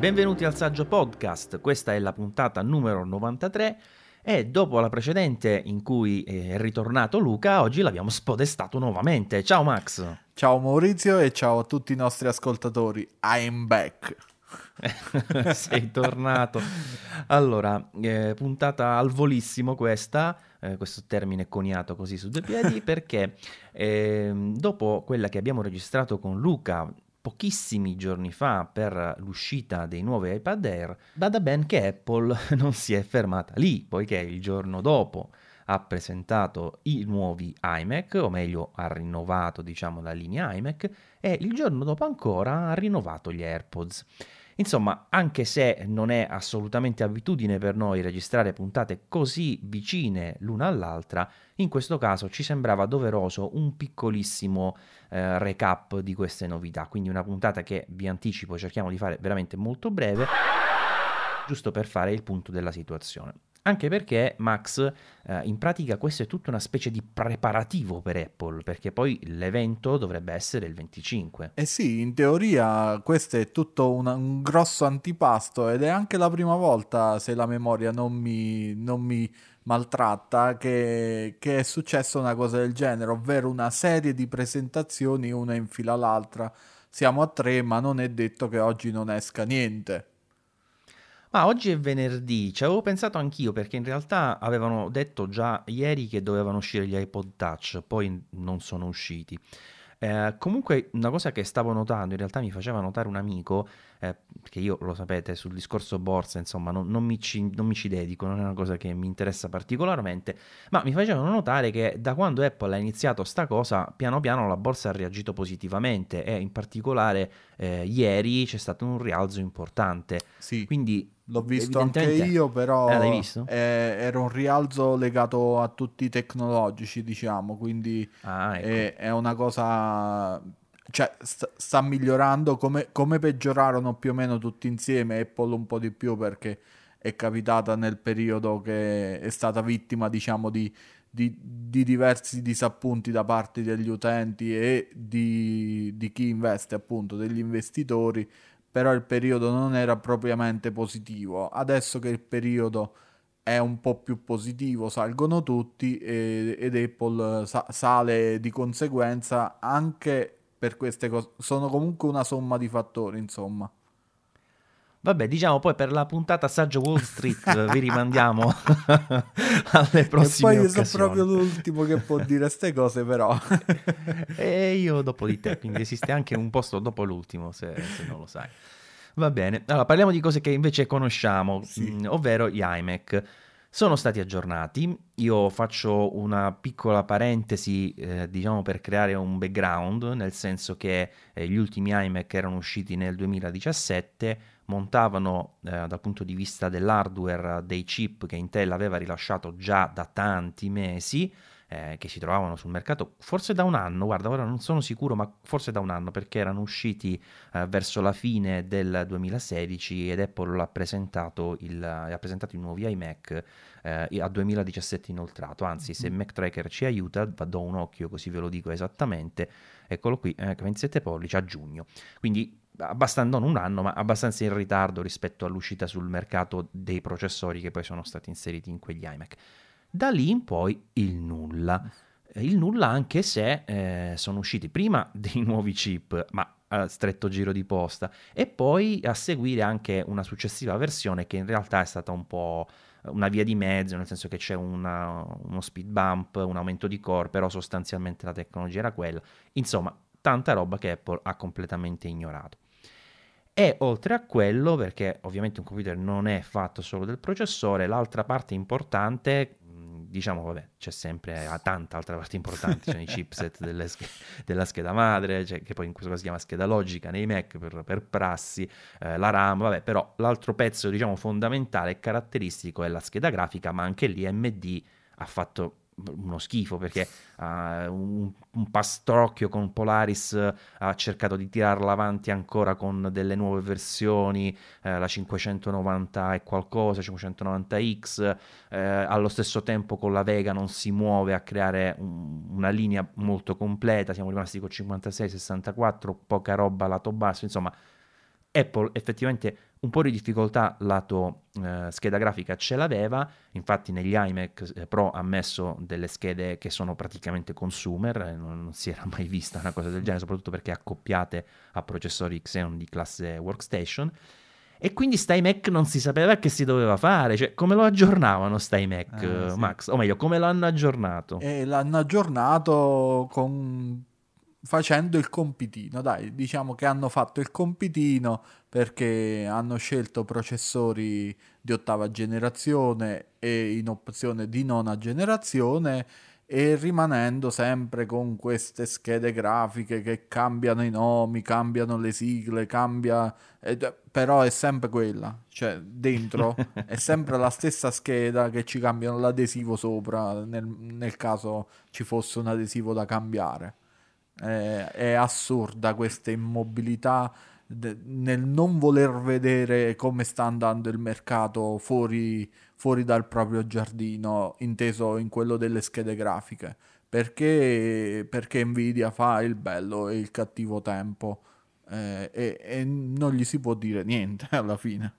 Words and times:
Benvenuti 0.00 0.46
al 0.46 0.56
Saggio 0.56 0.86
Podcast, 0.86 1.60
questa 1.60 1.92
è 1.92 1.98
la 1.98 2.14
puntata 2.14 2.62
numero 2.62 3.04
93 3.04 3.78
e 4.22 4.46
dopo 4.46 4.80
la 4.80 4.88
precedente 4.88 5.60
in 5.66 5.82
cui 5.82 6.22
è 6.22 6.56
ritornato 6.56 7.18
Luca, 7.18 7.60
oggi 7.60 7.82
l'abbiamo 7.82 8.08
spodestato 8.08 8.78
nuovamente. 8.78 9.44
Ciao 9.44 9.62
Max! 9.62 10.02
Ciao 10.32 10.58
Maurizio 10.58 11.18
e 11.18 11.32
ciao 11.32 11.58
a 11.58 11.64
tutti 11.64 11.92
i 11.92 11.96
nostri 11.96 12.28
ascoltatori. 12.28 13.06
I'm 13.22 13.66
back. 13.66 14.16
Sei 15.52 15.90
tornato. 15.90 16.62
Allora, 17.26 17.90
eh, 18.00 18.32
puntata 18.34 18.96
al 18.96 19.10
volissimo 19.10 19.74
questa, 19.74 20.34
eh, 20.60 20.78
questo 20.78 21.02
termine 21.06 21.46
coniato 21.46 21.94
così 21.94 22.16
su 22.16 22.30
due 22.30 22.40
piedi, 22.40 22.80
perché 22.80 23.34
eh, 23.70 24.32
dopo 24.34 25.02
quella 25.04 25.28
che 25.28 25.36
abbiamo 25.36 25.60
registrato 25.60 26.18
con 26.18 26.40
Luca 26.40 26.90
pochissimi 27.20 27.96
giorni 27.96 28.32
fa 28.32 28.64
per 28.64 29.16
l'uscita 29.18 29.86
dei 29.86 30.02
nuovi 30.02 30.32
iPad 30.34 30.64
Air, 30.64 30.96
bada 31.12 31.40
ben 31.40 31.66
che 31.66 31.86
Apple 31.86 32.36
non 32.56 32.72
si 32.72 32.94
è 32.94 33.02
fermata 33.02 33.54
lì, 33.56 33.84
poiché 33.86 34.16
il 34.16 34.40
giorno 34.40 34.80
dopo 34.80 35.30
ha 35.66 35.78
presentato 35.80 36.80
i 36.82 37.04
nuovi 37.04 37.54
iMac, 37.62 38.18
o 38.20 38.28
meglio 38.28 38.72
ha 38.74 38.88
rinnovato 38.88 39.62
diciamo 39.62 40.00
la 40.00 40.12
linea 40.12 40.52
iMac, 40.54 40.90
e 41.20 41.36
il 41.40 41.52
giorno 41.52 41.84
dopo 41.84 42.04
ancora 42.04 42.68
ha 42.68 42.74
rinnovato 42.74 43.32
gli 43.32 43.42
AirPods. 43.42 44.04
Insomma, 44.60 45.06
anche 45.08 45.46
se 45.46 45.84
non 45.86 46.10
è 46.10 46.26
assolutamente 46.28 47.02
abitudine 47.02 47.56
per 47.56 47.76
noi 47.76 48.02
registrare 48.02 48.52
puntate 48.52 49.04
così 49.08 49.58
vicine 49.62 50.36
l'una 50.40 50.66
all'altra, 50.66 51.28
in 51.56 51.70
questo 51.70 51.96
caso 51.96 52.28
ci 52.28 52.42
sembrava 52.42 52.84
doveroso 52.84 53.56
un 53.56 53.74
piccolissimo 53.78 54.76
eh, 55.08 55.38
recap 55.38 56.00
di 56.00 56.14
queste 56.14 56.46
novità, 56.46 56.88
quindi 56.88 57.08
una 57.08 57.24
puntata 57.24 57.62
che 57.62 57.86
vi 57.88 58.06
anticipo 58.06 58.58
cerchiamo 58.58 58.90
di 58.90 58.98
fare 58.98 59.16
veramente 59.18 59.56
molto 59.56 59.90
breve, 59.90 60.26
giusto 61.46 61.70
per 61.70 61.86
fare 61.86 62.12
il 62.12 62.22
punto 62.22 62.52
della 62.52 62.70
situazione. 62.70 63.32
Anche 63.62 63.88
perché 63.88 64.36
Max, 64.38 64.90
eh, 65.26 65.40
in 65.44 65.58
pratica 65.58 65.98
questo 65.98 66.22
è 66.22 66.26
tutta 66.26 66.48
una 66.48 66.58
specie 66.58 66.90
di 66.90 67.02
preparativo 67.02 68.00
per 68.00 68.16
Apple, 68.16 68.62
perché 68.62 68.90
poi 68.90 69.18
l'evento 69.24 69.98
dovrebbe 69.98 70.32
essere 70.32 70.66
il 70.66 70.72
25. 70.72 71.52
Eh 71.54 71.66
sì, 71.66 72.00
in 72.00 72.14
teoria 72.14 72.98
questo 73.04 73.36
è 73.36 73.50
tutto 73.52 73.92
una, 73.92 74.14
un 74.14 74.40
grosso 74.40 74.86
antipasto 74.86 75.68
ed 75.68 75.82
è 75.82 75.88
anche 75.88 76.16
la 76.16 76.30
prima 76.30 76.56
volta, 76.56 77.18
se 77.18 77.34
la 77.34 77.44
memoria 77.44 77.90
non 77.92 78.14
mi, 78.14 78.74
non 78.74 79.02
mi 79.02 79.30
maltratta, 79.64 80.56
che, 80.56 81.36
che 81.38 81.58
è 81.58 81.62
successa 81.62 82.18
una 82.18 82.34
cosa 82.34 82.56
del 82.58 82.72
genere, 82.72 83.10
ovvero 83.10 83.50
una 83.50 83.68
serie 83.68 84.14
di 84.14 84.26
presentazioni 84.26 85.32
una 85.32 85.54
in 85.54 85.66
fila 85.66 85.92
all'altra. 85.92 86.50
Siamo 86.88 87.20
a 87.22 87.26
tre, 87.28 87.60
ma 87.62 87.78
non 87.78 88.00
è 88.00 88.08
detto 88.08 88.48
che 88.48 88.58
oggi 88.58 88.90
non 88.90 89.10
esca 89.10 89.44
niente. 89.44 90.09
Ma 91.32 91.46
oggi 91.46 91.70
è 91.70 91.78
venerdì, 91.78 92.52
ci 92.52 92.64
avevo 92.64 92.82
pensato 92.82 93.16
anch'io 93.16 93.52
perché 93.52 93.76
in 93.76 93.84
realtà 93.84 94.40
avevano 94.40 94.88
detto 94.88 95.28
già 95.28 95.62
ieri 95.66 96.08
che 96.08 96.24
dovevano 96.24 96.56
uscire 96.56 96.88
gli 96.88 96.96
iPod 96.96 97.36
Touch, 97.36 97.82
poi 97.86 98.24
non 98.30 98.60
sono 98.60 98.86
usciti. 98.86 99.38
Eh, 100.02 100.34
comunque 100.38 100.88
una 100.94 101.10
cosa 101.10 101.30
che 101.30 101.44
stavo 101.44 101.72
notando, 101.72 102.14
in 102.14 102.18
realtà 102.18 102.40
mi 102.40 102.50
faceva 102.50 102.80
notare 102.80 103.06
un 103.06 103.16
amico, 103.16 103.68
eh, 104.00 104.16
perché 104.40 104.58
io 104.58 104.78
lo 104.80 104.94
sapete 104.94 105.34
sul 105.34 105.52
discorso 105.52 105.98
borsa, 105.98 106.38
insomma 106.38 106.70
non, 106.70 106.88
non, 106.88 107.04
mi 107.04 107.20
ci, 107.20 107.48
non, 107.54 107.66
mi 107.66 107.74
ci, 107.74 107.86
dedico, 107.86 108.26
non 108.26 108.38
è 108.38 108.42
una 108.42 108.54
cosa 108.54 108.76
che 108.78 108.94
mi 108.94 109.06
interessa 109.06 109.50
particolarmente, 109.50 110.36
ma 110.70 110.82
mi 110.82 110.92
facevano 110.92 111.30
notare 111.30 111.70
che 111.70 111.96
da 111.98 112.14
quando 112.14 112.42
Apple 112.42 112.74
ha 112.74 112.78
iniziato 112.78 113.24
sta 113.24 113.46
cosa, 113.46 113.92
piano 113.94 114.20
piano 114.20 114.48
la 114.48 114.56
borsa 114.56 114.88
ha 114.88 114.92
reagito 114.92 115.34
positivamente 115.34 116.24
e 116.24 116.40
in 116.40 116.50
particolare 116.50 117.30
eh, 117.56 117.84
ieri 117.84 118.46
c'è 118.46 118.56
stato 118.56 118.86
un 118.86 119.02
rialzo 119.02 119.38
importante. 119.38 120.18
Sì. 120.38 120.64
Quindi 120.64 121.18
L'ho 121.30 121.42
visto 121.42 121.78
anche 121.78 122.02
io, 122.02 122.48
però 122.48 122.88
eh? 122.88 123.22
È, 123.46 123.96
era 124.00 124.18
un 124.18 124.28
rialzo 124.28 124.96
legato 124.96 125.60
a 125.60 125.68
tutti 125.68 126.04
i 126.04 126.08
tecnologici, 126.08 127.04
diciamo, 127.04 127.56
quindi 127.56 128.08
ah, 128.22 128.56
ecco. 128.58 128.66
è, 128.66 128.94
è, 128.96 129.10
una 129.10 129.34
cosa... 129.34 130.42
Cioè, 130.90 131.14
sta, 131.20 131.48
sta 131.56 131.80
migliorando 131.82 132.56
come, 132.56 132.88
come, 132.90 133.20
peggiorarono 133.20 133.94
più 133.94 134.10
o 134.10 134.14
meno 134.14 134.38
tutti 134.38 134.66
insieme, 134.66 135.20
Apple 135.20 135.54
un 135.54 135.66
po' 135.66 135.78
di 135.78 135.92
più 135.92 136.16
perché 136.16 136.58
è 136.98 137.14
capitata 137.14 137.76
nel 137.76 137.96
periodo 137.96 138.60
che 138.60 139.20
è 139.20 139.30
stata 139.30 139.62
vittima, 139.62 140.08
diciamo, 140.08 140.50
di, 140.50 140.74
di, 141.08 141.32
di 141.40 141.84
diversi 141.84 142.42
disappunti 142.42 143.12
da 143.12 143.24
parte 143.24 143.62
degli 143.62 143.88
utenti 143.88 144.56
e 144.56 144.90
di, 144.92 145.92
di 145.96 146.10
chi 146.10 146.28
investe, 146.28 146.74
appunto, 146.74 147.14
degli 147.16 147.38
investitori 147.38 148.28
però 148.70 148.92
il 148.92 149.02
periodo 149.02 149.50
non 149.50 149.74
era 149.74 149.96
propriamente 149.96 150.70
positivo. 150.72 151.48
Adesso 151.48 151.98
che 151.98 152.08
il 152.08 152.20
periodo 152.20 152.94
è 153.42 153.58
un 153.58 153.80
po' 153.80 153.96
più 153.96 154.24
positivo, 154.24 154.88
salgono 154.88 155.42
tutti 155.42 155.98
e, 155.98 156.56
ed 156.58 156.76
Apple 156.76 157.46
sa- 157.46 157.66
sale 157.70 158.38
di 158.40 158.50
conseguenza 158.50 159.58
anche 159.60 160.34
per 160.58 160.76
queste 160.76 161.08
cose. 161.08 161.30
Sono 161.38 161.68
comunque 161.68 162.08
una 162.08 162.24
somma 162.24 162.58
di 162.58 162.68
fattori, 162.68 163.18
insomma. 163.18 163.70
Vabbè, 165.02 165.28
diciamo 165.28 165.60
poi 165.60 165.74
per 165.74 165.90
la 165.90 166.04
puntata 166.04 166.46
Saggio 166.46 166.80
Wall 166.80 166.98
Street 166.98 167.70
vi 167.72 167.78
rimandiamo 167.78 168.52
alle 169.72 170.04
prossime 170.04 170.52
E 170.52 170.56
poi 170.56 170.64
io 170.64 170.68
sono 170.68 171.06
proprio 171.06 171.24
l'ultimo 171.24 171.84
che 171.84 171.96
può 171.96 172.18
dire 172.18 172.40
queste 172.40 172.74
cose, 172.74 173.02
però. 173.04 173.34
e 174.36 174.74
io 174.74 175.00
dopo 175.00 175.26
di 175.26 175.40
te, 175.40 175.58
quindi 175.58 175.80
esiste 175.80 176.12
anche 176.12 176.36
un 176.36 176.50
posto 176.50 176.80
dopo 176.80 177.04
l'ultimo, 177.04 177.50
se, 177.50 177.74
se 177.76 178.04
non 178.06 178.18
lo 178.18 178.26
sai. 178.26 178.46
Va 179.14 179.30
bene, 179.30 179.62
allora 179.66 179.86
parliamo 179.86 180.10
di 180.10 180.20
cose 180.20 180.42
che 180.42 180.50
invece 180.50 180.86
conosciamo, 180.86 181.62
sì. 181.64 181.90
mh, 181.90 182.00
mm, 182.00 182.06
ovvero 182.08 182.50
gli 182.50 182.60
iMac. 182.62 183.22
Sono 183.72 183.96
stati 183.96 184.20
aggiornati, 184.20 184.94
io 185.16 185.48
faccio 185.48 186.18
una 186.18 186.52
piccola 186.52 187.04
parentesi, 187.04 187.94
eh, 187.94 188.28
diciamo 188.28 188.62
per 188.62 188.80
creare 188.80 189.14
un 189.14 189.38
background, 189.38 190.02
nel 190.02 190.32
senso 190.32 190.76
che 190.76 191.10
eh, 191.32 191.48
gli 191.48 191.56
ultimi 191.56 191.90
iMac 191.92 192.34
erano 192.34 192.56
usciti 192.56 192.96
nel 192.96 193.14
2017, 193.14 194.49
montavano 194.70 195.56
eh, 195.64 195.86
dal 195.88 196.00
punto 196.00 196.22
di 196.22 196.34
vista 196.34 196.68
dell'hardware 196.68 197.66
dei 197.66 197.82
chip 197.82 198.26
che 198.26 198.36
Intel 198.36 198.70
aveva 198.70 198.96
rilasciato 198.96 199.56
già 199.56 199.90
da 199.92 200.04
tanti 200.04 200.70
mesi, 200.70 201.32
eh, 201.72 201.96
che 201.98 202.08
si 202.08 202.18
trovavano 202.18 202.56
sul 202.56 202.70
mercato 202.70 203.14
forse 203.18 203.52
da 203.54 203.62
un 203.62 203.74
anno, 203.74 204.04
guarda, 204.06 204.28
ora 204.28 204.44
non 204.44 204.58
sono 204.58 204.80
sicuro, 204.80 205.14
ma 205.14 205.32
forse 205.42 205.70
da 205.70 205.78
un 205.78 205.90
anno 205.90 206.10
perché 206.10 206.38
erano 206.40 206.60
usciti 206.60 207.20
eh, 207.52 207.66
verso 207.66 208.00
la 208.00 208.12
fine 208.12 208.66
del 208.66 209.04
2016 209.06 210.10
ed 210.10 210.20
Apple 210.20 210.60
ha 210.60 210.66
presentato, 210.66 211.56
il, 211.60 211.82
ha 211.82 212.18
presentato 212.18 212.56
i 212.56 212.58
nuovi 212.58 212.90
iMac 212.90 213.44
eh, 213.82 214.20
a 214.20 214.28
2017 214.28 215.12
inoltrato, 215.12 215.64
anzi 215.64 215.94
se 215.94 216.10
mm. 216.10 216.14
Mac 216.16 216.32
Tracker 216.32 216.68
ci 216.68 216.84
aiuta, 216.84 217.24
do 217.24 217.60
un 217.62 217.76
occhio 217.76 218.08
così 218.08 218.30
ve 218.30 218.40
lo 218.40 218.48
dico 218.48 218.70
esattamente, 218.70 219.48
eccolo 219.86 220.18
qui, 220.18 220.34
27 220.36 220.98
eh, 220.98 221.00
pollici 221.00 221.36
a 221.36 221.44
giugno, 221.44 221.86
quindi 222.18 222.59
abbastanza, 222.80 223.38
non 223.38 223.48
un 223.48 223.56
anno, 223.56 223.82
ma 223.82 223.92
abbastanza 223.92 224.44
in 224.44 224.54
ritardo 224.54 225.02
rispetto 225.02 225.46
all'uscita 225.46 225.86
sul 225.86 226.08
mercato 226.08 226.68
dei 226.70 227.00
processori 227.00 227.60
che 227.60 227.70
poi 227.70 227.84
sono 227.84 228.02
stati 228.02 228.28
inseriti 228.28 228.70
in 228.70 228.78
quegli 228.78 229.04
iMac. 229.04 229.36
Da 229.90 230.10
lì 230.10 230.30
in 230.30 230.44
poi 230.44 230.80
il 230.94 231.16
nulla. 231.16 231.90
Il 232.34 232.56
nulla 232.56 232.86
anche 232.86 233.22
se 233.22 233.64
eh, 233.64 234.12
sono 234.16 234.38
usciti 234.38 234.68
prima 234.68 235.08
dei 235.14 235.42
nuovi 235.42 235.72
chip, 235.72 236.26
ma 236.30 236.54
a 236.72 236.86
stretto 236.86 237.28
giro 237.28 237.50
di 237.50 237.64
posta, 237.64 238.12
e 238.32 238.46
poi 238.46 239.00
a 239.04 239.14
seguire 239.14 239.62
anche 239.62 240.04
una 240.06 240.22
successiva 240.22 240.76
versione 240.76 241.26
che 241.26 241.36
in 241.36 241.46
realtà 241.46 241.80
è 241.80 241.84
stata 241.84 242.12
un 242.12 242.26
po' 242.28 242.68
una 243.06 243.28
via 243.28 243.44
di 243.44 243.54
mezzo, 243.54 243.96
nel 243.96 244.06
senso 244.06 244.28
che 244.28 244.36
c'è 244.36 244.54
una, 244.54 245.24
uno 245.42 245.60
speed 245.60 245.88
bump, 245.88 246.36
un 246.36 246.56
aumento 246.56 246.86
di 246.86 247.00
core, 247.00 247.28
però 247.28 247.48
sostanzialmente 247.48 248.26
la 248.26 248.32
tecnologia 248.32 248.80
era 248.80 248.92
quella. 248.92 249.20
Insomma, 249.54 249.96
tanta 250.20 250.52
roba 250.52 250.78
che 250.78 250.90
Apple 250.90 251.20
ha 251.22 251.34
completamente 251.34 252.08
ignorato. 252.08 252.58
E 253.60 253.76
oltre 253.80 254.14
a 254.14 254.24
quello, 254.24 254.74
perché 254.74 255.18
ovviamente 255.24 255.60
un 255.60 255.66
computer 255.66 255.94
non 255.94 256.26
è 256.26 256.40
fatto 256.40 256.80
solo 256.80 257.04
del 257.04 257.18
processore, 257.18 257.86
l'altra 257.86 258.24
parte 258.24 258.54
importante, 258.54 259.58
diciamo, 260.08 260.44
vabbè, 260.44 260.68
c'è 260.78 260.90
sempre 260.90 261.46
tanta 261.62 261.98
altra 261.98 262.16
parte 262.16 262.36
importante, 262.36 262.90
c'è 262.90 262.98
i 262.98 263.04
chipset 263.04 263.84
sch- 263.84 264.44
della 264.46 264.64
scheda 264.64 264.94
madre, 264.94 265.44
cioè, 265.44 265.60
che 265.60 265.74
poi 265.74 265.84
in 265.84 265.92
questo 265.92 266.08
caso 266.08 266.22
si 266.22 266.22
chiama 266.22 266.38
scheda 266.38 266.64
logica 266.64 267.10
nei 267.10 267.26
Mac 267.26 267.58
per, 267.58 267.82
per 267.84 268.00
prassi, 268.00 268.66
eh, 268.98 269.18
la 269.18 269.28
RAM, 269.28 269.58
vabbè, 269.58 269.82
però 269.82 270.10
l'altro 270.16 270.54
pezzo, 270.54 270.88
diciamo, 270.88 271.14
fondamentale 271.14 271.90
e 271.90 272.00
caratteristico 272.00 272.82
è 272.82 272.88
la 272.88 273.00
scheda 273.00 273.28
grafica, 273.28 273.72
ma 273.72 273.82
anche 273.82 274.06
lì 274.06 274.24
AMD 274.24 274.82
ha 275.16 275.26
fatto 275.26 275.74
uno 276.16 276.38
schifo 276.38 276.76
perché 276.76 277.06
uh, 277.38 277.44
un, 277.44 278.30
un, 278.50 278.70
pastrocchio 278.70 279.48
con 279.48 279.72
Polaris 279.72 280.32
uh, 280.32 280.54
ha 280.78 280.94
cercato 280.94 281.36
di 281.36 281.48
tirarla 281.48 281.92
avanti 281.92 282.30
ancora 282.30 282.74
con 282.74 283.08
delle 283.12 283.34
nuove 283.34 283.60
versioni, 283.60 284.56
uh, 284.82 284.98
la 284.98 285.06
590 285.06 286.34
e 286.34 286.42
qualcosa, 286.42 287.00
590X, 287.00 288.36
allo 288.70 289.28
stesso 289.28 289.62
tempo 289.62 289.96
con 289.96 290.12
la 290.12 290.22
Vega 290.22 290.52
non 290.52 290.68
si 290.68 290.90
muove 290.92 291.34
a 291.34 291.40
creare 291.40 291.96
un, 291.98 292.44
una 292.50 292.70
linea 292.70 293.06
molto 293.14 293.56
completa, 293.56 294.12
siamo 294.14 294.30
rimasti 294.30 294.60
con 294.60 294.68
56, 294.68 295.28
64, 295.28 296.20
poca 296.26 296.54
roba 296.54 296.86
lato 296.86 297.12
basso, 297.12 297.44
insomma 297.44 297.72
Apple 298.52 298.90
effettivamente 298.92 299.56
un 299.80 299.88
po' 299.88 300.02
di 300.02 300.10
difficoltà 300.10 300.76
lato 300.80 301.44
eh, 301.54 301.88
scheda 301.90 302.18
grafica 302.18 302.54
ce 302.54 302.76
l'aveva, 302.76 303.26
infatti 303.52 303.92
negli 303.92 304.14
iMac 304.14 304.72
eh, 304.74 304.86
Pro 304.86 305.10
ha 305.10 305.22
messo 305.22 305.76
delle 305.80 306.06
schede 306.06 306.58
che 306.58 306.68
sono 306.68 306.94
praticamente 306.94 307.54
consumer, 307.54 308.20
eh, 308.20 308.36
non, 308.36 308.64
non, 308.64 308.72
si 308.74 308.90
era 308.90 309.04
mai 309.10 309.26
vista 309.26 309.58
una 309.58 309.72
cosa 309.72 309.88
del 309.88 310.02
genere, 310.02 310.18
soprattutto 310.18 310.50
perché 310.50 310.70
accoppiate 310.70 311.46
a 311.72 311.82
processori 311.82 312.42
Xeon 312.42 312.76
di 312.76 312.84
classe 312.86 313.38
workstation. 313.38 314.12
E 314.82 314.94
quindi 314.94 315.18
sta 315.18 315.34
iMac 315.34 315.68
non 315.68 315.84
si 315.84 316.00
sapeva 316.00 316.36
che 316.36 316.48
si 316.48 316.64
doveva 316.64 316.96
fare, 316.96 317.36
cioè 317.36 317.54
come 317.54 317.74
lo 317.74 317.82
aggiornavano 317.82 318.58
sta 318.58 318.76
iMac, 318.76 319.22
eh, 319.22 319.50
sì. 319.50 319.58
Max? 319.58 319.88
O 319.88 319.96
meglio, 319.96 320.16
come 320.16 320.38
l'hanno 320.38 320.66
aggiornato? 320.66 321.38
E 321.40 321.64
l'hanno 321.64 321.98
aggiornato 321.98 323.28
con 323.30 324.04
facendo 324.62 325.16
il 325.16 325.30
compitino, 325.30 326.02
dai, 326.02 326.34
diciamo 326.34 326.74
che 326.74 326.84
hanno 326.84 327.08
fatto 327.08 327.40
il 327.40 327.50
compitino 327.50 328.42
perché 328.70 329.48
hanno 329.50 329.76
scelto 329.76 330.24
processori 330.24 331.36
di 331.60 331.72
ottava 331.72 332.08
generazione 332.12 333.32
e 333.40 333.76
in 333.76 333.88
opzione 333.88 334.48
di 334.48 334.62
nona 334.62 334.96
generazione 334.96 336.06
e 336.46 336.76
rimanendo 336.76 337.50
sempre 337.50 338.06
con 338.06 338.36
queste 338.36 338.86
schede 338.86 339.32
grafiche 339.32 340.02
che 340.02 340.28
cambiano 340.28 340.84
i 340.84 340.90
nomi, 340.90 341.42
cambiano 341.42 341.98
le 341.98 342.12
sigle, 342.12 342.66
cambia 342.66 343.34
eh, 343.58 343.76
però 344.10 344.42
è 344.42 344.50
sempre 344.50 344.88
quella, 344.88 345.36
cioè 345.48 345.78
dentro 345.80 346.54
è 346.86 346.94
sempre 346.96 347.38
la 347.38 347.50
stessa 347.50 347.90
scheda 347.90 348.50
che 348.50 348.64
ci 348.64 348.78
cambiano 348.78 349.18
l'adesivo 349.18 349.74
sopra 349.74 350.44
nel, 350.44 350.64
nel 350.64 351.16
caso 351.16 351.68
ci 351.90 352.04
fosse 352.04 352.38
un 352.38 352.46
adesivo 352.46 352.92
da 352.92 353.04
cambiare. 353.04 353.74
È, 354.34 354.90
è 354.92 355.12
assurda 355.12 355.94
questa 355.94 356.30
immobilità 356.30 357.32
nel 358.04 358.40
non 358.40 358.78
voler 358.78 359.10
vedere 359.20 359.94
come 359.94 360.24
sta 360.24 360.44
andando 360.44 360.88
il 360.88 360.98
mercato 360.98 361.78
fuori, 361.78 362.50
fuori 362.74 363.04
dal 363.04 363.26
proprio 363.28 363.66
giardino, 363.66 364.56
inteso 364.58 365.16
in 365.16 365.28
quello 365.28 365.56
delle 365.56 365.80
schede 365.80 366.14
grafiche. 366.16 366.76
Perché, 367.08 368.26
perché 368.28 368.64
Nvidia 368.64 369.10
fa 369.10 369.42
il 369.42 369.56
bello 369.56 370.08
e 370.08 370.18
il 370.18 370.30
cattivo 370.30 370.80
tempo 370.80 371.42
eh, 371.88 372.30
e, 372.32 372.58
e 372.60 372.84
non 372.84 373.32
gli 373.32 373.44
si 373.44 373.58
può 373.58 373.74
dire 373.74 374.04
niente 374.04 374.46
alla 374.56 374.76
fine. 374.76 375.14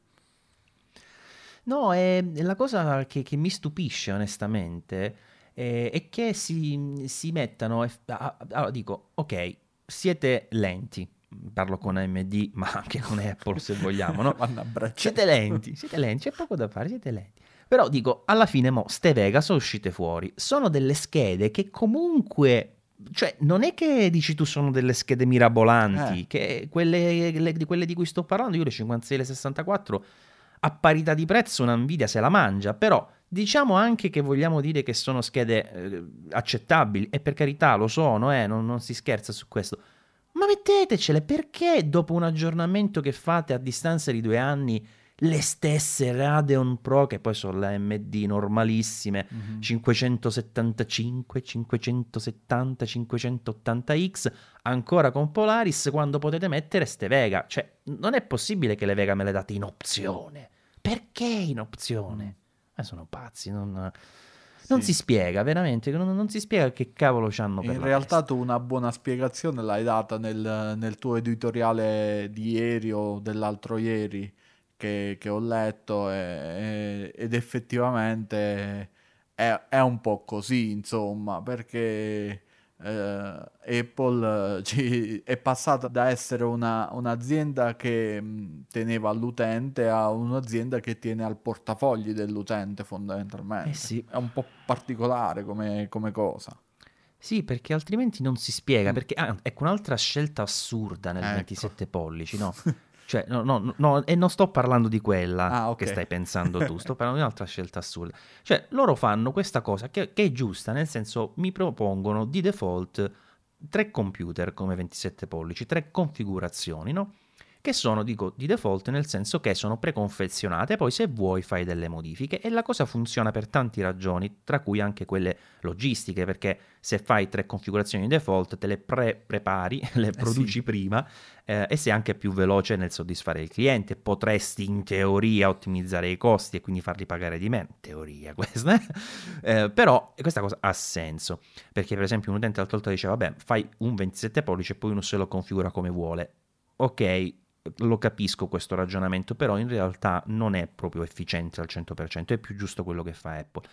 No, 1.64 1.94
è 1.94 2.24
la 2.34 2.56
cosa 2.56 3.06
che, 3.06 3.22
che 3.22 3.36
mi 3.36 3.50
stupisce 3.50 4.12
onestamente 4.12 5.16
eh, 5.54 5.92
e 5.94 6.10
che 6.10 6.34
si, 6.34 7.04
si 7.08 7.32
mettano, 7.32 7.86
allora 8.06 8.72
dico, 8.72 9.12
ok, 9.14 9.58
siete 9.86 10.48
lenti, 10.52 11.08
parlo 11.54 11.78
con 11.78 11.98
AMD, 11.98 12.52
ma 12.54 12.72
anche 12.72 13.00
con 13.00 13.20
Apple 13.20 13.60
se 13.60 13.74
vogliamo, 13.76 14.22
no? 14.22 14.36
siete 14.96 15.26
lenti, 15.26 15.76
siete 15.76 15.98
lenti, 15.98 16.30
c'è 16.30 16.36
poco 16.36 16.56
da 16.56 16.68
fare, 16.68 16.88
siete 16.88 17.12
lenti. 17.12 17.42
Però 17.68 17.88
dico, 17.88 18.24
alla 18.26 18.46
fine 18.46 18.70
mo, 18.70 18.86
ste 18.88 19.14
Vega 19.14 19.42
sono 19.42 19.58
uscite 19.58 19.92
fuori, 19.92 20.32
sono 20.36 20.70
delle 20.70 20.94
schede 20.94 21.52
che 21.52 21.70
comunque 21.70 22.76
cioè, 23.14 23.36
non 23.40 23.64
è 23.64 23.74
che 23.74 24.10
dici 24.12 24.36
tu 24.36 24.44
sono 24.44 24.70
delle 24.70 24.94
schede 24.94 25.26
mirabolanti, 25.26 26.22
eh. 26.22 26.28
che 26.28 26.68
quelle, 26.70 27.32
le, 27.32 27.54
di 27.54 27.66
quelle 27.66 27.86
di 27.86 27.96
cui 27.96 28.06
sto 28.06 28.24
parlando, 28.24 28.58
io 28.58 28.64
le 28.64 28.70
56 28.70 29.16
e 29.16 29.20
le 29.20 29.26
64, 29.26 30.06
a 30.60 30.72
parità 30.72 31.14
di 31.14 31.26
prezzo 31.26 31.64
una 31.64 31.76
Nvidia 31.76 32.08
se 32.08 32.20
la 32.20 32.30
mangia, 32.30 32.74
però 32.74 33.08
Diciamo 33.34 33.76
anche 33.76 34.10
che 34.10 34.20
vogliamo 34.20 34.60
dire 34.60 34.84
che 34.84 34.94
sono 34.94 35.22
schede 35.22 35.72
eh, 35.72 36.04
accettabili, 36.32 37.08
e 37.10 37.22
per 37.22 37.34
carità 37.34 37.76
lo 37.76 37.88
sono, 37.88 38.30
eh, 38.34 38.46
non, 38.46 38.66
non 38.66 38.82
si 38.82 38.94
scherza 38.94 39.32
su 39.32 39.48
questo. 39.48 39.80
Ma 40.34 40.46
mettetecele 40.46 41.22
perché 41.22 41.88
dopo 41.88 42.14
un 42.14 42.24
aggiornamento 42.24 43.02
che 43.02 43.12
fate 43.12 43.54
a 43.54 43.58
distanza 43.58 44.12
di 44.12 44.22
due 44.22 44.38
anni 44.38 44.86
le 45.24 45.42
stesse 45.42 46.12
Radeon 46.14 46.82
Pro, 46.82 47.06
che 47.06 47.20
poi 47.20 47.34
sono 47.36 47.60
le 47.60 47.76
AMD 47.76 48.16
normalissime, 48.26 49.28
mm-hmm. 49.32 49.62
575, 49.62 51.42
570, 51.42 52.86
580X, 52.86 54.32
ancora 54.64 55.12
con 55.12 55.32
Polaris, 55.32 55.90
quando 55.92 56.18
potete 56.18 56.48
mettere 56.48 56.86
ste 56.86 57.08
Vega. 57.08 57.46
Cioè, 57.48 57.70
non 58.00 58.16
è 58.16 58.22
possibile 58.24 58.74
che 58.76 58.88
le 58.88 58.96
Vega 58.96 59.14
me 59.14 59.24
le 59.24 59.32
date 59.32 59.54
in 59.54 59.64
opzione. 59.64 60.50
Perché 60.82 61.26
in 61.26 61.60
opzione? 61.60 62.24
Mm. 62.26 62.80
Eh, 62.80 62.84
sono 62.84 63.06
pazzi, 63.08 63.52
non... 63.52 63.92
Non 64.72 64.82
si 64.82 64.94
spiega, 64.94 65.44
veramente, 65.44 65.92
non, 65.92 66.16
non, 66.16 66.30
si 66.30 66.40
spiega 66.40 66.72
che 66.72 66.94
cavolo 66.94 67.32
ci 67.32 67.42
hanno 67.42 67.62
per 67.62 67.76
In 67.76 67.82
realtà 67.82 68.20
testa. 68.20 68.34
tu 68.34 68.38
una 68.38 68.60
buona 68.60 68.92
spiegazione 68.92 69.62
l'hai 69.62 69.84
data 69.84 70.18
nel, 70.18 70.76
nel, 70.78 70.96
tuo 70.98 71.18
editoriale 71.18 72.30
di 72.32 72.52
ieri 72.52 72.92
o 72.92 73.20
dell'altro 73.20 73.78
ieri 73.78 74.32
che, 74.76 75.18
che 75.20 75.30
ho 75.30 75.40
letto 75.40 76.10
e, 76.10 77.12
ed 77.16 77.34
effettivamente 77.34 78.90
è, 79.36 79.62
è, 79.70 79.80
un 79.80 80.00
po' 80.02 80.24
così, 80.24 80.72
insomma, 80.72 81.42
perché 81.42 82.44
eh, 82.84 83.80
Apple 83.80 84.58
eh, 84.58 84.64
ci, 84.64 85.22
è 85.26 85.38
passata 85.38 85.88
da 85.88 86.10
essere 86.10 86.44
una, 86.44 86.90
un'azienda 86.92 87.76
che 87.76 88.22
mh, 88.22 88.66
teneva 88.72 89.10
all'utente 89.10 89.88
a 89.90 90.10
un'azienda 90.10 90.80
che 90.80 91.00
tiene 91.00 91.24
al 91.24 91.38
portafogli 91.38 92.12
dell'utente 92.12 92.84
fondamentalmente. 92.84 93.70
Eh 93.70 93.74
sì. 93.74 94.06
È 94.10 94.16
un 94.16 94.32
po' 94.32 94.46
particolare 94.66 95.44
come, 95.44 95.88
come 95.90 96.12
cosa. 96.12 96.58
Sì, 97.18 97.44
perché 97.44 97.74
altrimenti 97.74 98.24
non 98.24 98.36
si 98.36 98.52
spiega. 98.52 98.90
Mm. 98.90 98.94
Perché, 98.94 99.14
ah, 99.14 99.36
ecco, 99.44 99.64
un'altra 99.64 99.96
scelta 99.96 100.42
assurda 100.42 101.12
nel 101.12 101.24
ecco. 101.24 101.36
27 101.36 101.86
pollici, 101.86 102.38
no? 102.38 102.54
Cioè, 103.12 103.26
no, 103.28 103.44
no, 103.44 103.74
no, 103.76 104.06
e 104.06 104.16
non 104.16 104.30
sto 104.30 104.48
parlando 104.48 104.88
di 104.88 105.02
quella 105.02 105.50
ah, 105.52 105.70
okay. 105.70 105.86
che 105.86 105.92
stai 105.92 106.08
pensando 106.08 106.66
tu, 106.66 106.78
sto 106.78 106.96
parlando 106.96 107.20
di 107.20 107.26
un'altra 107.26 107.44
scelta 107.44 107.80
assurda. 107.80 108.16
Cioè, 108.42 108.68
loro 108.70 108.96
fanno 108.96 109.34
questa 109.34 109.60
cosa 109.60 109.90
che, 109.90 110.14
che, 110.14 110.24
è 110.24 110.32
giusta, 110.32 110.72
nel 110.72 110.88
senso, 110.88 111.34
mi 111.36 111.52
propongono 111.52 112.24
di 112.24 112.40
default 112.40 113.12
tre 113.70 113.92
computer 113.92 114.54
come 114.54 114.76
27 114.76 115.28
pollici, 115.28 115.66
tre 115.66 115.92
configurazioni, 115.92 116.94
no? 116.94 117.16
Che 117.62 117.74
sono, 117.74 118.04
dico, 118.04 118.34
di 118.36 118.48
default 118.48 118.90
nel 118.90 119.08
senso 119.08 119.40
che 119.40 119.54
sono 119.54 119.78
preconfezionate, 119.78 120.78
poi 120.78 120.92
se 120.92 121.08
vuoi 121.08 121.42
fai 121.44 121.64
delle 121.64 121.88
modifiche. 121.88 122.42
E 122.42 122.50
la 122.50 122.64
cosa 122.64 122.86
funziona 122.86 123.32
per 123.32 123.48
tante 123.48 123.82
ragioni, 123.82 124.40
tra 124.44 124.60
cui 124.60 124.80
anche 124.80 125.06
quelle 125.06 125.38
logistiche, 125.62 126.26
perché 126.26 126.58
se 126.80 126.98
fai 126.98 127.30
tre 127.30 127.46
configurazioni 127.46 128.08
di 128.08 128.10
default 128.10 128.58
te 128.58 128.68
le 128.68 128.78
pre-prepari, 128.78 129.82
le 129.94 130.08
eh 130.08 130.12
produci 130.12 130.52
sì. 130.52 130.64
prima 130.64 131.08
eh, 131.46 131.68
e 131.70 131.78
sei 131.78 131.94
anche 131.94 132.16
più 132.16 132.34
veloce 132.34 132.76
nel 132.76 132.92
soddisfare 132.92 133.42
il 133.42 133.50
cliente, 133.50 133.96
potresti 133.96 134.66
in 134.66 134.84
teoria 134.84 135.48
ottimizzare 135.48 136.10
i 136.10 136.18
costi 136.18 136.58
e 136.58 136.62
quindi 136.62 136.82
farli 136.82 137.06
pagare 137.06 137.38
di 137.38 137.50
meno, 137.50 137.68
teoria 137.80 138.34
questa, 138.36 138.80
eh, 139.42 139.70
però 139.70 140.14
questa 140.20 140.42
cosa 140.42 140.58
ha 140.60 140.74
senso, 140.74 141.42
perché 141.72 141.94
per 141.94 142.04
esempio 142.04 142.32
un 142.32 142.38
utente 142.38 142.58
l'altra 142.58 142.78
volta 142.78 142.92
diceva, 142.92 143.16
vabbè, 143.16 143.36
fai 143.38 143.68
un 143.78 143.96
27 143.96 144.42
pollici 144.42 144.72
e 144.72 144.76
poi 144.76 144.92
uno 144.92 145.02
se 145.02 145.18
lo 145.18 145.28
configura 145.28 145.70
come 145.70 145.90
vuole. 145.90 146.34
Ok, 146.78 147.34
lo 147.78 147.98
capisco 147.98 148.48
questo 148.48 148.76
ragionamento, 148.76 149.36
però 149.36 149.58
in 149.58 149.68
realtà 149.68 150.24
non 150.28 150.56
è 150.56 150.68
proprio 150.68 151.04
efficiente 151.04 151.62
al 151.62 151.68
100%, 151.70 152.28
è 152.28 152.38
più 152.38 152.56
giusto 152.56 152.84
quello 152.84 153.04
che 153.04 153.14
fa 153.14 153.36
Apple. 153.36 153.64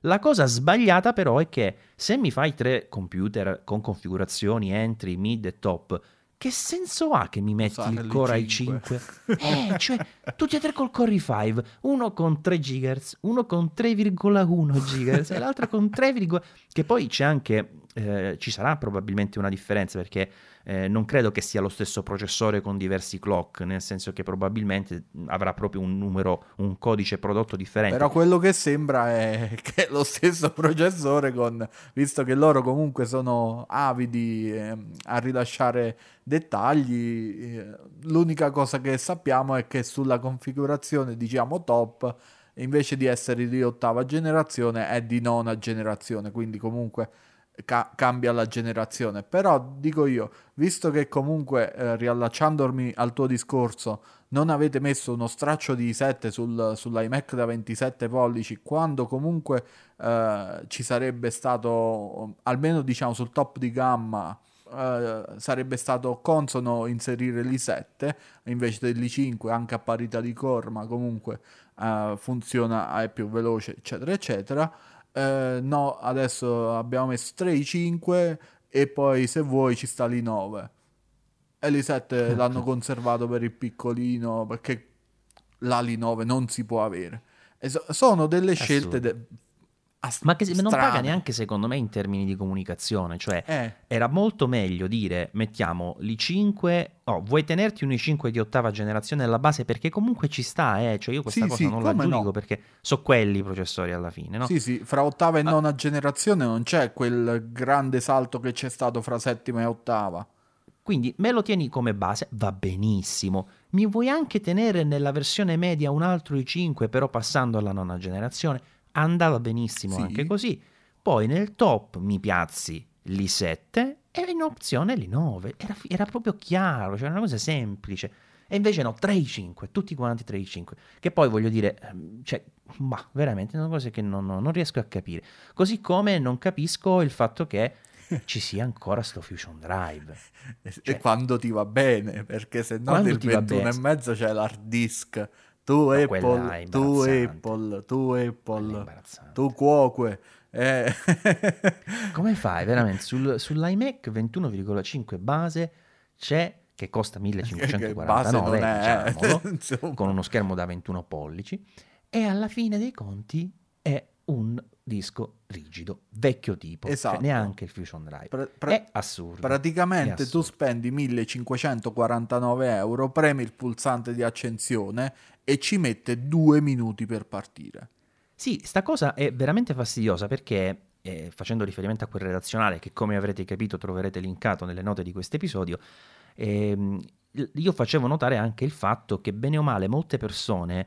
La 0.00 0.18
cosa 0.18 0.46
sbagliata 0.46 1.12
però 1.12 1.38
è 1.38 1.48
che 1.48 1.76
se 1.94 2.16
mi 2.16 2.30
fai 2.30 2.54
tre 2.54 2.88
computer 2.88 3.62
con 3.64 3.80
configurazioni 3.80 4.72
entry, 4.72 5.16
mid 5.16 5.46
e 5.46 5.58
top, 5.58 6.00
che 6.38 6.50
senso 6.50 7.10
ha 7.12 7.28
che 7.28 7.40
mi 7.40 7.54
metti 7.54 7.80
il 7.80 8.06
Core 8.06 8.38
i5? 8.38 9.00
eh, 9.72 9.78
cioè, 9.78 9.96
tutti 10.36 10.56
e 10.56 10.60
tre 10.60 10.72
col 10.72 10.90
Core 10.90 11.14
i5, 11.14 11.64
uno 11.82 12.12
con 12.12 12.42
3 12.42 12.58
GHz, 12.58 13.18
uno 13.20 13.46
con 13.46 13.70
3,1 13.74 14.72
GHz 14.72 15.30
e 15.30 15.38
l'altro 15.38 15.66
con 15.66 15.88
3, 15.88 16.14
che 16.70 16.84
poi 16.84 17.06
c'è 17.06 17.24
anche, 17.24 17.70
eh, 17.96 18.36
ci 18.38 18.50
sarà 18.50 18.76
probabilmente 18.76 19.38
una 19.38 19.48
differenza 19.48 19.98
perché 19.98 20.30
eh, 20.64 20.86
non 20.86 21.06
credo 21.06 21.32
che 21.32 21.40
sia 21.40 21.62
lo 21.62 21.70
stesso 21.70 22.02
processore 22.02 22.60
con 22.60 22.76
diversi 22.76 23.18
clock, 23.18 23.60
nel 23.60 23.80
senso 23.80 24.12
che 24.12 24.22
probabilmente 24.22 25.04
avrà 25.28 25.54
proprio 25.54 25.80
un 25.80 25.96
numero, 25.96 26.44
un 26.56 26.78
codice 26.78 27.16
prodotto 27.16 27.56
differente. 27.56 27.96
Però 27.96 28.10
quello 28.10 28.36
che 28.36 28.52
sembra 28.52 29.10
è 29.10 29.54
che 29.62 29.86
è 29.86 29.88
lo 29.90 30.04
stesso 30.04 30.50
processore 30.50 31.32
con, 31.32 31.66
visto 31.94 32.22
che 32.22 32.34
loro 32.34 32.62
comunque 32.62 33.06
sono 33.06 33.64
avidi 33.66 34.52
eh, 34.52 34.76
a 35.04 35.18
rilasciare 35.18 35.96
dettagli, 36.22 37.56
eh, 37.56 37.76
l'unica 38.02 38.50
cosa 38.50 38.80
che 38.80 38.98
sappiamo 38.98 39.54
è 39.54 39.66
che 39.66 39.82
sulla 39.82 40.18
configurazione 40.18 41.16
diciamo 41.16 41.64
top 41.64 42.14
invece 42.56 42.96
di 42.96 43.06
essere 43.06 43.48
di 43.48 43.62
ottava 43.62 44.04
generazione 44.04 44.88
è 44.88 45.02
di 45.02 45.20
nona 45.20 45.58
generazione, 45.58 46.30
quindi 46.30 46.58
comunque 46.58 47.08
ca- 47.64 47.90
cambia 47.94 48.32
la 48.32 48.46
generazione. 48.46 49.22
Però 49.22 49.74
dico 49.78 50.06
io, 50.06 50.30
visto 50.54 50.90
che 50.90 51.08
comunque 51.08 51.72
eh, 51.72 51.96
riallacciandomi 51.96 52.92
al 52.96 53.12
tuo 53.12 53.26
discorso, 53.26 54.02
non 54.28 54.50
avete 54.50 54.80
messo 54.80 55.12
uno 55.12 55.28
straccio 55.28 55.74
di 55.74 55.92
7 55.92 56.30
sul, 56.30 56.72
sull'iMac 56.74 57.34
da 57.34 57.44
27 57.44 58.08
pollici, 58.08 58.58
quando 58.62 59.06
comunque 59.06 59.64
eh, 59.96 60.64
ci 60.66 60.82
sarebbe 60.82 61.30
stato, 61.30 62.36
almeno 62.42 62.82
diciamo 62.82 63.14
sul 63.14 63.30
top 63.30 63.58
di 63.58 63.70
gamma, 63.70 64.36
eh, 64.72 65.24
sarebbe 65.36 65.76
stato 65.76 66.18
consono 66.20 66.86
inserire 66.86 67.42
l'i7 67.42 68.14
invece 68.44 68.92
dell'i5 68.92 69.48
anche 69.50 69.74
a 69.74 69.78
parità 69.78 70.20
di 70.20 70.32
core, 70.32 70.70
ma 70.70 70.86
comunque 70.86 71.40
eh, 71.80 72.14
funziona, 72.18 73.00
è 73.02 73.08
più 73.08 73.28
veloce, 73.28 73.76
eccetera, 73.76 74.12
eccetera. 74.12 74.72
Eh, 75.16 75.60
no, 75.62 75.96
adesso 75.96 76.76
abbiamo 76.76 77.06
messo 77.06 77.32
3 77.34 77.54
i5 77.54 78.38
e 78.68 78.86
poi 78.86 79.26
se 79.26 79.40
vuoi 79.40 79.74
ci 79.74 79.86
sta 79.86 80.06
l'i9. 80.06 80.68
E 81.58 81.70
l'i7 81.70 82.36
l'hanno 82.36 82.62
conservato 82.62 83.26
per 83.26 83.42
il 83.42 83.50
piccolino 83.50 84.44
perché 84.44 84.88
l'Ali9 85.62 86.24
non 86.26 86.48
si 86.48 86.64
può 86.66 86.84
avere. 86.84 87.22
So, 87.60 87.82
sono 87.88 88.26
delle 88.26 88.52
scelte 88.54 89.00
de- 89.00 89.16
ma 90.22 90.36
che 90.36 90.52
non 90.54 90.70
paga 90.70 91.00
neanche 91.00 91.32
secondo 91.32 91.66
me 91.66 91.76
in 91.76 91.88
termini 91.88 92.24
di 92.24 92.36
comunicazione, 92.36 93.18
cioè 93.18 93.42
eh. 93.46 93.74
era 93.86 94.06
molto 94.08 94.46
meglio 94.46 94.86
dire 94.86 95.30
mettiamo 95.32 95.96
l'i5, 96.00 96.86
oh, 97.04 97.22
vuoi 97.22 97.44
tenerti 97.44 97.84
un 97.84 97.90
i5 97.90 98.28
di 98.28 98.38
ottava 98.38 98.70
generazione 98.70 99.24
alla 99.24 99.38
base 99.38 99.64
perché 99.64 99.88
comunque 99.88 100.28
ci 100.28 100.42
sta, 100.42 100.80
eh? 100.80 100.98
cioè 100.98 101.14
io 101.14 101.22
questa 101.22 101.42
sì, 101.42 101.48
cosa 101.48 101.62
sì, 101.64 101.68
non 101.68 101.82
la 101.82 101.94
giudico 101.94 102.22
no. 102.22 102.30
perché 102.30 102.60
so 102.80 103.02
quelli 103.02 103.38
i 103.38 103.42
processori 103.42 103.92
alla 103.92 104.10
fine, 104.10 104.38
no? 104.38 104.46
Sì, 104.46 104.60
sì, 104.60 104.80
fra 104.84 105.02
ottava 105.02 105.38
e 105.38 105.40
ah. 105.40 105.50
nona 105.50 105.74
generazione 105.74 106.44
non 106.44 106.62
c'è 106.62 106.92
quel 106.92 107.48
grande 107.50 108.00
salto 108.00 108.38
che 108.38 108.52
c'è 108.52 108.68
stato 108.68 109.02
fra 109.02 109.18
settima 109.18 109.62
e 109.62 109.64
ottava. 109.64 110.26
Quindi 110.86 111.12
me 111.18 111.32
lo 111.32 111.42
tieni 111.42 111.68
come 111.68 111.94
base, 111.94 112.28
va 112.30 112.52
benissimo. 112.52 113.48
Mi 113.70 113.86
vuoi 113.86 114.08
anche 114.08 114.38
tenere 114.38 114.84
nella 114.84 115.10
versione 115.10 115.56
media 115.56 115.90
un 115.90 116.02
altro 116.02 116.36
i5 116.36 116.88
però 116.88 117.08
passando 117.08 117.58
alla 117.58 117.72
nona 117.72 117.98
generazione? 117.98 118.60
Andava 119.02 119.40
benissimo 119.40 119.96
sì. 119.96 120.00
anche 120.02 120.26
così. 120.26 120.60
Poi 121.00 121.26
nel 121.26 121.54
top 121.54 121.98
mi 121.98 122.18
piazzi 122.18 122.84
l'i7 123.06 123.94
e 124.10 124.30
in 124.30 124.42
opzione 124.42 124.94
l'i9. 124.94 125.54
Era, 125.56 125.76
era 125.88 126.04
proprio 126.04 126.34
chiaro, 126.34 126.96
cioè 126.96 127.10
una 127.10 127.20
cosa 127.20 127.38
semplice. 127.38 128.12
E 128.48 128.56
invece 128.56 128.82
no, 128.82 128.94
3 128.94 129.14
i5, 129.14 129.68
tutti 129.72 129.94
quanti 129.94 130.24
3 130.24 130.38
i5. 130.38 130.64
Che 131.00 131.10
poi 131.10 131.28
voglio 131.28 131.48
dire, 131.48 131.78
ehm, 131.80 132.22
cioè, 132.22 132.42
ma 132.78 133.04
veramente 133.12 133.56
una 133.56 133.68
cosa 133.68 133.90
che 133.90 134.02
non, 134.02 134.26
non 134.26 134.52
riesco 134.52 134.78
a 134.78 134.84
capire. 134.84 135.22
Così 135.52 135.80
come 135.80 136.18
non 136.18 136.38
capisco 136.38 137.00
il 137.02 137.10
fatto 137.10 137.46
che 137.46 137.74
ci 138.24 138.40
sia 138.40 138.64
ancora 138.64 139.02
sto 139.02 139.20
Fusion 139.20 139.58
Drive. 139.58 140.16
Cioè, 140.62 140.80
e 140.82 140.98
quando 140.98 141.38
ti 141.38 141.50
va 141.50 141.64
bene, 141.64 142.24
perché 142.24 142.62
se 142.62 142.78
no 142.78 143.00
nel 143.00 143.18
21 143.18 143.68
e 143.68 143.78
mezzo 143.78 144.12
c'è 144.12 144.32
l'hard 144.32 144.60
disk 144.62 145.28
tu 145.66 145.88
Apple, 145.88 146.68
tu 146.70 147.00
Apple, 147.00 147.84
tu 147.84 148.12
Apple, 148.12 149.02
tu 149.34 149.52
Cuoque. 149.52 150.20
Eh. 150.50 150.94
Come 152.12 152.34
fai 152.38 152.64
veramente? 152.64 153.02
Sul, 153.02 153.40
sull'iMac 153.40 154.08
21,5 154.08 155.18
base 155.18 155.72
c'è 156.16 156.56
che 156.72 156.88
costa 156.88 157.18
1549 157.18 158.58
è, 158.60 159.12
diciamolo, 159.12 159.90
con 159.94 160.08
uno 160.08 160.22
schermo 160.22 160.54
da 160.54 160.66
21 160.66 161.02
pollici 161.02 161.66
e 162.08 162.22
alla 162.22 162.46
fine 162.46 162.78
dei 162.78 162.92
conti 162.92 163.52
è 163.82 164.06
un 164.26 164.62
disco 164.88 165.38
rigido, 165.46 166.02
vecchio 166.10 166.56
tipo, 166.56 166.86
cioè 166.86 166.96
esatto. 166.96 167.16
cioè 167.16 167.24
neanche 167.24 167.64
il 167.64 167.70
Fusion 167.70 168.04
Drive. 168.04 168.28
Pra- 168.28 168.48
pra- 168.58 168.70
è 168.70 168.84
assurdo. 168.92 169.40
Praticamente 169.40 170.10
è 170.10 170.12
assurdo. 170.12 170.30
tu 170.30 170.42
spendi 170.42 170.90
1549 170.92 172.74
euro, 172.76 173.10
premi 173.10 173.42
il 173.42 173.52
pulsante 173.52 174.14
di 174.14 174.22
accensione 174.22 175.12
e 175.48 175.58
ci 175.58 175.78
mette 175.78 176.26
due 176.26 176.60
minuti 176.60 177.06
per 177.06 177.24
partire. 177.24 177.90
Sì, 178.34 178.60
sta 178.64 178.82
cosa 178.82 179.14
è 179.14 179.32
veramente 179.32 179.74
fastidiosa 179.74 180.26
perché, 180.26 180.88
eh, 181.00 181.30
facendo 181.32 181.62
riferimento 181.62 182.02
a 182.02 182.08
quel 182.08 182.24
redazionale 182.24 182.80
che 182.80 182.92
come 182.92 183.14
avrete 183.14 183.44
capito 183.44 183.78
troverete 183.78 184.18
linkato 184.18 184.64
nelle 184.64 184.82
note 184.82 185.04
di 185.04 185.12
questo 185.12 185.36
episodio, 185.36 185.78
ehm, 186.34 187.00
io 187.54 187.72
facevo 187.72 188.08
notare 188.08 188.36
anche 188.36 188.64
il 188.64 188.72
fatto 188.72 189.20
che 189.20 189.32
bene 189.32 189.56
o 189.56 189.62
male 189.62 189.86
molte 189.86 190.16
persone 190.16 190.86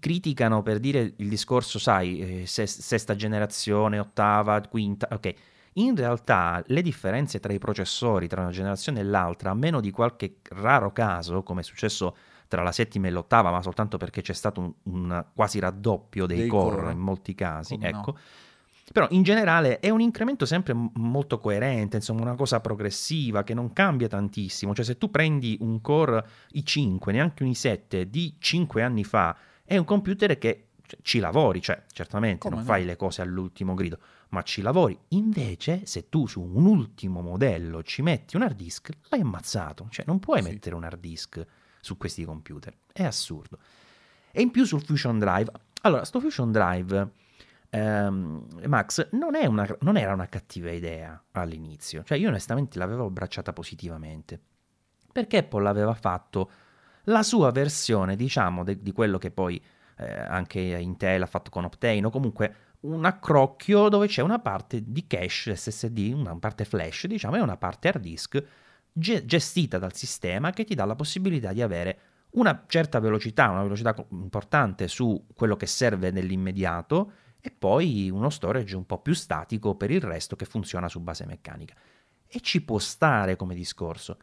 criticano 0.00 0.62
per 0.62 0.80
dire 0.80 1.12
il 1.18 1.28
discorso, 1.28 1.78
sai, 1.78 2.42
eh, 2.42 2.46
sesta 2.46 3.14
generazione, 3.14 3.98
ottava, 3.98 4.62
quinta, 4.62 5.08
ok. 5.12 5.34
In 5.74 5.94
realtà 5.94 6.62
le 6.68 6.80
differenze 6.80 7.38
tra 7.38 7.52
i 7.52 7.58
processori 7.58 8.28
tra 8.28 8.40
una 8.40 8.50
generazione 8.50 9.00
e 9.00 9.04
l'altra, 9.04 9.50
a 9.50 9.54
meno 9.54 9.80
di 9.80 9.90
qualche 9.90 10.38
raro 10.52 10.90
caso, 10.90 11.42
come 11.42 11.60
è 11.60 11.64
successo 11.64 12.16
tra 12.48 12.62
la 12.62 12.72
settima 12.72 13.06
e 13.06 13.10
l'ottava, 13.10 13.50
ma 13.50 13.62
soltanto 13.62 13.98
perché 13.98 14.22
c'è 14.22 14.32
stato 14.32 14.60
un, 14.60 14.72
un 14.84 15.24
quasi 15.34 15.58
raddoppio 15.60 16.26
dei, 16.26 16.38
dei 16.38 16.48
core, 16.48 16.76
core, 16.76 16.92
in 16.92 16.98
molti 16.98 17.34
casi, 17.34 17.74
come 17.74 17.88
ecco. 17.88 18.12
No. 18.12 18.18
Però 18.90 19.06
in 19.10 19.22
generale 19.22 19.80
è 19.80 19.90
un 19.90 20.00
incremento 20.00 20.46
sempre 20.46 20.74
molto 20.94 21.38
coerente, 21.38 21.96
insomma 21.96 22.22
una 22.22 22.34
cosa 22.36 22.60
progressiva 22.60 23.44
che 23.44 23.52
non 23.52 23.74
cambia 23.74 24.08
tantissimo. 24.08 24.74
Cioè 24.74 24.84
se 24.84 24.96
tu 24.96 25.10
prendi 25.10 25.58
un 25.60 25.82
core 25.82 26.24
i5, 26.54 27.10
neanche 27.10 27.42
un 27.42 27.50
i7 27.50 28.02
di 28.02 28.36
5 28.38 28.82
anni 28.82 29.04
fa 29.04 29.36
è 29.62 29.76
un 29.76 29.84
computer 29.84 30.38
che 30.38 30.68
ci 31.02 31.18
lavori, 31.18 31.60
cioè 31.60 31.82
certamente 31.92 32.38
Come 32.38 32.54
non 32.54 32.64
no? 32.64 32.70
fai 32.70 32.86
le 32.86 32.96
cose 32.96 33.20
all'ultimo 33.20 33.74
grido, 33.74 33.98
ma 34.30 34.42
ci 34.42 34.62
lavori. 34.62 34.98
Invece, 35.08 35.82
se 35.84 36.08
tu 36.08 36.26
su 36.26 36.40
un 36.40 36.64
ultimo 36.64 37.20
modello 37.20 37.82
ci 37.82 38.00
metti 38.00 38.36
un 38.36 38.42
hard 38.42 38.56
disk, 38.56 38.88
l'hai 39.10 39.20
ammazzato. 39.20 39.88
Cioè, 39.90 40.06
non 40.06 40.18
puoi 40.18 40.42
sì. 40.42 40.48
mettere 40.48 40.74
un 40.74 40.84
hard 40.84 41.00
disk 41.00 41.46
su 41.80 41.96
questi 41.96 42.24
computer. 42.24 42.74
È 42.92 43.04
assurdo. 43.04 43.58
E 44.30 44.42
in 44.42 44.50
più 44.50 44.64
sul 44.64 44.82
Fusion 44.82 45.18
Drive. 45.18 45.50
Allora, 45.82 46.04
sto 46.04 46.20
Fusion 46.20 46.52
Drive, 46.52 47.10
ehm, 47.70 48.46
Max, 48.66 49.08
non, 49.12 49.34
una, 49.34 49.76
non 49.80 49.96
era 49.96 50.12
una 50.12 50.26
cattiva 50.26 50.70
idea 50.70 51.22
all'inizio. 51.32 52.02
Cioè, 52.04 52.18
io 52.18 52.28
onestamente 52.28 52.78
l'avevo 52.78 53.06
abbracciata 53.06 53.52
positivamente. 53.52 54.40
Perché 55.10 55.38
Apple 55.38 55.68
aveva 55.68 55.94
fatto 55.94 56.50
la 57.04 57.22
sua 57.22 57.50
versione, 57.50 58.16
diciamo, 58.16 58.64
de- 58.64 58.82
di 58.82 58.92
quello 58.92 59.18
che 59.18 59.30
poi 59.30 59.62
eh, 59.96 60.20
anche 60.20 60.60
Intel 60.60 61.22
ha 61.22 61.26
fatto 61.26 61.50
con 61.50 61.64
Optane, 61.64 62.04
o 62.04 62.10
comunque 62.10 62.54
un 62.80 63.04
accrocchio 63.04 63.88
dove 63.88 64.06
c'è 64.06 64.22
una 64.22 64.38
parte 64.38 64.82
di 64.86 65.06
cache 65.06 65.56
SSD, 65.56 66.12
una 66.14 66.36
parte 66.36 66.64
flash, 66.64 67.06
diciamo, 67.06 67.36
e 67.36 67.40
una 67.40 67.56
parte 67.56 67.88
hard 67.88 68.00
disk 68.00 68.44
ge- 68.98 69.24
gestita 69.24 69.78
dal 69.78 69.94
sistema 69.94 70.50
che 70.50 70.64
ti 70.64 70.74
dà 70.74 70.84
la 70.84 70.94
possibilità 70.94 71.52
di 71.52 71.62
avere 71.62 71.98
una 72.30 72.64
certa 72.66 73.00
velocità, 73.00 73.48
una 73.48 73.62
velocità 73.62 73.94
importante 74.10 74.88
su 74.88 75.26
quello 75.34 75.56
che 75.56 75.66
serve 75.66 76.10
nell'immediato 76.10 77.12
e 77.40 77.50
poi 77.50 78.10
uno 78.10 78.30
storage 78.30 78.76
un 78.76 78.84
po' 78.84 79.00
più 79.00 79.14
statico 79.14 79.76
per 79.76 79.90
il 79.90 80.00
resto 80.00 80.36
che 80.36 80.44
funziona 80.44 80.88
su 80.88 81.00
base 81.00 81.24
meccanica. 81.24 81.74
E 82.26 82.40
ci 82.40 82.62
può 82.62 82.78
stare 82.78 83.36
come 83.36 83.54
discorso. 83.54 84.18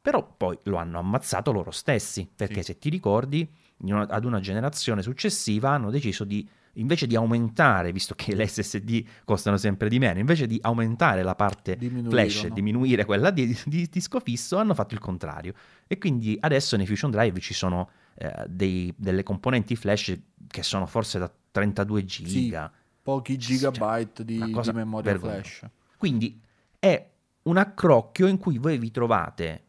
Però 0.00 0.34
poi 0.36 0.58
lo 0.64 0.76
hanno 0.76 0.98
ammazzato 0.98 1.52
loro 1.52 1.70
stessi, 1.70 2.28
perché 2.34 2.56
sì. 2.56 2.72
se 2.72 2.78
ti 2.78 2.88
ricordi, 2.88 3.48
ad 3.86 4.24
una 4.24 4.40
generazione 4.40 5.02
successiva 5.02 5.70
hanno 5.70 5.90
deciso 5.90 6.24
di, 6.24 6.46
invece 6.74 7.06
di 7.06 7.16
aumentare, 7.16 7.92
visto 7.92 8.14
che 8.14 8.34
le 8.34 8.46
SSD 8.46 9.04
costano 9.24 9.56
sempre 9.56 9.88
di 9.88 9.98
meno, 9.98 10.18
invece 10.18 10.46
di 10.46 10.58
aumentare 10.62 11.22
la 11.22 11.34
parte 11.34 11.76
flash 11.76 12.44
e 12.44 12.50
diminuire 12.50 13.04
quella 13.04 13.30
di, 13.30 13.56
di, 13.66 13.88
disco 13.90 14.20
fisso, 14.20 14.56
hanno 14.56 14.74
fatto 14.74 14.94
il 14.94 15.00
contrario. 15.00 15.54
E 15.86 15.98
quindi 15.98 16.36
adesso 16.40 16.76
nei 16.76 16.86
Fusion 16.86 17.10
Drive 17.10 17.40
ci 17.40 17.54
sono 17.54 17.90
eh, 18.14 18.44
dei, 18.48 18.92
delle 18.96 19.22
componenti 19.22 19.76
flash 19.76 20.18
che 20.46 20.62
sono 20.62 20.86
forse 20.86 21.18
da 21.18 21.32
32 21.50 22.04
giga. 22.04 22.72
Sì, 22.72 22.82
pochi 23.02 23.36
gigabyte 23.36 24.24
cioè, 24.24 24.24
di, 24.24 24.38
di 24.38 24.72
memoria 24.72 25.12
vergogna. 25.12 25.34
flash. 25.34 25.66
Quindi 25.96 26.40
è 26.78 27.10
un 27.42 27.56
accrocchio 27.56 28.26
in 28.26 28.38
cui 28.38 28.58
voi 28.58 28.78
vi 28.78 28.90
trovate 28.90 29.64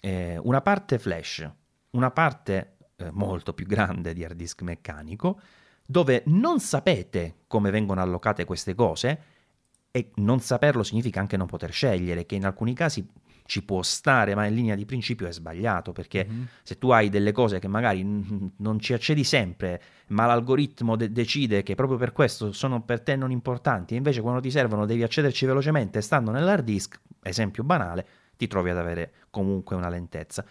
eh, 0.00 0.38
una 0.42 0.60
parte 0.60 0.98
flash, 0.98 1.48
una 1.90 2.10
parte 2.10 2.76
eh, 2.96 3.10
molto 3.10 3.54
più 3.54 3.66
grande 3.66 4.12
di 4.12 4.24
hard 4.24 4.36
disk 4.36 4.62
meccanico, 4.62 5.40
dove 5.86 6.22
non 6.26 6.60
sapete 6.60 7.40
come 7.46 7.70
vengono 7.70 8.00
allocate 8.00 8.44
queste 8.44 8.74
cose 8.74 9.22
e 9.90 10.10
non 10.16 10.40
saperlo 10.40 10.82
significa 10.82 11.20
anche 11.20 11.36
non 11.36 11.46
poter 11.46 11.70
scegliere, 11.70 12.26
che 12.26 12.34
in 12.34 12.44
alcuni 12.44 12.74
casi 12.74 13.06
ci 13.46 13.62
può 13.62 13.82
stare, 13.82 14.34
ma 14.34 14.46
in 14.46 14.54
linea 14.54 14.74
di 14.74 14.86
principio 14.86 15.26
è 15.26 15.32
sbagliato, 15.32 15.92
perché 15.92 16.26
mm-hmm. 16.28 16.42
se 16.62 16.78
tu 16.78 16.90
hai 16.90 17.10
delle 17.10 17.30
cose 17.30 17.58
che 17.58 17.68
magari 17.68 18.02
n- 18.02 18.52
non 18.56 18.80
ci 18.80 18.94
accedi 18.94 19.22
sempre, 19.22 19.80
ma 20.08 20.26
l'algoritmo 20.26 20.96
de- 20.96 21.12
decide 21.12 21.62
che 21.62 21.74
proprio 21.74 21.98
per 21.98 22.12
questo 22.12 22.52
sono 22.52 22.82
per 22.82 23.02
te 23.02 23.16
non 23.16 23.30
importanti, 23.30 23.94
e 23.94 23.98
invece 23.98 24.22
quando 24.22 24.40
ti 24.40 24.50
servono 24.50 24.86
devi 24.86 25.02
accederci 25.02 25.44
velocemente 25.46 26.00
stando 26.00 26.30
nell'hard 26.30 26.64
disk, 26.64 26.98
esempio 27.22 27.62
banale, 27.62 28.06
ti 28.36 28.46
trovi 28.46 28.70
ad 28.70 28.78
avere 28.78 29.12
comunque 29.30 29.76
una 29.76 29.88
lentezza. 29.88 30.44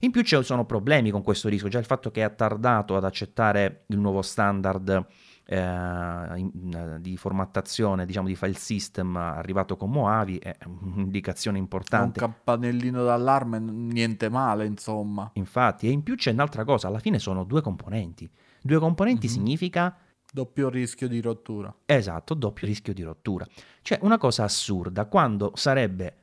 In 0.00 0.10
più 0.10 0.22
ci 0.22 0.40
sono 0.42 0.64
problemi 0.64 1.10
con 1.10 1.22
questo 1.22 1.48
disco, 1.48 1.68
già 1.68 1.78
il 1.78 1.84
fatto 1.84 2.10
che 2.10 2.22
ha 2.22 2.30
tardato 2.30 2.96
ad 2.96 3.04
accettare 3.04 3.84
il 3.88 3.98
nuovo 3.98 4.22
standard 4.22 5.06
eh, 5.44 5.56
in, 5.56 6.98
di 7.00 7.16
formattazione, 7.16 8.06
diciamo 8.06 8.28
di 8.28 8.36
file 8.36 8.54
system 8.54 9.16
arrivato 9.16 9.76
con 9.76 9.90
Moavi 9.90 10.38
è 10.38 10.56
un'indicazione 10.66 11.58
importante. 11.58 12.20
È 12.20 12.22
un 12.22 12.30
campanellino 12.30 13.02
d'allarme, 13.02 13.58
niente 13.58 14.28
male, 14.28 14.66
insomma. 14.66 15.30
Infatti, 15.34 15.88
e 15.88 15.90
in 15.90 16.02
più 16.02 16.14
c'è 16.14 16.30
un'altra 16.30 16.64
cosa, 16.64 16.86
alla 16.88 17.00
fine 17.00 17.18
sono 17.18 17.44
due 17.44 17.60
componenti. 17.60 18.30
Due 18.62 18.78
componenti 18.78 19.26
mm-hmm. 19.26 19.36
significa 19.36 19.96
Doppio 20.30 20.68
rischio 20.68 21.08
di 21.08 21.22
rottura. 21.22 21.74
Esatto, 21.86 22.34
doppio 22.34 22.66
rischio 22.66 22.92
di 22.92 23.02
rottura. 23.02 23.46
Cioè 23.80 23.98
una 24.02 24.18
cosa 24.18 24.44
assurda, 24.44 25.06
quando 25.06 25.52
sarebbe 25.54 26.16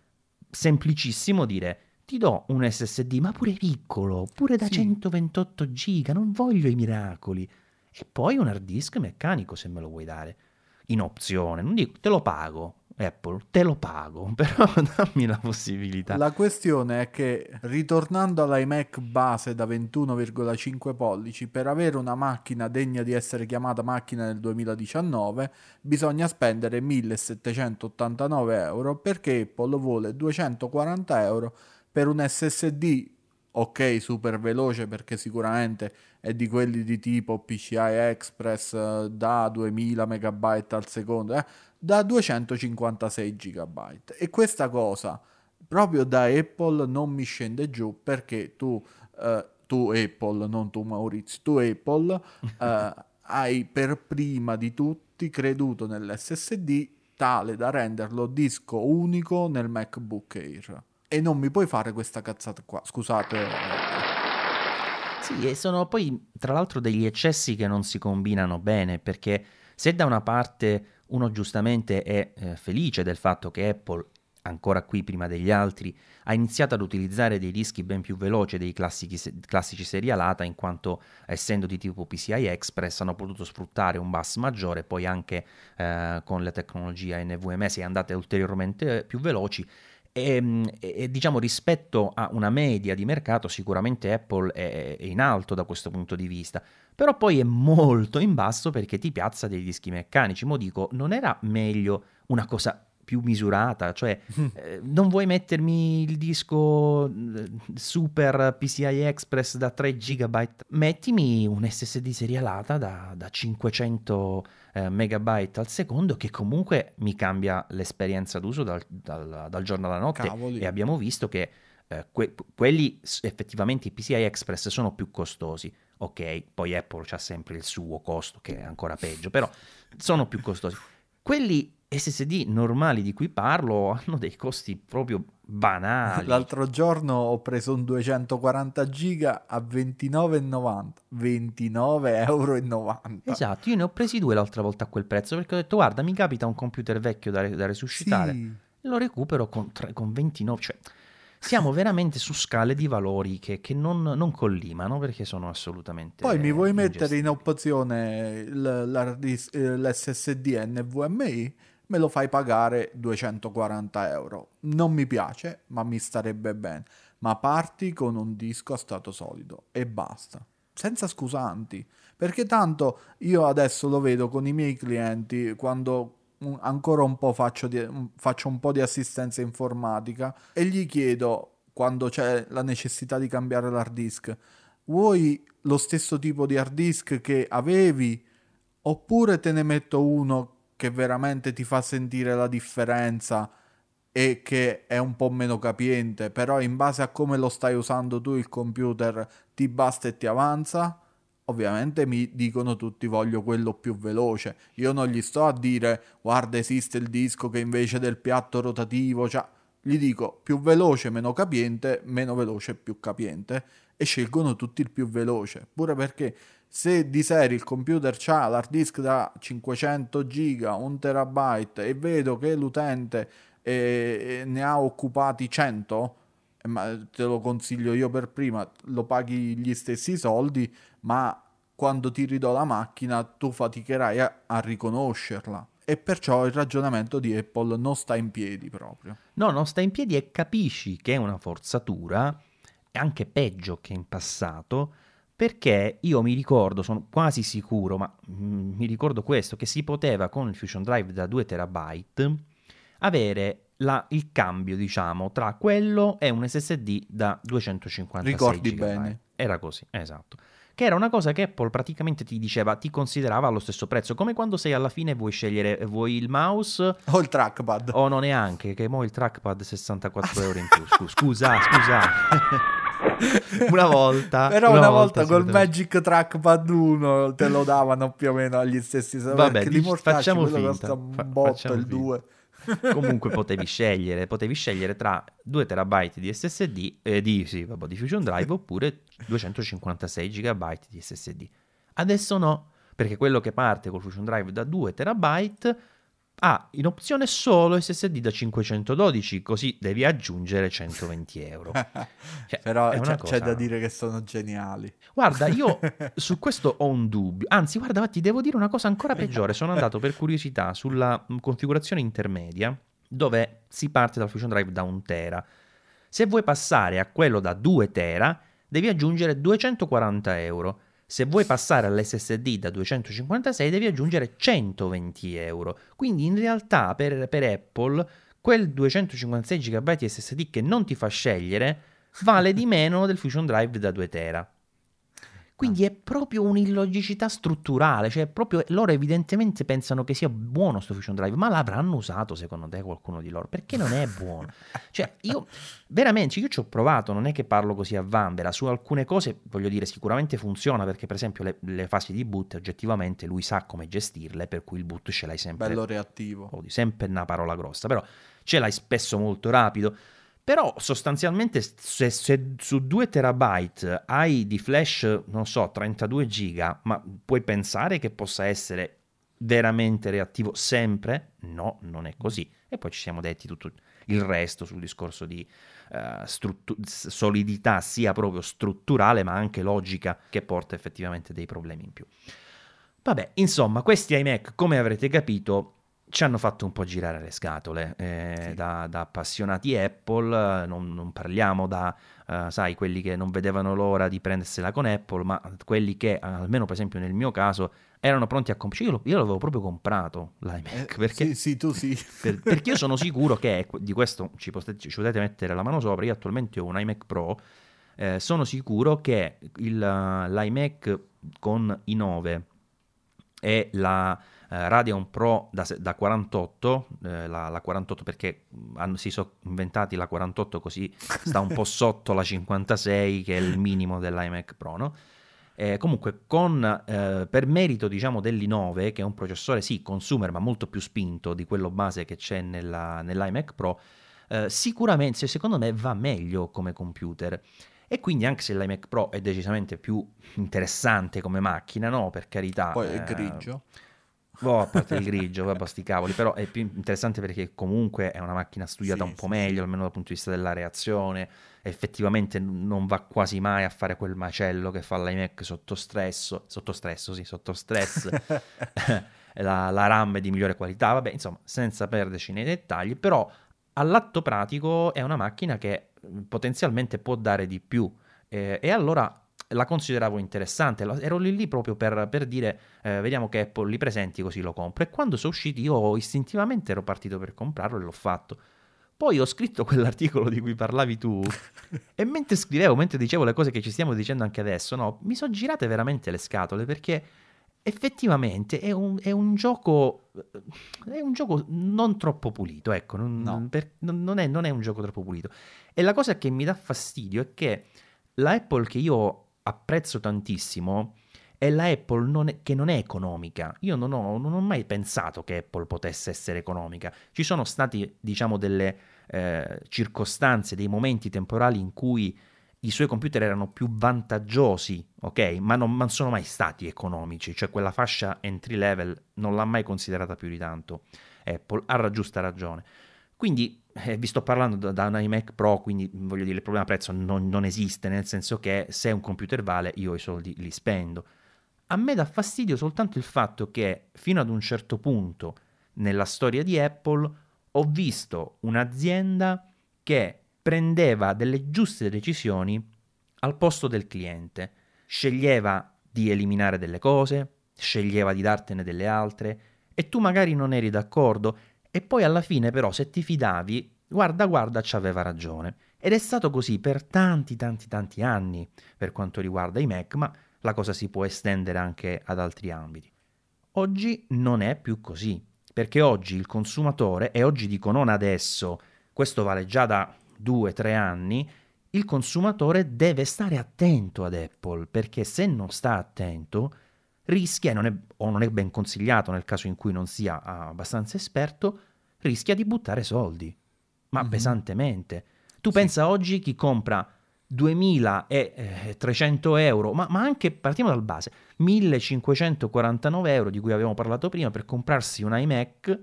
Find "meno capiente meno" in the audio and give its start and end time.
211.09-212.33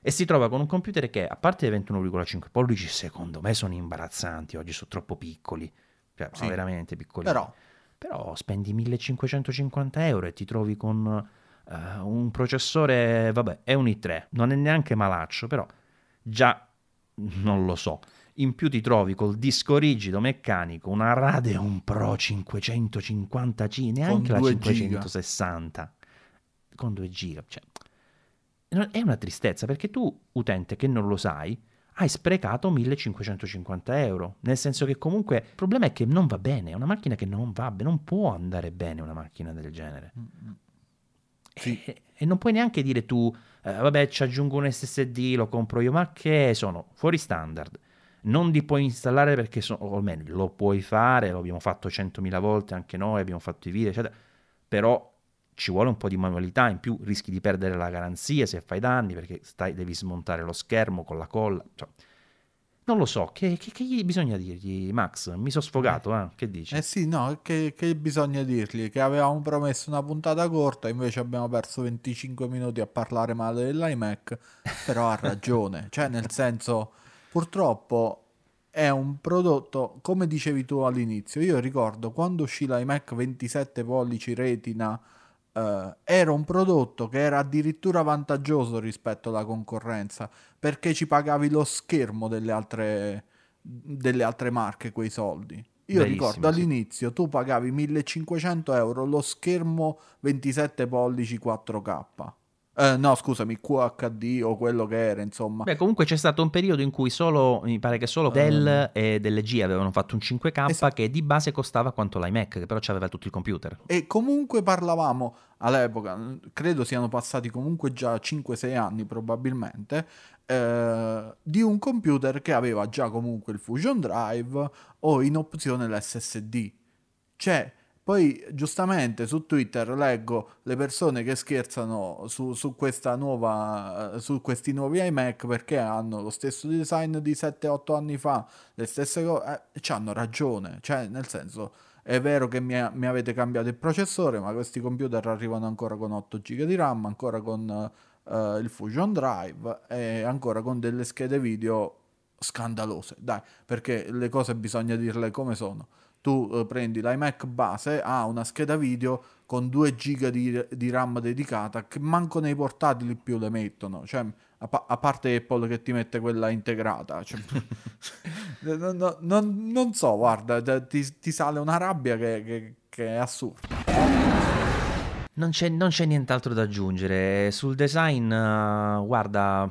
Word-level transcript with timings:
e 0.00 0.10
si 0.12 0.24
trova 0.24 0.48
con 0.48 0.60
un 0.60 0.66
computer 0.66 1.10
che, 1.10 1.26
a 1.26 1.34
parte 1.34 1.66
i 1.66 1.70
21,5 1.70 2.42
pollici, 2.52 2.86
secondo 2.86 3.40
me 3.40 3.52
sono 3.54 3.74
imbarazzanti 3.74 4.56
oggi, 4.56 4.72
sono 4.72 4.88
troppo 4.88 5.16
piccoli, 5.16 5.68
cioè 6.14 6.30
Sì. 6.32 6.46
veramente 6.46 6.94
piccoli. 6.94 7.26
Però, 7.26 7.52
Però 8.06 8.36
spendi 8.36 8.72
1550 8.72 10.06
euro 10.06 10.26
e 10.26 10.32
ti 10.32 10.44
trovi 10.44 10.76
con 10.76 11.28
eh, 11.68 11.98
un 11.98 12.30
processore, 12.30 13.32
vabbè, 13.32 13.62
è 13.64 13.74
un 13.74 13.86
i3, 13.86 14.26
non 14.30 14.52
è 14.52 14.54
neanche 14.54 14.94
malaccio, 14.94 15.48
però 15.48 15.66
già 16.22 16.68
non 17.14 17.64
lo 17.64 17.74
so. 17.74 17.98
In 18.34 18.54
più 18.54 18.70
ti 18.70 18.80
trovi 18.80 19.16
col 19.16 19.36
disco 19.38 19.76
rigido 19.76 20.20
meccanico, 20.20 20.88
una 20.88 21.14
Radeon 21.14 21.82
Pro 21.82 22.12
550C, 22.12 23.92
neanche 23.92 24.30
la 24.30 24.38
2 24.38 24.58
giga. 24.58 24.72
560 24.72 25.94
con 26.76 26.94
2 26.94 27.08
giga. 27.08 27.42
Cioè, 27.44 27.62
è 28.92 29.00
una 29.00 29.16
tristezza 29.16 29.66
perché 29.66 29.90
tu, 29.90 30.16
utente 30.32 30.76
che 30.76 30.86
non 30.86 31.08
lo 31.08 31.16
sai, 31.16 31.60
hai 31.98 32.08
sprecato 32.08 32.70
1550 32.70 34.00
euro. 34.04 34.36
Nel 34.40 34.56
senso 34.56 34.84
che 34.84 34.98
comunque 34.98 35.36
il 35.36 35.54
problema 35.54 35.86
è 35.86 35.92
che 35.92 36.04
non 36.04 36.26
va 36.26 36.38
bene, 36.38 36.72
è 36.72 36.74
una 36.74 36.86
macchina 36.86 37.14
che 37.14 37.26
non 37.26 37.52
va 37.52 37.70
bene, 37.70 37.88
non 37.88 38.04
può 38.04 38.34
andare 38.34 38.70
bene 38.70 39.00
una 39.00 39.14
macchina 39.14 39.52
del 39.52 39.70
genere. 39.70 40.12
Sì. 41.54 41.82
E, 41.84 42.02
e 42.12 42.24
non 42.26 42.36
puoi 42.38 42.52
neanche 42.52 42.82
dire 42.82 43.06
tu, 43.06 43.34
eh, 43.62 43.72
vabbè, 43.72 44.08
ci 44.08 44.22
aggiungo 44.22 44.58
un 44.58 44.70
SSD, 44.70 45.34
lo 45.36 45.48
compro 45.48 45.80
io, 45.80 45.92
ma 45.92 46.12
che 46.12 46.52
sono 46.54 46.88
fuori 46.94 47.16
standard. 47.16 47.78
Non 48.22 48.50
li 48.50 48.62
puoi 48.62 48.82
installare 48.84 49.34
perché 49.34 49.60
sono, 49.60 49.78
o 49.84 49.96
almeno 49.96 50.24
lo 50.26 50.50
puoi 50.50 50.82
fare, 50.82 51.30
lo 51.30 51.38
abbiamo 51.38 51.60
fatto 51.60 51.88
100.000 51.88 52.40
volte 52.40 52.74
anche 52.74 52.96
noi, 52.96 53.20
abbiamo 53.20 53.40
fatto 53.40 53.68
i 53.68 53.70
video, 53.70 53.90
eccetera. 53.90 54.12
Però 54.68 55.15
ci 55.56 55.72
vuole 55.72 55.88
un 55.88 55.96
po' 55.96 56.08
di 56.08 56.16
manualità, 56.16 56.68
in 56.68 56.78
più 56.80 56.98
rischi 57.02 57.30
di 57.32 57.40
perdere 57.40 57.76
la 57.76 57.90
garanzia 57.90 58.46
se 58.46 58.60
fai 58.60 58.78
danni 58.80 59.14
perché 59.14 59.40
stai, 59.42 59.74
devi 59.74 59.94
smontare 59.94 60.42
lo 60.42 60.52
schermo 60.52 61.02
con 61.04 61.18
la 61.18 61.26
colla. 61.26 61.64
Cioè, 61.74 61.88
non 62.84 62.98
lo 62.98 63.06
so, 63.06 63.30
che, 63.32 63.56
che- 63.56 63.72
che 63.72 63.84
gli 63.84 64.04
bisogna 64.04 64.36
dirgli, 64.36 64.92
Max? 64.92 65.34
Mi 65.34 65.50
sono 65.50 65.64
sfogato, 65.64 66.14
eh? 66.14 66.28
Che 66.36 66.50
dici? 66.50 66.74
eh 66.76 66.82
sì, 66.82 67.06
no, 67.06 67.38
che, 67.42 67.74
che 67.76 67.94
bisogna 67.96 68.42
dirgli? 68.42 68.90
Che 68.90 69.00
avevamo 69.00 69.40
promesso 69.40 69.88
una 69.90 70.02
puntata 70.02 70.48
corta, 70.48 70.88
invece 70.88 71.20
abbiamo 71.20 71.48
perso 71.48 71.82
25 71.82 72.48
minuti 72.48 72.80
a 72.80 72.86
parlare 72.86 73.34
male 73.34 73.64
dell'iMac, 73.64 74.38
però 74.84 75.08
ha 75.10 75.16
ragione, 75.16 75.86
cioè 75.90 76.08
nel 76.08 76.30
senso, 76.30 76.92
purtroppo 77.30 78.22
è 78.70 78.88
un 78.90 79.20
prodotto, 79.20 79.98
come 80.02 80.26
dicevi 80.26 80.64
tu 80.64 80.78
all'inizio, 80.80 81.40
io 81.40 81.58
ricordo 81.60 82.10
quando 82.10 82.42
uscì 82.42 82.66
l'iMac 82.66 83.14
27 83.14 83.84
pollici 83.84 84.34
retina, 84.34 85.00
eh, 85.56 85.96
era 86.04 86.32
un 86.32 86.44
prodotto 86.44 87.08
che 87.08 87.18
era 87.18 87.38
addirittura 87.38 88.02
vantaggioso 88.02 88.78
rispetto 88.78 89.30
alla 89.30 89.44
concorrenza, 89.44 90.28
perché 90.58 90.92
ci 90.92 91.06
pagavi 91.06 91.48
lo 91.48 91.64
schermo 91.64 92.28
delle 92.28 92.52
altre, 92.52 93.24
delle 93.62 94.22
altre 94.22 94.50
marche 94.50 94.92
quei 94.92 95.08
soldi. 95.08 95.54
Io 95.88 96.00
Verissimo, 96.00 96.26
ricordo 96.26 96.52
sì. 96.52 96.54
all'inizio 96.60 97.12
tu 97.12 97.28
pagavi 97.28 97.70
1500 97.70 98.74
euro 98.74 99.04
lo 99.04 99.22
schermo 99.22 100.00
27 100.20 100.86
pollici 100.88 101.40
4K. 101.42 102.32
Eh, 102.78 102.96
no, 102.98 103.14
scusami, 103.14 103.58
QHD 103.58 104.42
o 104.44 104.58
quello 104.58 104.84
che 104.84 104.98
era, 104.98 105.22
insomma. 105.22 105.64
Beh, 105.64 105.76
comunque 105.76 106.04
c'è 106.04 106.16
stato 106.16 106.42
un 106.42 106.50
periodo 106.50 106.82
in 106.82 106.90
cui 106.90 107.08
solo, 107.08 107.62
mi 107.64 107.78
pare 107.78 107.96
che 107.96 108.06
solo 108.06 108.28
Dell 108.28 108.90
e 108.92 109.18
dell'G 109.18 109.62
avevano 109.62 109.90
fatto 109.90 110.14
un 110.14 110.20
5K 110.22 110.68
Esatto. 110.68 110.94
che 110.94 111.08
di 111.08 111.22
base 111.22 111.52
costava 111.52 111.92
quanto 111.92 112.18
l'iMac, 112.18 112.58
che 112.58 112.66
però 112.66 112.78
c'aveva 112.82 113.08
tutto 113.08 113.28
il 113.28 113.32
computer. 113.32 113.78
E 113.86 114.06
comunque 114.06 114.62
parlavamo 114.62 115.34
all'epoca, 115.58 116.38
credo 116.52 116.84
siano 116.84 117.08
passati 117.08 117.50
comunque 117.50 117.92
già 117.92 118.14
5-6 118.16 118.76
anni 118.76 119.04
probabilmente, 119.04 120.06
eh, 120.46 121.34
di 121.42 121.62
un 121.62 121.78
computer 121.78 122.42
che 122.42 122.52
aveva 122.52 122.88
già 122.88 123.10
comunque 123.10 123.52
il 123.52 123.58
Fusion 123.58 124.00
Drive 124.00 124.70
o 125.00 125.22
in 125.22 125.36
opzione 125.36 125.88
l'SSD. 125.88 126.72
Cioè, 127.36 127.72
poi 128.06 128.44
giustamente 128.52 129.26
su 129.26 129.46
Twitter 129.46 129.88
leggo 129.88 130.50
le 130.62 130.76
persone 130.76 131.24
che 131.24 131.34
scherzano 131.34 132.26
su, 132.28 132.54
su 132.54 132.76
questa 132.76 133.16
nuova, 133.16 134.12
eh, 134.14 134.20
su 134.20 134.40
questi 134.40 134.72
nuovi 134.72 135.04
iMac 135.04 135.44
perché 135.48 135.78
hanno 135.78 136.20
lo 136.22 136.30
stesso 136.30 136.68
design 136.68 137.16
di 137.16 137.32
7-8 137.32 137.96
anni 137.96 138.16
fa, 138.16 138.46
le 138.74 138.86
stesse 138.86 139.24
cose, 139.24 139.62
e 139.72 139.80
hanno 139.88 140.12
ragione, 140.12 140.78
cioè 140.82 141.08
nel 141.08 141.26
senso 141.26 141.72
è 142.06 142.20
vero 142.20 142.46
che 142.46 142.60
mi, 142.60 142.74
mi 142.92 143.06
avete 143.06 143.32
cambiato 143.32 143.66
il 143.66 143.74
processore, 143.74 144.38
ma 144.38 144.52
questi 144.52 144.78
computer 144.78 145.26
arrivano 145.26 145.66
ancora 145.66 145.96
con 145.96 146.12
8 146.12 146.38
GB 146.38 146.62
di 146.62 146.76
RAM, 146.76 147.04
ancora 147.04 147.40
con 147.40 147.68
eh, 147.68 148.58
il 148.60 148.68
Fusion 148.68 149.12
Drive 149.12 149.80
e 149.88 150.22
ancora 150.22 150.62
con 150.62 150.78
delle 150.78 151.02
schede 151.02 151.40
video 151.40 151.96
scandalose. 152.38 153.16
Dai, 153.18 153.40
perché 153.64 154.06
le 154.12 154.28
cose 154.28 154.54
bisogna 154.54 154.94
dirle 154.94 155.32
come 155.32 155.56
sono. 155.56 155.88
Tu 156.26 156.50
eh, 156.54 156.66
prendi 156.66 157.00
l'iMac 157.00 157.46
base, 157.46 158.02
ha 158.02 158.24
una 158.24 158.42
scheda 158.42 158.74
video 158.74 159.22
con 159.46 159.68
2 159.68 159.94
GB 159.94 160.26
di, 160.26 160.66
di 160.72 160.90
RAM 160.90 161.20
dedicata 161.20 161.86
che 161.86 162.00
manco 162.00 162.40
nei 162.40 162.56
portatili 162.56 163.14
più 163.14 163.38
le 163.38 163.48
mettono. 163.48 164.04
Cioè, 164.04 164.26
a, 164.58 164.66
pa- 164.66 164.86
a 164.88 164.96
parte 164.96 165.36
Apple 165.36 165.68
che 165.68 165.82
ti 165.82 165.92
mette 165.92 166.18
quella 166.18 166.48
integrata. 166.50 167.22
Cioè, 167.22 167.38
no- 168.76 168.92
no- 168.92 169.16
non, 169.20 169.70
non 169.70 169.92
so, 169.94 170.16
guarda, 170.16 170.60
ti, 170.84 171.06
ti 171.20 171.30
sale 171.30 171.60
una 171.60 171.76
rabbia 171.76 172.16
che, 172.16 172.42
che- 172.44 172.74
che 172.88 173.06
è 173.06 173.14
assurda. 173.18 173.68
Non 175.34 175.50
c'è, 175.50 175.68
non 175.68 175.90
c'è 175.90 176.06
nient'altro 176.06 176.54
da 176.54 176.62
aggiungere. 176.62 177.52
Sul 177.52 177.76
design, 177.76 178.32
eh, 178.32 179.00
guarda... 179.06 179.70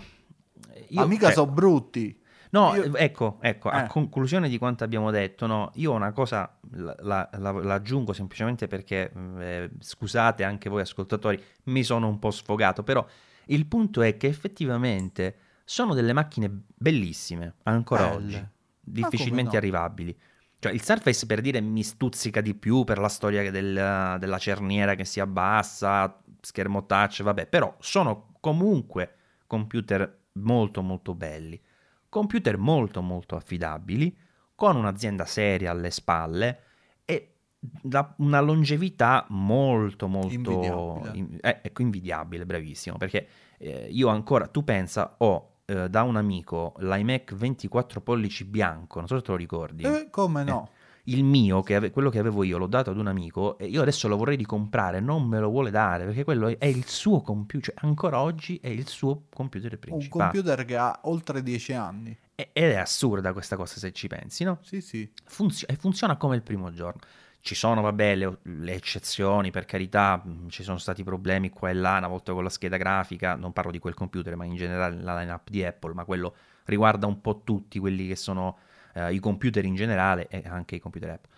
Io, 0.87 1.01
Ma 1.01 1.05
mica 1.05 1.25
cioè, 1.25 1.33
sono 1.33 1.51
brutti. 1.51 2.17
No, 2.55 2.73
Io- 2.73 2.95
ecco, 2.95 3.37
ecco, 3.41 3.67
a 3.67 3.83
Eh. 3.83 3.87
conclusione 3.87 4.47
di 4.47 4.57
quanto 4.57 4.85
abbiamo 4.85 5.11
detto, 5.11 5.45
no, 5.45 5.71
io 5.75 5.91
una 5.91 6.13
cosa 6.13 6.57
la, 6.71 6.95
la- 6.99 7.29
la- 7.33 7.51
la 7.51 7.73
aggiungo 7.73 8.13
semplicemente 8.13 8.67
perché, 8.67 9.11
mh, 9.13 9.41
eh, 9.41 9.69
scusate 9.79 10.45
anche 10.45 10.69
voi 10.69 10.79
ascoltatori, 10.79 11.41
mi 11.63 11.83
sono 11.83 12.07
un 12.07 12.17
po' 12.17 12.31
sfogato, 12.31 12.81
però 12.81 13.05
il 13.47 13.65
punto 13.65 14.01
è 14.01 14.15
che 14.15 14.27
effettivamente 14.27 15.35
sono 15.65 15.93
delle 15.93 16.13
macchine 16.13 16.49
bellissime, 16.49 17.55
ancora 17.63 18.07
Belle. 18.07 18.15
oggi, 18.15 18.47
difficilmente 18.79 19.51
no? 19.51 19.57
arrivabili. 19.57 20.17
Cioè, 20.57 20.71
il 20.71 20.81
Surface 20.81 21.25
per 21.25 21.41
dire 21.41 21.59
mi 21.59 21.83
stuzzica 21.83 22.39
di 22.39 22.55
più 22.55 22.85
per 22.85 22.99
la 22.99 23.09
storia 23.09 23.51
del- 23.51 24.15
della 24.17 24.37
cerniera 24.37 24.95
che 24.95 25.03
si 25.03 25.19
abbassa, 25.19 26.21
schermo 26.39 26.85
touch, 26.85 27.21
vabbè, 27.21 27.47
però 27.47 27.75
sono 27.79 28.31
comunque 28.39 29.15
computer 29.45 30.21
molto 30.33 30.81
molto 30.81 31.13
belli, 31.13 31.59
computer 32.15 32.57
molto 32.57 33.01
molto 33.01 33.35
affidabili, 33.35 34.17
con 34.55 34.77
un'azienda 34.77 35.25
seria 35.25 35.71
alle 35.71 35.91
spalle 35.91 36.59
e 37.03 37.33
una 38.19 38.39
longevità 38.39 39.25
molto 39.31 40.07
molto 40.07 40.33
Invidiabile. 40.33 41.11
in- 41.17 41.37
eh, 41.41 41.59
ecco, 41.61 41.81
invidiabile, 41.81 42.45
bravissimo, 42.45 42.95
perché 42.95 43.27
eh, 43.57 43.89
io 43.91 44.07
ancora, 44.07 44.47
tu 44.47 44.63
pensa, 44.63 45.15
ho 45.17 45.57
eh, 45.65 45.89
da 45.89 46.03
un 46.03 46.15
amico 46.15 46.75
l'iMac 46.77 47.33
24 47.35 47.99
pollici 47.99 48.45
bianco, 48.45 48.99
non 48.99 49.09
so 49.09 49.17
se 49.17 49.21
te 49.21 49.31
lo 49.31 49.37
ricordi. 49.37 49.83
Eh, 49.83 50.07
come 50.09 50.43
no? 50.45 50.69
Il 51.07 51.23
mio, 51.23 51.61
che 51.61 51.75
ave- 51.75 51.91
quello 51.91 52.09
che 52.09 52.17
avevo 52.19 52.43
io, 52.43 52.57
l'ho 52.57 52.65
dato 52.67 52.89
ad 52.89 52.97
un 52.97 53.07
amico 53.07 53.57
e 53.59 53.65
io 53.67 53.81
adesso 53.81 54.07
lo 54.07 54.17
vorrei 54.17 54.35
ricomprare, 54.37 54.99
non 54.99 55.23
me 55.27 55.39
lo 55.39 55.49
vuole 55.49 55.69
dare 55.69 56.03
perché 56.05 56.23
quello 56.23 56.47
è, 56.57 56.65
il 56.65 56.85
suo 56.87 57.21
computer, 57.21 57.73
cioè 57.75 57.85
ancora 57.85 58.19
oggi 58.21 58.59
è 58.61 58.69
il 58.69 58.87
suo 58.87 59.25
computer 59.29 59.73
Un 59.73 59.79
principale. 59.79 60.31
computer 60.31 60.65
che 60.65 60.75
ha 60.77 60.99
oltre 61.03 61.43
10 61.43 61.73
anni. 61.73 62.17
E- 62.33 62.49
Ed 62.53 62.71
è 62.71 62.75
assurda 62.77 63.33
questa 63.33 63.55
cosa 63.55 63.77
se 63.77 63.91
ci 63.91 64.07
pensi, 64.07 64.43
no? 64.43 64.57
Sì, 64.61 64.81
sì. 64.81 65.09
Funzio- 65.25 65.67
e 65.67 65.75
funziona 65.75 66.17
come 66.17 66.35
il 66.35 66.41
primo 66.41 66.71
giorno. 66.71 66.99
Ci 67.39 67.53
sono, 67.53 67.81
vabbè, 67.81 68.15
le, 68.15 68.37
le 68.41 68.73
eccezioni, 68.73 69.51
per 69.51 69.65
carità, 69.65 70.23
ci 70.47 70.63
sono 70.63 70.79
stati 70.79 71.03
problemi 71.03 71.51
qua 71.51 71.69
e 71.69 71.73
là, 71.75 71.97
una 71.97 72.07
volta 72.07 72.33
con 72.33 72.43
la 72.43 72.49
scheda 72.49 72.77
grafica, 72.77 73.35
non 73.35 73.53
parlo 73.53 73.69
di 73.69 73.77
quel 73.77 73.93
computer, 73.93 74.35
ma 74.35 74.45
in 74.45 74.55
generale 74.55 74.99
la 74.99 75.19
lineup 75.19 75.49
di 75.51 75.63
Apple, 75.63 75.93
ma 75.93 76.03
quello 76.05 76.35
riguarda 76.65 77.05
un 77.05 77.21
po' 77.21 77.41
tutti 77.43 77.77
quelli 77.77 78.07
che 78.07 78.15
sono 78.15 78.57
eh, 78.95 79.13
i 79.13 79.19
computer 79.19 79.63
in 79.65 79.75
generale 79.75 80.27
e 80.29 80.43
anche 80.45 80.75
i 80.75 80.79
computer 80.79 81.11
Apple. 81.11 81.29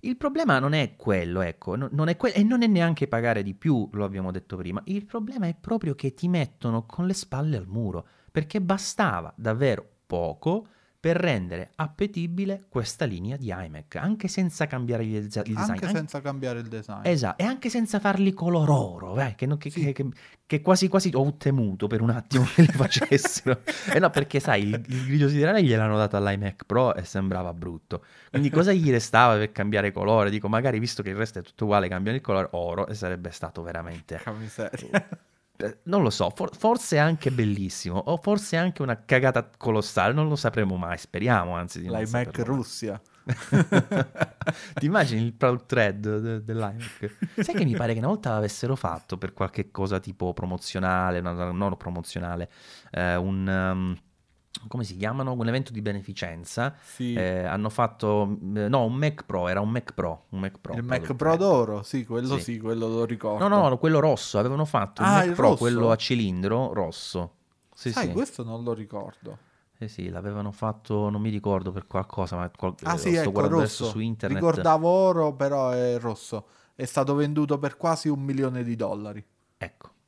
Il 0.00 0.16
problema 0.16 0.58
non 0.58 0.72
è 0.72 0.96
quello, 0.96 1.42
ecco, 1.42 1.76
no- 1.76 1.88
non 1.92 2.08
è 2.08 2.16
que- 2.16 2.32
e 2.32 2.42
non 2.42 2.62
è 2.62 2.66
neanche 2.66 3.06
pagare 3.06 3.42
di 3.42 3.54
più, 3.54 3.88
lo 3.92 4.04
abbiamo 4.04 4.30
detto 4.30 4.56
prima. 4.56 4.80
Il 4.86 5.04
problema 5.04 5.46
è 5.46 5.54
proprio 5.54 5.94
che 5.94 6.14
ti 6.14 6.28
mettono 6.28 6.86
con 6.86 7.06
le 7.06 7.12
spalle 7.14 7.56
al 7.58 7.66
muro, 7.66 8.06
perché 8.30 8.60
bastava 8.62 9.32
davvero 9.36 9.86
poco 10.06 10.66
per 11.00 11.16
rendere 11.16 11.70
appetibile 11.76 12.64
questa 12.68 13.06
linea 13.06 13.38
di 13.38 13.46
iMac, 13.56 13.96
anche 13.96 14.28
senza 14.28 14.66
cambiare 14.66 15.04
il, 15.04 15.22
design. 15.28 15.56
Anche 15.56 15.72
Anche- 15.86 15.96
senza 15.96 16.20
cambiare 16.20 16.58
il 16.60 16.68
design. 16.68 17.00
Esatto, 17.04 17.42
e 17.42 17.46
anche 17.46 17.70
senza 17.70 17.98
farli 18.00 18.34
color 18.34 18.68
oro, 18.68 19.18
eh, 19.18 19.34
che, 19.34 19.46
che- 19.56 19.70
Sì. 19.70 19.92
che- 19.92 20.06
che- 20.46 20.60
quasi 20.60 20.88
quasi 20.88 21.10
ho 21.14 21.34
temuto 21.38 21.86
per 21.86 22.02
un 22.02 22.10
attimo 22.10 22.44
che 22.54 22.60
li 22.62 22.68
facessero. 22.68 23.62
e 23.94 23.98
no, 23.98 24.10
perché 24.10 24.40
sai, 24.40 24.64
il, 24.64 24.84
il 24.88 25.06
grigio 25.06 25.28
siderale 25.30 25.62
gliel'hanno 25.62 25.96
dato 25.96 26.18
all'iMac 26.18 26.64
Pro 26.66 26.94
e 26.94 27.02
sembrava 27.04 27.54
brutto. 27.54 28.04
Quindi 28.28 28.50
cosa 28.50 28.72
gli 28.72 28.90
restava 28.90 29.36
per 29.38 29.52
cambiare 29.52 29.92
colore? 29.92 30.28
Dico, 30.28 30.48
magari 30.48 30.78
visto 30.78 31.02
che 31.02 31.08
il 31.10 31.16
resto 31.16 31.38
è 31.38 31.42
tutto 31.42 31.64
uguale, 31.64 31.88
cambiano 31.88 32.18
il 32.18 32.22
colore 32.22 32.48
oro 32.52 32.86
e 32.86 32.94
sarebbe 32.94 33.30
stato 33.30 33.62
veramente 33.62 34.16
Porca 34.16 34.32
miseria. 34.38 34.88
Eh, 35.08 35.16
non 35.84 36.02
lo 36.02 36.10
so, 36.10 36.30
for- 36.30 36.56
forse 36.56 36.96
è 36.96 36.98
anche 36.98 37.30
bellissimo, 37.30 37.96
o 37.96 38.16
forse 38.16 38.56
anche 38.56 38.82
una 38.82 39.04
cagata 39.04 39.48
colossale, 39.56 40.12
non 40.12 40.28
lo 40.28 40.36
sapremo 40.36 40.76
mai, 40.76 40.98
speriamo 40.98 41.54
anzi 41.54 41.80
di 41.80 41.88
L'iMac. 41.88 42.38
Russia. 42.44 43.00
Ti 44.74 44.86
immagini 44.86 45.22
il 45.22 45.34
proud 45.34 45.66
thread 45.66 46.18
de- 46.18 46.44
dell'iMac? 46.44 47.16
Sai 47.40 47.54
che 47.54 47.64
mi 47.64 47.76
pare 47.76 47.92
che 47.92 47.98
una 47.98 48.08
volta 48.08 48.30
l'avessero 48.30 48.76
fatto 48.76 49.18
per 49.18 49.32
qualche 49.32 49.70
cosa 49.70 50.00
tipo 50.00 50.32
promozionale, 50.32 51.20
no, 51.20 51.32
no, 51.32 51.52
non 51.52 51.76
promozionale, 51.76 52.50
eh, 52.90 53.16
un... 53.16 53.46
um, 53.46 53.96
come 54.68 54.84
si 54.84 54.96
chiamano? 54.96 55.32
Un 55.32 55.48
evento 55.48 55.72
di 55.72 55.80
beneficenza. 55.80 56.74
Sì. 56.82 57.14
Eh, 57.14 57.44
hanno 57.44 57.68
fatto... 57.70 58.36
eh, 58.54 58.68
no, 58.68 58.84
un 58.84 58.94
Mac 58.94 59.24
Pro, 59.24 59.48
era 59.48 59.60
un 59.60 59.70
Mac 59.70 59.92
Pro. 59.92 60.24
Un 60.30 60.40
Mac 60.40 60.58
Pro 60.60 60.74
il 60.74 60.82
Mac 60.82 61.14
Pro 61.14 61.36
d'oro, 61.36 61.82
sì, 61.82 62.04
quello 62.04 62.36
Sì. 62.36 62.42
sì, 62.54 62.58
quello 62.60 62.88
lo 62.88 63.04
ricordo. 63.04 63.46
No, 63.46 63.68
no, 63.68 63.78
quello 63.78 64.00
rosso, 64.00 64.38
avevano 64.38 64.64
fatto 64.64 65.02
un 65.02 65.08
Ah, 65.08 65.12
Mac 65.18 65.26
il 65.26 65.32
Pro, 65.34 65.44
rosso? 65.48 65.56
quello 65.58 65.90
a 65.90 65.96
cilindro 65.96 66.72
rosso. 66.72 67.34
Sì, 67.74 67.92
Sai, 67.92 68.06
sì. 68.08 68.12
questo 68.12 68.42
non 68.44 68.62
lo 68.62 68.74
ricordo. 68.74 69.38
Eh 69.78 69.88
sì, 69.88 70.10
l'avevano 70.10 70.52
fatto, 70.52 71.08
non 71.08 71.22
mi 71.22 71.30
ricordo 71.30 71.72
per 71.72 71.86
qualcosa, 71.86 72.36
ma 72.36 72.50
qual- 72.54 72.74
Ah 72.82 72.94
eh, 72.94 72.98
sì, 72.98 73.10
sto 73.12 73.20
ecco, 73.22 73.30
guardando 73.32 73.58
adesso 73.62 73.84
rosso. 73.84 73.96
su 73.96 74.00
internet. 74.02 74.38
Ricordavo 74.42 74.86
oro, 74.88 75.32
però 75.32 75.70
è 75.70 75.98
rosso. 75.98 76.48
È 76.74 76.84
stato 76.84 77.14
venduto 77.14 77.58
per 77.58 77.78
quasi 77.78 78.08
un 78.08 78.20
milione 78.20 78.62
di 78.62 78.76
dollari. 78.76 79.24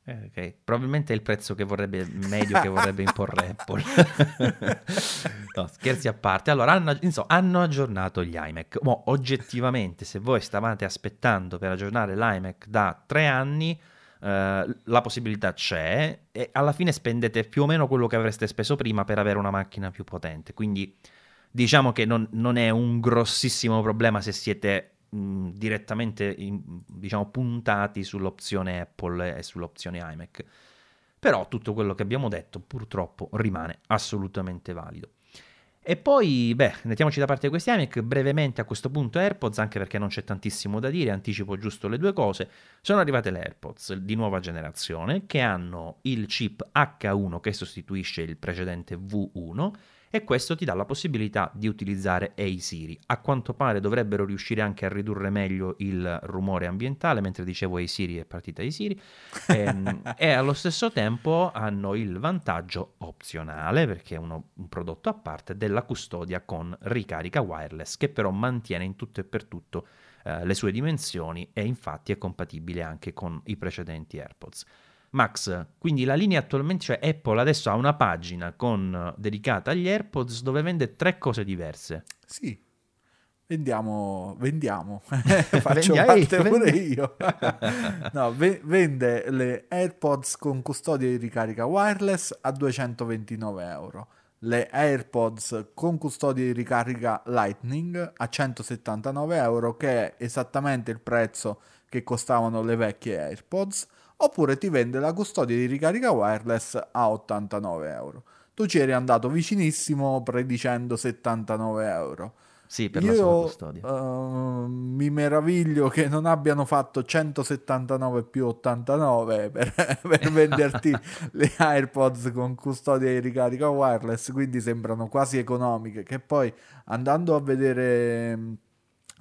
Eh, 0.05 0.25
ok. 0.25 0.53
Probabilmente 0.63 1.13
è 1.13 1.15
il 1.15 1.21
prezzo 1.21 1.55
che 1.55 1.63
vorrebbe, 1.63 2.05
medio 2.27 2.59
che 2.59 2.67
vorrebbe 2.67 3.03
imporre 3.07 3.55
Apple. 3.57 3.83
no, 5.55 5.67
scherzi 5.67 6.07
a 6.07 6.13
parte. 6.13 6.51
Allora, 6.51 6.73
hanno, 6.73 6.97
insomma, 7.01 7.27
hanno 7.29 7.61
aggiornato 7.61 8.23
gli 8.23 8.35
iMac. 8.35 8.79
Mo, 8.81 9.03
oggettivamente, 9.05 10.03
se 10.03 10.19
voi 10.19 10.41
stavate 10.41 10.83
aspettando 10.83 11.57
per 11.57 11.71
aggiornare 11.71 12.15
l'iMac 12.15 12.67
da 12.67 13.01
tre 13.05 13.27
anni, 13.27 13.79
eh, 14.23 14.75
la 14.83 15.01
possibilità 15.01 15.53
c'è 15.53 16.19
e 16.31 16.49
alla 16.51 16.73
fine 16.73 16.91
spendete 16.91 17.45
più 17.45 17.63
o 17.63 17.65
meno 17.65 17.87
quello 17.87 18.07
che 18.07 18.17
avreste 18.17 18.47
speso 18.47 18.75
prima 18.75 19.05
per 19.05 19.19
avere 19.19 19.37
una 19.37 19.51
macchina 19.51 19.89
più 19.89 20.03
potente. 20.03 20.53
Quindi 20.53 20.97
diciamo 21.49 21.93
che 21.93 22.05
non, 22.05 22.27
non 22.31 22.57
è 22.57 22.69
un 22.71 22.99
grossissimo 22.99 23.81
problema 23.81 24.19
se 24.19 24.31
siete 24.31 24.92
mh, 25.13 25.49
direttamente 25.53 26.33
in- 26.37 26.81
diciamo, 26.87 27.29
puntati 27.29 28.03
sull'opzione 28.03 28.81
Apple 28.81 29.37
e 29.37 29.43
sull'opzione 29.43 29.99
iMac. 29.99 30.45
Però 31.19 31.47
tutto 31.47 31.73
quello 31.73 31.95
che 31.95 32.03
abbiamo 32.03 32.27
detto 32.27 32.59
purtroppo 32.59 33.29
rimane 33.33 33.79
assolutamente 33.87 34.73
valido. 34.73 35.09
E 35.85 35.97
poi, 35.97 36.53
beh, 36.55 36.75
mettiamoci 36.83 37.19
da 37.19 37.25
parte 37.25 37.49
questi 37.49 37.69
iMac, 37.69 37.99
brevemente 38.01 38.61
a 38.61 38.63
questo 38.63 38.89
punto 38.89 39.19
AirPods, 39.19 39.59
anche 39.59 39.79
perché 39.79 39.99
non 39.99 40.07
c'è 40.07 40.23
tantissimo 40.23 40.79
da 40.79 40.89
dire, 40.89 41.11
anticipo 41.11 41.57
giusto 41.57 41.89
le 41.89 41.97
due 41.97 42.13
cose. 42.13 42.49
Sono 42.81 43.01
arrivate 43.01 43.31
le 43.31 43.39
AirPods 43.39 43.95
di 43.95 44.15
nuova 44.15 44.39
generazione 44.39 45.25
che 45.25 45.41
hanno 45.41 45.97
il 46.03 46.25
chip 46.27 46.69
H1 46.73 47.39
che 47.41 47.51
sostituisce 47.51 48.21
il 48.21 48.37
precedente 48.37 48.95
V1 48.95 49.71
e 50.15 50.23
questo 50.23 50.55
ti 50.55 50.63
dà 50.63 50.75
la 50.75 50.85
possibilità 50.85 51.49
di 51.55 51.67
utilizzare 51.67 52.33
Hey 52.35 52.59
Siri. 52.59 52.99
A 53.07 53.17
quanto 53.17 53.55
pare 53.55 53.79
dovrebbero 53.79 54.25
riuscire 54.25 54.61
anche 54.61 54.85
a 54.85 54.89
ridurre 54.89 55.31
meglio 55.31 55.73
il 55.79 56.19
rumore 56.25 56.67
ambientale, 56.67 57.19
mentre 57.19 57.43
dicevo 57.43 57.79
Hey 57.79 57.87
Siri 57.87 58.17
è 58.17 58.25
partita 58.25 58.61
Hey 58.61 58.69
Siri, 58.69 59.01
Ehm, 59.47 60.01
e 60.15 60.29
allo 60.29 60.53
stesso 60.53 60.91
tempo 60.91 61.49
hanno 61.51 61.95
il 61.95 62.19
vantaggio 62.19 62.93
opzionale, 62.99 63.87
perché 63.87 64.13
è 64.13 64.19
uno- 64.19 64.49
un 64.53 64.69
prodotto 64.69 65.09
a 65.09 65.15
parte, 65.15 65.57
della 65.57 65.81
custodia 65.81 66.41
con 66.41 66.77
ricarica 66.81 67.41
wireless, 67.41 67.97
che 67.97 68.07
però 68.07 68.29
mantiene 68.29 68.83
in 68.83 68.95
tutto 68.95 69.19
e 69.19 69.23
per 69.23 69.45
tutto 69.45 69.87
eh, 70.25 70.45
le 70.45 70.53
sue 70.53 70.71
dimensioni 70.71 71.49
e 71.53 71.65
infatti 71.65 72.11
è 72.11 72.19
compatibile 72.19 72.83
anche 72.83 73.13
con 73.13 73.41
i 73.45 73.57
precedenti 73.57 74.19
AirPods. 74.19 74.65
Max, 75.13 75.65
quindi 75.77 76.05
la 76.05 76.15
linea 76.15 76.39
attualmente, 76.39 76.85
cioè 76.85 76.99
Apple 77.01 77.39
adesso 77.39 77.69
ha 77.69 77.75
una 77.75 77.93
pagina 77.93 78.53
con, 78.53 79.13
dedicata 79.17 79.71
agli 79.71 79.87
AirPods 79.87 80.41
dove 80.41 80.61
vende 80.61 80.95
tre 80.95 81.17
cose 81.17 81.43
diverse. 81.43 82.03
Sì. 82.25 82.59
Vendiamo, 83.45 84.35
vendiamo. 84.39 85.01
Faccio 85.05 85.93
Vendi- 85.93 85.97
ehi, 85.99 86.05
parte 86.05 86.49
pure 86.49 86.71
vendi- 86.71 86.93
io. 86.93 87.15
no, 88.13 88.33
ve- 88.33 88.61
vende 88.63 89.29
le 89.29 89.65
AirPods 89.67 90.37
con 90.37 90.61
custodia 90.63 91.07
di 91.09 91.17
ricarica 91.17 91.65
wireless 91.65 92.35
a 92.41 92.51
229 92.51 93.63
euro. 93.65 94.07
Le 94.39 94.67
AirPods 94.71 95.67
con 95.75 95.99
custodia 95.99 96.43
di 96.43 96.53
ricarica 96.53 97.21
Lightning 97.27 98.13
a 98.17 98.27
179 98.27 99.37
euro, 99.37 99.77
che 99.77 99.89
è 99.89 100.23
esattamente 100.23 100.89
il 100.89 100.99
prezzo 100.99 101.61
che 101.87 102.03
costavano 102.03 102.63
le 102.63 102.75
vecchie 102.75 103.19
AirPods. 103.19 103.87
Oppure 104.17 104.57
ti 104.57 104.69
vende 104.69 104.99
la 104.99 105.13
custodia 105.13 105.55
di 105.55 105.65
ricarica 105.65 106.11
wireless 106.11 106.79
a 106.91 107.09
89 107.09 107.91
euro. 107.91 108.23
Tu 108.53 108.65
ci 108.67 108.79
eri 108.79 108.93
andato 108.93 109.29
vicinissimo 109.29 110.21
predicendo 110.23 110.95
79 110.95 111.89
euro. 111.89 112.33
Sì, 112.65 112.89
per 112.89 113.05
la 113.05 113.13
sola 113.13 113.35
Io 113.35 113.37
custodia. 113.37 113.83
eh, 113.83 114.67
mi 114.67 115.09
meraviglio 115.09 115.89
che 115.89 116.07
non 116.07 116.25
abbiano 116.25 116.65
fatto 116.65 117.03
179 117.03 118.23
più 118.23 118.45
89 118.47 119.49
per, 119.51 119.73
per 120.01 120.31
venderti 120.31 120.99
le 121.33 121.51
AirPods 121.57 122.31
con 122.33 122.55
custodia 122.55 123.09
di 123.09 123.19
ricarica 123.19 123.69
wireless, 123.69 124.31
quindi 124.31 124.61
sembrano 124.61 125.07
quasi 125.09 125.37
economiche. 125.37 126.03
Che 126.03 126.19
poi 126.19 126.53
andando 126.85 127.35
a 127.35 127.41
vedere 127.41 128.37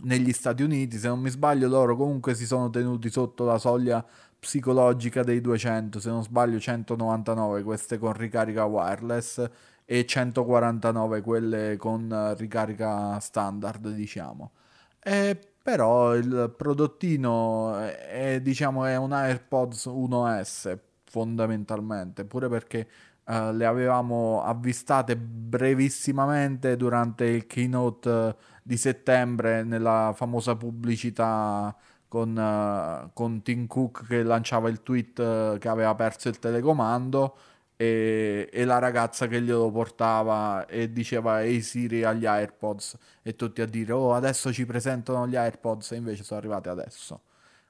negli 0.04 0.32
Stati 0.32 0.62
Uniti, 0.62 0.98
se 0.98 1.08
non 1.08 1.20
mi 1.20 1.30
sbaglio, 1.30 1.68
loro 1.68 1.96
comunque 1.96 2.34
si 2.34 2.46
sono 2.46 2.70
tenuti 2.70 3.10
sotto 3.10 3.44
la 3.44 3.58
soglia 3.58 4.04
psicologica 4.42 5.22
dei 5.22 5.40
200, 5.40 6.00
se 6.00 6.10
non 6.10 6.24
sbaglio 6.24 6.58
199 6.58 7.62
queste 7.62 7.96
con 7.96 8.12
ricarica 8.12 8.64
wireless 8.64 9.48
e 9.84 10.04
149 10.04 11.20
quelle 11.20 11.76
con 11.76 12.34
ricarica 12.36 13.20
standard, 13.20 13.90
diciamo. 13.90 14.50
Eh, 14.98 15.38
però 15.62 16.16
il 16.16 16.52
prodottino 16.56 17.76
è, 17.78 18.40
diciamo, 18.42 18.84
è 18.84 18.96
un 18.96 19.12
AirPods 19.12 19.86
1S 19.86 20.76
fondamentalmente, 21.04 22.24
pure 22.24 22.48
perché 22.48 22.88
eh, 23.24 23.52
le 23.52 23.64
avevamo 23.64 24.42
avvistate 24.42 25.16
brevissimamente 25.16 26.76
durante 26.76 27.26
il 27.26 27.46
keynote 27.46 28.10
eh, 28.10 28.36
di 28.62 28.76
settembre 28.76 29.62
nella 29.62 30.12
famosa 30.16 30.56
pubblicità 30.56 31.76
con, 32.12 32.36
eh, 32.36 33.10
con 33.14 33.40
Tim 33.40 33.66
Cook 33.66 34.06
che 34.06 34.22
lanciava 34.22 34.68
il 34.68 34.82
tweet 34.82 35.18
eh, 35.18 35.56
che 35.58 35.68
aveva 35.68 35.94
perso 35.94 36.28
il 36.28 36.38
telecomando 36.38 37.34
e, 37.74 38.50
e 38.52 38.64
la 38.66 38.78
ragazza 38.78 39.26
che 39.28 39.40
glielo 39.40 39.70
portava 39.70 40.66
e 40.66 40.92
diceva 40.92 41.42
ehi 41.42 41.62
Siri 41.62 42.04
agli 42.04 42.26
AirPods. 42.26 42.98
E 43.22 43.34
tutti 43.34 43.62
a 43.62 43.66
dire 43.66 43.92
oh 43.92 44.12
adesso 44.12 44.52
ci 44.52 44.66
presentano 44.66 45.26
gli 45.26 45.36
AirPods. 45.36 45.92
E 45.92 45.96
invece 45.96 46.22
sono 46.22 46.38
arrivati 46.38 46.68
adesso. 46.68 47.22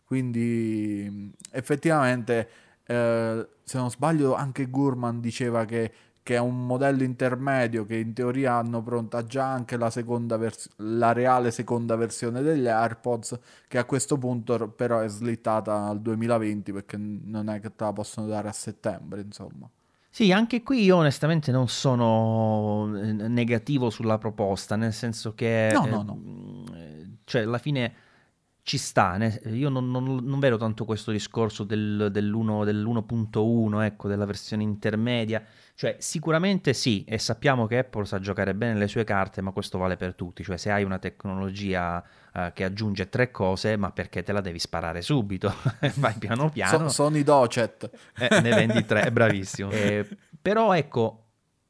Quindi 0.04 1.32
effettivamente 1.52 2.48
eh, 2.84 3.48
se 3.62 3.78
non 3.78 3.90
sbaglio 3.90 4.34
anche 4.34 4.66
Gurman 4.66 5.20
diceva 5.20 5.64
che, 5.64 5.92
che 6.22 6.34
è 6.36 6.38
un 6.38 6.66
modello 6.66 7.02
intermedio 7.02 7.84
che 7.84 7.96
in 7.96 8.12
teoria 8.12 8.54
hanno 8.54 8.82
pronta 8.82 9.24
già 9.24 9.46
anche 9.52 9.76
la 9.76 9.90
seconda 9.90 10.36
vers- 10.36 10.68
la 10.76 11.12
reale 11.12 11.50
seconda 11.50 11.96
versione 11.96 12.42
degli 12.42 12.66
AirPods 12.68 13.38
che 13.68 13.78
a 13.78 13.84
questo 13.84 14.18
punto 14.18 14.68
però 14.68 15.00
è 15.00 15.08
slittata 15.08 15.86
al 15.86 16.00
2020 16.00 16.72
perché 16.72 16.96
non 16.96 17.48
è 17.48 17.60
che 17.60 17.74
te 17.74 17.84
la 17.84 17.92
possono 17.92 18.26
dare 18.26 18.48
a 18.48 18.52
settembre 18.52 19.20
insomma 19.22 19.68
Sì, 20.14 20.30
anche 20.30 20.62
qui 20.62 20.82
io 20.84 20.96
onestamente 20.96 21.50
non 21.52 21.68
sono 21.68 22.94
eh, 22.98 23.12
negativo 23.28 23.88
sulla 23.88 24.18
proposta, 24.18 24.76
nel 24.76 24.92
senso 24.92 25.34
che... 25.34 25.72
No, 25.72 25.86
eh, 25.86 25.90
no, 25.90 26.02
no. 26.02 26.14
mh, 26.14 27.18
Cioè, 27.24 27.42
alla 27.42 27.56
fine 27.58 27.94
ci 28.64 28.78
sta, 28.78 29.16
io 29.46 29.68
non, 29.68 29.90
non- 29.90 30.20
non 30.22 30.38
vedo 30.38 30.56
tanto 30.56 30.84
questo 30.84 31.10
discorso 31.10 31.64
del, 31.64 32.08
dell'1 32.12 32.64
dell'1.1, 32.64 33.82
ecco, 33.84 34.08
della 34.08 34.24
versione 34.24 34.62
intermedia. 34.62 35.42
Cioè, 35.74 35.96
sicuramente 35.98 36.72
sì, 36.74 37.02
e 37.04 37.18
sappiamo 37.18 37.66
che 37.66 37.78
Apple 37.78 38.04
sa 38.04 38.20
giocare 38.20 38.54
bene 38.54 38.78
le 38.78 38.86
sue 38.86 39.02
carte, 39.04 39.40
ma 39.40 39.50
questo 39.50 39.78
vale 39.78 39.96
per 39.96 40.14
tutti. 40.14 40.44
Cioè, 40.44 40.56
se 40.56 40.70
hai 40.70 40.84
una 40.84 40.98
tecnologia 40.98 42.02
eh, 42.34 42.52
che 42.54 42.62
aggiunge 42.64 43.08
tre 43.08 43.30
cose, 43.32 43.76
ma 43.76 43.90
perché 43.90 44.22
te 44.22 44.32
la 44.32 44.40
devi 44.40 44.60
sparare 44.60 45.02
subito? 45.02 45.52
Vai 45.96 46.14
piano 46.14 46.48
piano. 46.50 46.88
So- 46.88 46.88
sono 46.88 47.16
i 47.16 47.24
docet 47.24 47.90
Eh, 48.16 48.40
ne 48.40 48.50
vendi 48.54 48.84
tre, 48.84 49.10
bravissimo. 49.10 49.70
Eh, 49.82 50.06
però 50.40 50.72
ecco, 50.74 51.21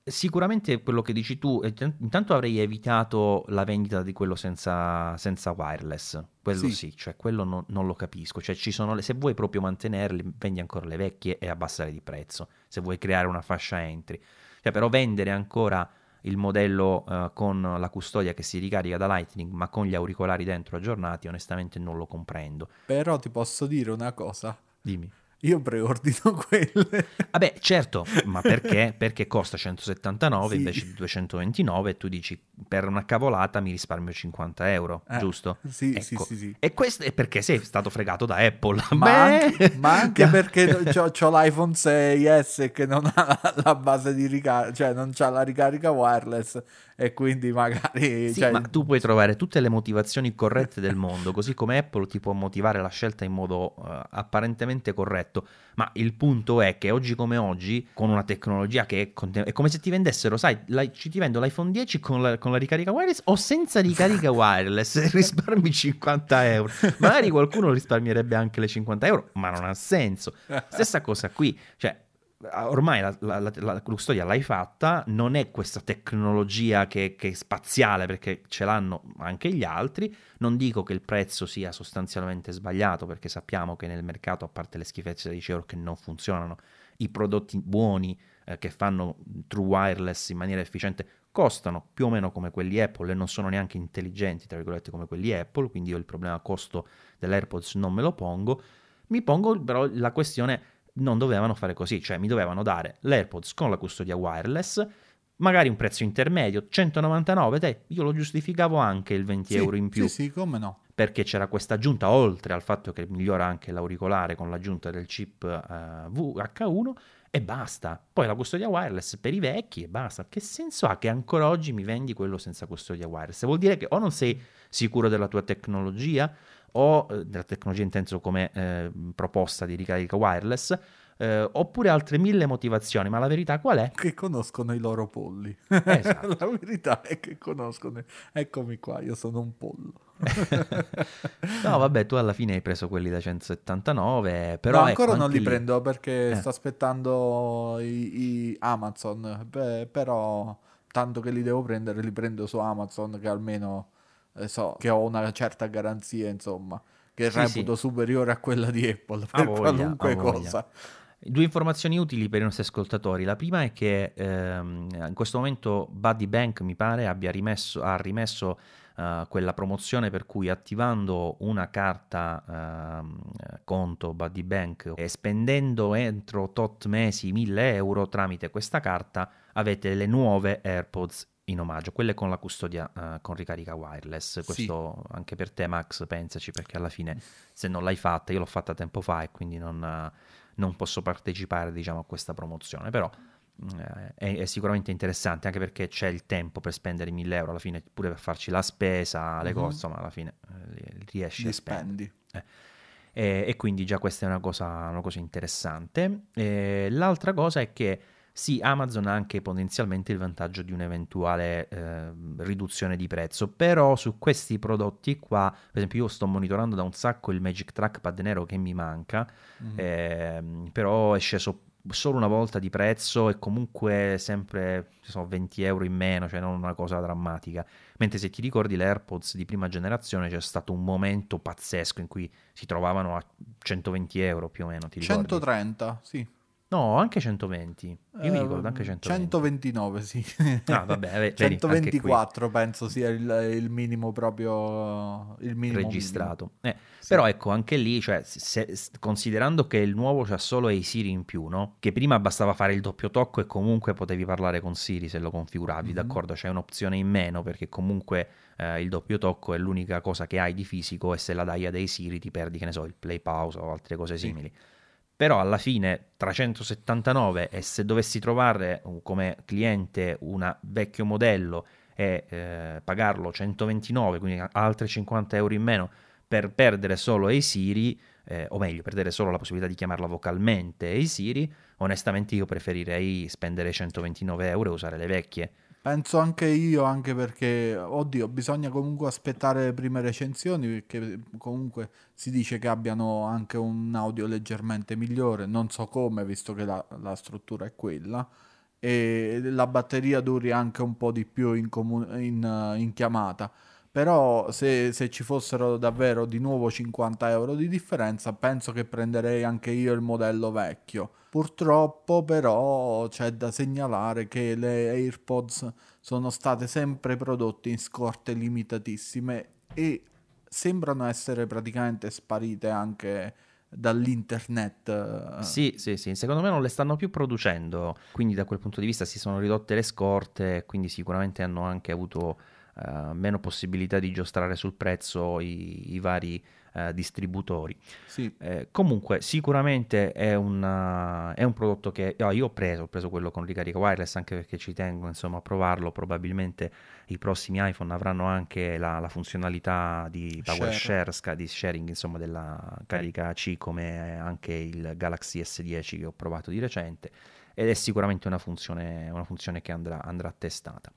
sicuramente 0.05 0.82
quello 0.82 1.03
che 1.03 1.12
dici 1.12 1.38
tu, 1.38 1.61
intanto 1.62 2.34
avrei 2.34 2.59
evitato 2.59 3.44
la 3.48 3.64
vendita 3.64 4.03
di 4.03 4.12
quello 4.12 4.34
senza, 4.34 5.16
senza 5.16 5.53
wireless. 5.53 6.22
Quello 6.42 6.59
sì, 6.59 6.72
Sì. 6.72 6.96
cioè 6.96 7.14
quello 7.16 7.44
non, 7.44 7.64
non 7.68 7.86
lo 7.86 7.94
capisco. 7.94 8.40
Cioè, 8.40 8.55
ci 8.55 8.72
sono 8.72 8.94
le- 8.94 9.03
se 9.03 9.14
vuoi 9.14 9.34
proprio 9.34 9.61
mantenerli, 9.61 10.24
vendi 10.38 10.61
ancora 10.61 10.86
le 10.86 10.96
vecchie 10.96 11.38
e 11.38 11.48
abbassare 11.48 11.92
di 11.92 12.00
prezzo. 12.00 12.48
Se 12.68 12.80
vuoi 12.80 12.98
creare 12.98 13.26
una 13.28 13.42
fascia 13.42 13.82
entry. 13.82 14.20
Cioè, 14.61 14.72
però 14.72 14.88
vendere 14.88 15.30
ancora 15.30 15.88
il 16.22 16.36
modello 16.36 17.05
eh, 17.09 17.30
con 17.34 17.61
la 17.62 17.88
custodia 17.88 18.32
che 18.34 18.42
si 18.44 18.59
ricarica 18.59 18.96
da 18.96 19.07
Lightning, 19.09 19.50
ma 19.53 19.68
con 19.68 19.86
gli 19.86 19.94
auricolari 19.94 20.44
dentro 20.44 20.76
aggiornati, 20.76 21.26
onestamente 21.28 21.78
non 21.80 21.96
lo 21.96 22.07
comprendo. 22.07 22.68
però 22.86 23.18
ti 23.18 23.28
posso 23.30 23.66
dire 23.66 23.90
una 23.90 24.12
cosa 24.12 24.57
Dimmi. 24.80 25.11
Io 25.45 25.61
preordino 25.61 26.34
quelle. 26.49 27.07
Vabbè, 27.30 27.55
certo, 27.59 28.05
ma 28.24 28.40
perché? 28.40 28.95
Perché 29.03 29.26
costa 29.26 29.57
179 29.57 30.49
Sì. 30.51 30.57
invece 30.57 30.84
di 30.84 30.95
229 30.95 31.90
e 31.90 31.97
tu 31.97 32.09
dici 32.09 32.40
per 32.68 32.86
una 32.86 33.05
cavolata 33.05 33.61
mi 33.61 33.70
risparmio 33.72 34.12
50 34.12 34.72
euro, 34.72 35.03
Eh, 35.09 35.18
giusto? 35.18 35.59
Sì, 35.68 35.97
sì, 36.01 36.14
Ecco. 36.14 36.24
sì, 36.24 36.36
sì. 36.36 36.57
E 36.59 36.74
questo 36.74 37.03
è 37.05 37.12
perché 37.12 37.43
sei 37.43 37.62
stato 37.64 37.90
fregato 37.90 38.24
da 38.26 38.36
Apple. 38.36 38.82
Ma 38.93 39.05
Beh, 39.28 39.45
anche, 39.45 39.72
ma 39.78 40.01
anche 40.01 40.26
perché 40.28 40.66
c'ho, 40.93 41.11
c'ho 41.11 41.30
l'iPhone 41.30 41.72
6S 41.72 42.70
che 42.70 42.86
non 42.86 43.11
ha 43.14 43.53
la, 43.64 43.74
base 43.74 44.14
di 44.14 44.26
ricarica, 44.26 44.72
cioè 44.72 44.93
non 44.93 45.11
c'ha 45.12 45.28
la 45.30 45.43
ricarica 45.43 45.90
wireless 45.90 46.62
e 46.95 47.14
quindi 47.14 47.51
magari... 47.51 48.32
Sì, 48.32 48.40
cioè, 48.40 48.51
ma 48.53 48.61
tu 48.61 48.84
puoi 48.86 49.01
trovare 49.01 49.34
tutte 49.34 49.59
le 49.61 49.68
motivazioni 49.68 50.34
corrette 50.36 50.80
del 50.80 50.95
mondo, 50.95 51.32
così 51.32 51.53
come 51.55 51.78
Apple 51.78 52.07
ti 52.07 52.20
può 52.20 52.32
motivare 52.32 52.80
la 52.80 52.88
scelta 52.88 53.24
in 53.24 53.32
modo 53.32 53.74
eh, 53.84 54.03
apparentemente 54.11 54.93
corretto. 54.95 55.32
Ma 55.74 55.91
il 55.95 56.12
punto 56.12 56.61
è 56.61 56.76
che 56.76 56.91
oggi 56.91 57.14
come 57.14 57.37
oggi, 57.39 57.89
con 57.95 58.11
una 58.11 58.24
tecnologia 58.24 58.85
che 58.85 59.01
è, 59.01 59.12
conte- 59.14 59.45
è 59.45 59.53
come 59.53 59.70
se 59.70 59.78
ti 59.80 59.89
vendessero, 59.89 60.37
sai, 60.37 60.59
la- 60.66 60.91
ci 60.91 61.09
ti 61.09 61.18
vendo 61.18 61.41
l'iPhone 61.41 61.70
10 61.70 61.99
con 61.99 62.20
la, 62.20 62.37
con 62.37 62.53
la 62.53 62.59
ricarica 62.59 62.91
wireless 62.93 63.22
o 63.24 63.37
senza 63.37 63.80
ricarica 63.80 64.30
wireless 64.33 65.11
risparmi 65.12 65.70
50 65.70 66.53
euro. 66.53 66.72
Magari 66.99 67.30
qualcuno 67.30 67.70
risparmierebbe 67.72 68.35
anche 68.35 68.61
le 68.61 68.68
50 68.68 69.07
euro, 69.07 69.30
ma 69.35 69.51
non 69.51 69.64
ha 69.64 69.74
senso. 69.74 70.35
Stessa 70.68 71.01
cosa 71.01 71.30
qui, 71.30 71.59
cioè 71.76 71.97
ormai 72.51 73.01
la, 73.01 73.16
la- 73.20 73.53
la- 73.55 73.82
custodia 73.82 74.24
l'hai 74.24 74.43
fatta, 74.43 75.05
non 75.09 75.34
è 75.34 75.51
questa 75.51 75.80
tecnologia 75.80 76.86
che, 76.86 77.14
che 77.16 77.28
è 77.28 77.32
spaziale 77.32 78.07
perché 78.07 78.43
ce 78.49 78.64
l'hanno 78.64 79.03
anche 79.18 79.53
gli 79.53 79.64
altri, 79.64 80.14
non 80.38 80.57
dico 80.57 80.82
che 80.82 80.93
il 80.93 81.03
prezzo 81.03 81.47
sia 81.47 81.72
sostanzialmente 81.72 82.53
sbagliato 82.53 83.07
perché 83.07 83.28
sappiamo 83.28 83.76
che 83.76 83.86
nel 83.86 84.03
mercato, 84.03 84.45
a 84.45 84.49
parte 84.49 84.78
le 84.78 84.84
schifezze 84.84 85.30
10 85.30 85.51
euro 85.53 85.64
che 85.64 85.76
non 85.76 85.97
funzionano, 85.97 86.57
i 86.99 87.09
prodotti 87.09 87.59
buoni 87.59 88.18
eh, 88.45 88.59
che 88.59 88.70
fanno 88.70 89.16
true 89.47 89.66
wireless 89.66 90.28
in 90.30 90.36
maniera 90.36 90.61
efficiente 90.61 91.07
costano 91.32 91.88
più 91.95 92.07
o 92.07 92.11
meno 92.11 92.30
come 92.30 92.51
quelli 92.51 92.80
Apple 92.80 93.11
e 93.12 93.14
non 93.14 93.26
sono 93.26 93.49
neanche 93.49 93.78
intelligenti, 93.78 94.47
tra 94.47 94.57
virgolette, 94.59 94.90
come 94.90 95.07
quelli 95.07 95.32
Apple, 95.32 95.70
quindi 95.70 95.90
io 95.90 95.97
il 95.97 96.05
problema 96.05 96.38
costo 96.40 96.86
dell'AirPods 97.18 97.76
non 97.76 97.93
me 97.95 98.03
lo 98.03 98.12
pongo, 98.12 98.62
mi 99.09 99.22
pongo 99.22 99.59
però 99.62 99.86
la 99.93 100.12
questione 100.12 100.61
non 100.95 101.18
dovevano 101.18 101.55
fare 101.55 101.74
così, 101.74 102.01
cioè 102.03 102.18
mi 102.18 102.28
dovevano 102.28 102.62
dare 102.62 102.97
l'AirPods 103.01 103.55
con 103.55 103.70
la 103.70 103.76
custodia 103.76 104.16
wireless, 104.16 104.86
magari 105.36 105.68
un 105.68 105.76
prezzo 105.76 106.03
intermedio, 106.03 106.66
199, 106.68 107.59
te, 107.59 107.84
io 107.88 108.03
lo 108.03 108.12
giustificavo 108.12 108.76
anche 108.76 109.14
il 109.14 109.24
20 109.24 109.53
sì, 109.53 109.59
euro 109.59 109.76
in 109.76 109.88
più, 109.88 110.07
Sì, 110.07 110.24
sì, 110.24 110.30
come 110.30 110.59
no. 110.59 110.80
perché 110.95 111.24
c'era 111.24 111.47
questa 111.49 111.74
aggiunta, 111.74 112.11
oltre 112.11 112.53
al 112.53 112.62
fatto 112.62 112.93
che 112.93 113.07
migliora 113.09 113.47
anche 113.47 113.72
l'auricolare 113.72 114.34
con 114.36 114.51
l'aggiunta 114.51 114.90
del 114.90 115.07
chip 115.07 115.43
eh, 115.45 116.09
VH1 116.09 116.93
e 117.34 117.40
basta. 117.40 118.01
Poi 118.12 118.26
la 118.26 118.34
custodia 118.34 118.68
wireless 118.68 119.16
per 119.16 119.32
i 119.32 119.40
vecchi 119.40 119.82
e 119.82 119.88
basta. 119.88 120.26
Che 120.28 120.38
senso 120.38 120.86
ha 120.86 120.99
che 120.99 121.09
ancora 121.09 121.49
oggi 121.49 121.72
mi 121.72 121.82
vendi 121.82 122.12
quello 122.12 122.36
senza 122.36 122.66
custodia 122.66 123.09
wireless? 123.09 123.45
Vuol 123.47 123.57
dire 123.59 123.78
che 123.78 123.86
o 123.88 123.99
non 123.99 124.12
sei 124.12 124.38
sicuro 124.68 125.09
della 125.09 125.28
tua 125.28 125.43
tecnologia 125.43 126.30
o 126.73 127.07
eh, 127.11 127.25
della 127.25 127.45
tecnologia 127.45 127.83
inteso 127.83 128.20
come 128.20 128.51
eh, 128.53 128.91
proposta 129.14 129.66
di 129.66 129.75
ricarica 129.75 130.16
wireless 130.16 130.79
eh, 131.23 131.49
oppure 131.53 131.89
altre 131.89 132.18
mille 132.18 132.47
motivazioni, 132.47 133.09
ma 133.09 133.20
la 133.20 133.29
verità 133.29 133.61
qual 133.61 133.79
è? 133.79 133.93
Che 133.95 134.12
conoscono 134.12 134.75
i 134.75 134.79
loro 134.79 135.07
polli. 135.07 135.57
Esatto. 135.68 136.35
la 136.37 136.47
verità 136.59 137.01
è 137.01 137.20
che 137.20 137.39
conoscono... 137.39 138.03
Eccomi 138.33 138.79
qua, 138.81 139.01
io 139.01 139.14
sono 139.14 139.39
un 139.39 139.57
pollo. 139.57 139.93
no, 141.62 141.79
vabbè, 141.79 142.07
tu 142.07 142.16
alla 142.16 142.33
fine 142.33 142.55
hai 142.55 142.61
preso 142.61 142.89
quelli 142.89 143.09
da 143.09 143.20
179, 143.20 144.59
però 144.61 144.81
no, 144.81 144.89
ecco, 144.89 145.03
ancora 145.03 145.16
non 145.16 145.31
li 145.31 145.39
lì- 145.39 145.45
prendo 145.45 145.81
perché 145.81 146.31
Eh. 146.31 146.35
sto 146.35 146.49
aspettando 146.49 147.79
i, 147.79 148.20
i 148.20 148.57
Amazon. 148.59 149.47
Beh, 149.49 149.87
però, 149.87 150.59
tanto 150.91 151.20
che 151.20 151.31
li 151.31 151.43
devo 151.43 151.62
prendere, 151.62 152.01
li 152.03 152.11
prendo 152.11 152.49
su 152.49 152.59
Amazon 152.59 153.20
che 153.20 153.29
almeno 153.29 153.91
so 154.47 154.76
che 154.78 154.89
ho 154.89 155.01
una 155.01 155.30
certa 155.33 155.66
garanzia, 155.66 156.28
insomma, 156.28 156.80
che 157.14 157.30
Sì, 157.30 157.39
reputo 157.41 157.74
superiore 157.76 158.33
a 158.33 158.39
quella 158.39 158.70
di 158.70 158.89
Apple 158.89 159.26
per 159.33 159.47
voglia, 159.47 159.97
qualunque 159.97 160.16
cosa. 160.16 160.68
Due 161.24 161.45
informazioni 161.45 161.99
utili 161.99 162.28
per 162.28 162.41
i 162.41 162.45
nostri 162.45 162.62
ascoltatori. 162.64 163.22
La 163.22 163.37
prima 163.37 163.62
è 163.62 163.72
che 163.72 164.12
ehm, 164.14 164.89
in 165.07 165.14
questo 165.14 165.39
momento 165.39 165.87
Buddy 165.89 166.26
Bank 166.26 166.62
mi 166.62 166.74
pare 166.74 167.07
abbia 167.07 167.30
rimesso, 167.30 167.80
ha 167.80 167.97
rimesso 167.97 168.59
eh, 168.97 169.26
quella 169.28 169.55
promozione 169.55 170.11
per 170.11 170.26
cui 170.26 170.49
attivando 170.49 171.37
una 171.41 171.70
carta 171.70 172.99
ehm, 173.01 173.20
conto 173.64 174.14
Buddy 174.14 174.43
Bank 174.43 174.93
e 174.97 175.09
spendendo 175.09 175.95
entro 175.95 176.53
tot 176.53 176.87
mesi 176.87 177.30
1000 177.30 177.74
euro 177.74 178.09
tramite 178.09 178.51
questa 178.51 178.80
carta 178.80 179.30
avete 179.53 179.95
le 179.95 180.07
nuove 180.07 180.61
AirPods 180.62 181.32
in 181.47 181.61
omaggio, 181.61 181.93
quelle 181.93 182.14
con 182.14 182.30
la 182.30 182.38
custodia 182.38 182.90
eh, 182.97 183.18
con 183.20 183.34
ricarica 183.34 183.74
wireless. 183.74 184.40
Sì. 184.40 184.45
Questo 184.45 185.05
anche 185.11 185.34
per 185.36 185.51
te 185.51 185.66
Max, 185.66 186.07
pensaci 186.07 186.51
perché 186.53 186.76
alla 186.76 186.88
fine 186.88 187.20
se 187.53 187.68
non 187.68 187.82
l'hai 187.82 187.97
fatta, 187.97 188.32
io 188.32 188.38
l'ho 188.38 188.47
fatta 188.47 188.74
tempo 188.74 189.01
fa 189.01 189.22
e 189.22 189.30
quindi 189.30 189.59
non... 189.59 189.82
eh, 189.84 190.40
non 190.55 190.76
posso 190.76 191.01
partecipare 191.01 191.72
diciamo, 191.72 192.01
a 192.01 192.05
questa 192.05 192.34
promozione, 192.34 192.90
però 192.90 193.11
eh, 193.78 194.12
è, 194.14 194.36
è 194.36 194.45
sicuramente 194.45 194.90
interessante 194.90 195.47
anche 195.47 195.59
perché 195.59 195.88
c'è 195.88 196.09
il 196.09 196.26
tempo 196.26 196.61
per 196.61 196.74
spendere 196.74 197.11
1000 197.11 197.36
euro 197.36 197.51
alla 197.53 197.59
fine, 197.59 197.82
pure 197.82 198.09
per 198.11 198.18
farci 198.18 198.51
la 198.51 198.61
spesa, 198.61 199.43
le 199.43 199.49
Mhm. 199.49 199.55
cose, 199.57 199.72
insomma 199.72 199.97
alla 199.97 200.11
fine 200.11 200.34
eh, 200.51 201.05
riesci 201.11 201.45
Li 201.45 201.49
a 201.49 201.53
spendere. 201.53 202.12
spendi. 202.26 202.45
E, 203.14 203.45
e 203.47 203.57
quindi 203.57 203.84
già 203.86 203.99
questa 203.99 204.26
è 204.26 204.28
una 204.28 204.40
cosa, 204.40 204.66
una 204.66 205.01
cosa 205.01 205.18
interessante. 205.18 206.24
E 206.34 206.88
l'altra 206.90 207.32
cosa 207.32 207.61
è 207.61 207.72
che 207.72 208.01
sì, 208.33 208.61
Amazon 208.62 209.07
ha 209.07 209.12
anche 209.12 209.43
potenzialmente 209.43 210.12
il 210.12 210.18
vantaggio 210.18 210.62
di 210.62 210.72
un'eventuale 210.72 211.68
eh, 211.68 212.12
riduzione 212.39 212.97
di 212.97 213.07
prezzo, 213.07 213.49
però 213.49 213.95
su 213.97 214.18
questi 214.18 214.59
prodotti 214.59 215.18
qua, 215.18 215.51
per 215.51 215.76
esempio 215.76 216.01
io 216.03 216.09
sto 216.09 216.26
monitorando 216.26 216.74
da 216.74 216.83
un 216.83 216.93
sacco 216.93 217.30
il 217.33 217.41
Magic 217.41 217.72
Trackpad 217.72 218.18
nero 218.20 218.45
che 218.45 218.57
mi 218.57 218.72
manca, 218.74 219.28
Mhm. 219.59 219.72
ehm, 219.76 220.68
però 220.72 221.14
è 221.14 221.18
sceso 221.18 221.61
solo 221.91 222.16
una 222.16 222.28
volta 222.28 222.61
di 222.61 222.70
prezzo 222.70 223.28
e 223.28 223.39
comunque 223.41 224.14
sempre 224.18 224.93
sono 225.01 225.26
20 225.26 225.62
euro 225.64 225.85
in 225.85 225.93
meno, 225.95 226.28
cioè 226.28 226.39
non 226.41 226.55
una 226.57 226.74
cosa 226.74 227.01
drammatica. 227.01 227.66
Mentre 227.99 228.18
se 228.18 228.30
ti 228.30 228.41
ricordi 228.41 228.76
le 228.76 228.85
AirPods 228.87 229.35
di 229.37 229.45
prima 229.45 229.66
generazione 229.68 230.28
c'è 230.28 230.41
stato 230.41 230.72
un 230.72 230.85
momento 230.85 231.39
pazzesco 231.41 232.01
in 232.01 232.07
cui 232.07 232.30
si 232.53 232.66
trovavano 232.66 233.16
a 233.16 233.24
120 233.59 234.20
euro 234.20 234.49
più 234.49 234.64
o 234.64 234.68
meno, 234.68 234.89
ti 234.89 235.01
ricordi? 235.01 235.22
130, 235.28 235.99
sì. 236.03 236.26
No, 236.73 236.97
anche 236.97 237.20
120. 237.20 237.87
Io 238.23 238.31
mi 238.33 238.39
Eh, 238.39 238.41
ricordo 238.41 238.66
anche 238.66 238.83
120. 238.83 239.31
129, 239.31 240.01
sì. 240.01 240.25
Ah, 240.66 240.85
vabbè, 240.85 241.11
ve- 241.11 241.18
vedi, 241.18 241.35
anche 241.35 241.59
qui 241.59 241.59
124 241.61 242.51
penso 242.51 242.89
sia 242.89 243.11
il, 243.11 243.51
il 243.53 243.68
minimo 243.68 244.11
proprio 244.12 245.37
il 245.41 245.55
minimo 245.55 245.81
registrato. 245.81 246.53
Eh, 246.62 246.75
Sì. 246.99 247.09
Però 247.09 247.27
ecco, 247.29 247.51
anche 247.51 247.77
lì, 247.77 248.01
cioè, 248.01 248.23
se- 248.25 248.73
considerando 249.01 249.66
che 249.66 249.77
il 249.79 249.95
nuovo 249.95 250.23
c'ha 250.23 250.39
solo 250.39 250.70
i 250.70 250.83
Siri 250.83 251.11
in 251.11 251.25
più, 251.27 251.47
no? 251.49 251.77
Che 251.79 251.93
prima 251.93 252.18
bastava 252.18 252.55
fare 252.55 252.73
il 252.73 252.81
doppio 252.81 253.11
tocco 253.11 253.41
e 253.43 253.47
comunque 253.47 253.93
potevi 253.93 254.25
parlare 254.25 254.61
con 254.61 254.75
Siri 254.75 255.09
se 255.11 255.18
lo 255.18 255.31
configuravi, 255.31 255.89
Mhm. 255.89 255.95
d'accordo? 255.95 256.33
C'è 256.33 256.49
un'opzione 256.49 256.97
in 256.97 257.09
meno 257.09 257.43
perché 257.43 257.68
comunque 257.68 258.29
eh, 258.57 258.81
il 258.81 258.89
doppio 258.89 259.18
tocco 259.18 259.53
è 259.53 259.59
l'unica 259.59 260.01
cosa 260.01 260.27
che 260.27 260.39
hai 260.39 260.55
di 260.55 260.64
fisico 260.64 261.12
e 261.12 261.18
se 261.18 261.35
la 261.35 261.45
dai 261.45 261.66
a 261.66 261.70
dei 261.70 261.87
Siri 261.87 262.18
ti 262.18 262.31
perdi, 262.31 262.57
che 262.59 262.64
ne 262.64 262.73
so, 262.73 262.85
il 262.85 262.95
play 262.99 263.20
pause 263.20 263.59
o 263.59 263.73
altre 263.73 263.97
cose 263.97 264.16
Sì. 264.16 264.29
Però 265.15 265.39
alla 265.41 265.59
fine 265.59 266.13
379 266.17 267.49
e 267.49 267.63
se 267.63 267.85
dovessi 267.85 268.19
trovare 268.19 268.83
come 269.03 269.37
cliente 269.45 270.17
un 270.21 270.57
vecchio 270.63 271.05
modello 271.05 271.67
e 271.95 272.25
eh, 272.29 272.81
pagarlo 272.83 273.31
129, 273.31 274.19
quindi 274.19 274.43
altre 274.53 274.87
50 274.87 275.37
euro 275.37 275.55
in 275.55 275.63
meno 275.63 275.91
per 276.27 276.51
perdere 276.51 276.97
solo 276.97 277.29
i 277.29 277.43
Siri, 277.43 278.01
eh, 278.25 278.47
o 278.49 278.59
meglio, 278.59 278.83
perdere 278.83 279.11
solo 279.11 279.31
la 279.31 279.37
possibilità 279.37 279.69
di 279.69 279.75
chiamarla 279.77 280.07
vocalmente 280.07 280.89
i 280.89 281.07
Siri, 281.07 281.53
onestamente 281.79 282.35
io 282.35 282.47
preferirei 282.47 283.29
spendere 283.29 283.71
129 283.71 284.49
euro 284.49 284.71
e 284.71 284.73
usare 284.73 284.97
le 284.97 285.07
vecchie. 285.07 285.53
Penso 285.83 286.18
anche 286.18 286.47
io, 286.47 286.85
anche 286.85 287.12
perché, 287.12 287.76
oddio, 287.76 288.28
bisogna 288.28 288.70
comunque 288.70 289.09
aspettare 289.09 289.64
le 289.64 289.72
prime 289.72 290.01
recensioni, 290.01 290.68
perché 290.68 291.22
comunque 291.39 291.91
si 292.14 292.30
dice 292.30 292.59
che 292.61 292.68
abbiano 292.68 293.24
anche 293.24 293.57
un 293.57 293.93
audio 293.97 294.28
leggermente 294.28 294.95
migliore, 294.95 295.45
non 295.47 295.70
so 295.70 295.89
come, 295.89 296.24
visto 296.24 296.55
che 296.55 296.64
la, 296.64 296.85
la 297.01 297.16
struttura 297.16 297.66
è 297.66 297.74
quella, 297.74 298.24
e 298.78 299.41
la 299.43 299.66
batteria 299.66 300.20
duri 300.20 300.53
anche 300.53 300.83
un 300.83 300.97
po' 300.97 301.11
di 301.11 301.24
più 301.26 301.55
in, 301.55 301.68
comu- 301.68 302.09
in, 302.16 302.74
in 302.78 302.93
chiamata. 302.93 303.51
Però 303.93 304.51
se, 304.51 304.90
se 304.93 305.11
ci 305.11 305.22
fossero 305.22 305.76
davvero 305.76 306.24
di 306.24 306.38
nuovo 306.38 306.70
50 306.70 307.30
euro 307.30 307.55
di 307.55 307.68
differenza, 307.68 308.32
penso 308.32 308.72
che 308.72 308.86
prenderei 308.86 309.45
anche 309.45 309.70
io 309.70 309.93
il 309.93 310.01
modello 310.01 310.51
vecchio. 310.51 311.11
Purtroppo 311.28 312.24
però 312.24 313.07
c'è 313.09 313.32
da 313.32 313.51
segnalare 313.51 314.28
che 314.28 314.55
le 314.55 314.88
AirPods 314.88 315.72
sono 316.01 316.30
state 316.30 316.66
sempre 316.66 317.16
prodotte 317.16 317.68
in 317.68 317.78
scorte 317.78 318.32
limitatissime 318.32 319.49
e 319.74 320.03
sembrano 320.49 321.05
essere 321.05 321.47
praticamente 321.47 322.11
sparite 322.11 322.70
anche 322.70 323.34
dall'internet. 323.68 325.40
Sì, 325.40 325.74
sì, 325.76 325.99
sì, 325.99 326.14
secondo 326.14 326.40
me 326.40 326.49
non 326.49 326.62
le 326.62 326.68
stanno 326.68 326.97
più 326.97 327.11
producendo, 327.11 327.95
quindi 328.12 328.32
da 328.32 328.47
quel 328.47 328.59
punto 328.59 328.80
di 328.80 328.86
vista 328.86 329.05
si 329.05 329.18
sono 329.18 329.38
ridotte 329.38 329.74
le 329.74 329.82
scorte, 329.82 330.64
quindi 330.66 330.88
sicuramente 330.88 331.43
hanno 331.43 331.62
anche 331.62 331.93
avuto 331.93 332.38
uh, 332.75 333.12
meno 333.12 333.39
possibilità 333.39 333.99
di 333.99 334.12
giostrare 334.12 334.57
sul 334.57 334.75
prezzo 334.75 335.41
i, 335.41 335.95
i 335.95 335.99
vari 335.99 336.43
uh, 336.75 336.93
distributori. 336.93 337.77
Sì. 338.07 338.35
Eh, 338.39 338.68
comunque 338.70 339.20
sicuramente 339.20 340.12
è, 340.12 340.35
una, 340.35 341.35
è, 341.35 341.43
un 341.43 341.53
prodotto 341.53 341.93
che 341.93 342.16
oh, 342.20 342.31
io 342.31 342.47
ho 342.47 342.51
preso, 342.51 342.83
ho 342.83 342.89
preso 342.89 343.09
quello 343.09 343.31
con 343.31 343.45
ricarica 343.45 343.79
wireless 343.79 344.16
anche 344.16 344.37
perché 344.37 344.57
ci 344.57 344.73
tengo 344.73 345.07
insomma, 345.07 345.39
a 345.39 345.41
provarlo, 345.41 345.93
probabilmente 345.93 346.73
i 347.07 347.18
prossimi 347.18 347.59
iPhone 347.61 347.93
avranno 347.93 348.25
anche 348.27 348.79
la, 348.79 348.99
la 348.99 349.09
funzionalità 349.09 350.09
di 350.11 350.41
power 350.45 350.73
share, 350.73 351.12
share 351.12 351.37
di 351.37 351.47
sharing 351.47 351.89
insomma, 351.89 352.18
della 352.18 352.79
carica 352.87 353.33
C 353.33 353.57
come 353.59 354.18
anche 354.18 354.53
il 354.55 354.95
Galaxy 354.97 355.41
S10 355.41 355.99
che 355.99 356.07
ho 356.07 356.12
provato 356.12 356.51
di 356.51 356.59
recente 356.59 357.11
ed 357.55 357.68
è 357.68 357.75
sicuramente 357.75 358.29
una 358.29 358.39
funzione, 358.39 359.11
una 359.11 359.25
funzione 359.25 359.61
che 359.61 359.73
andrà, 359.73 360.03
andrà 360.03 360.35
testata. 360.37 360.91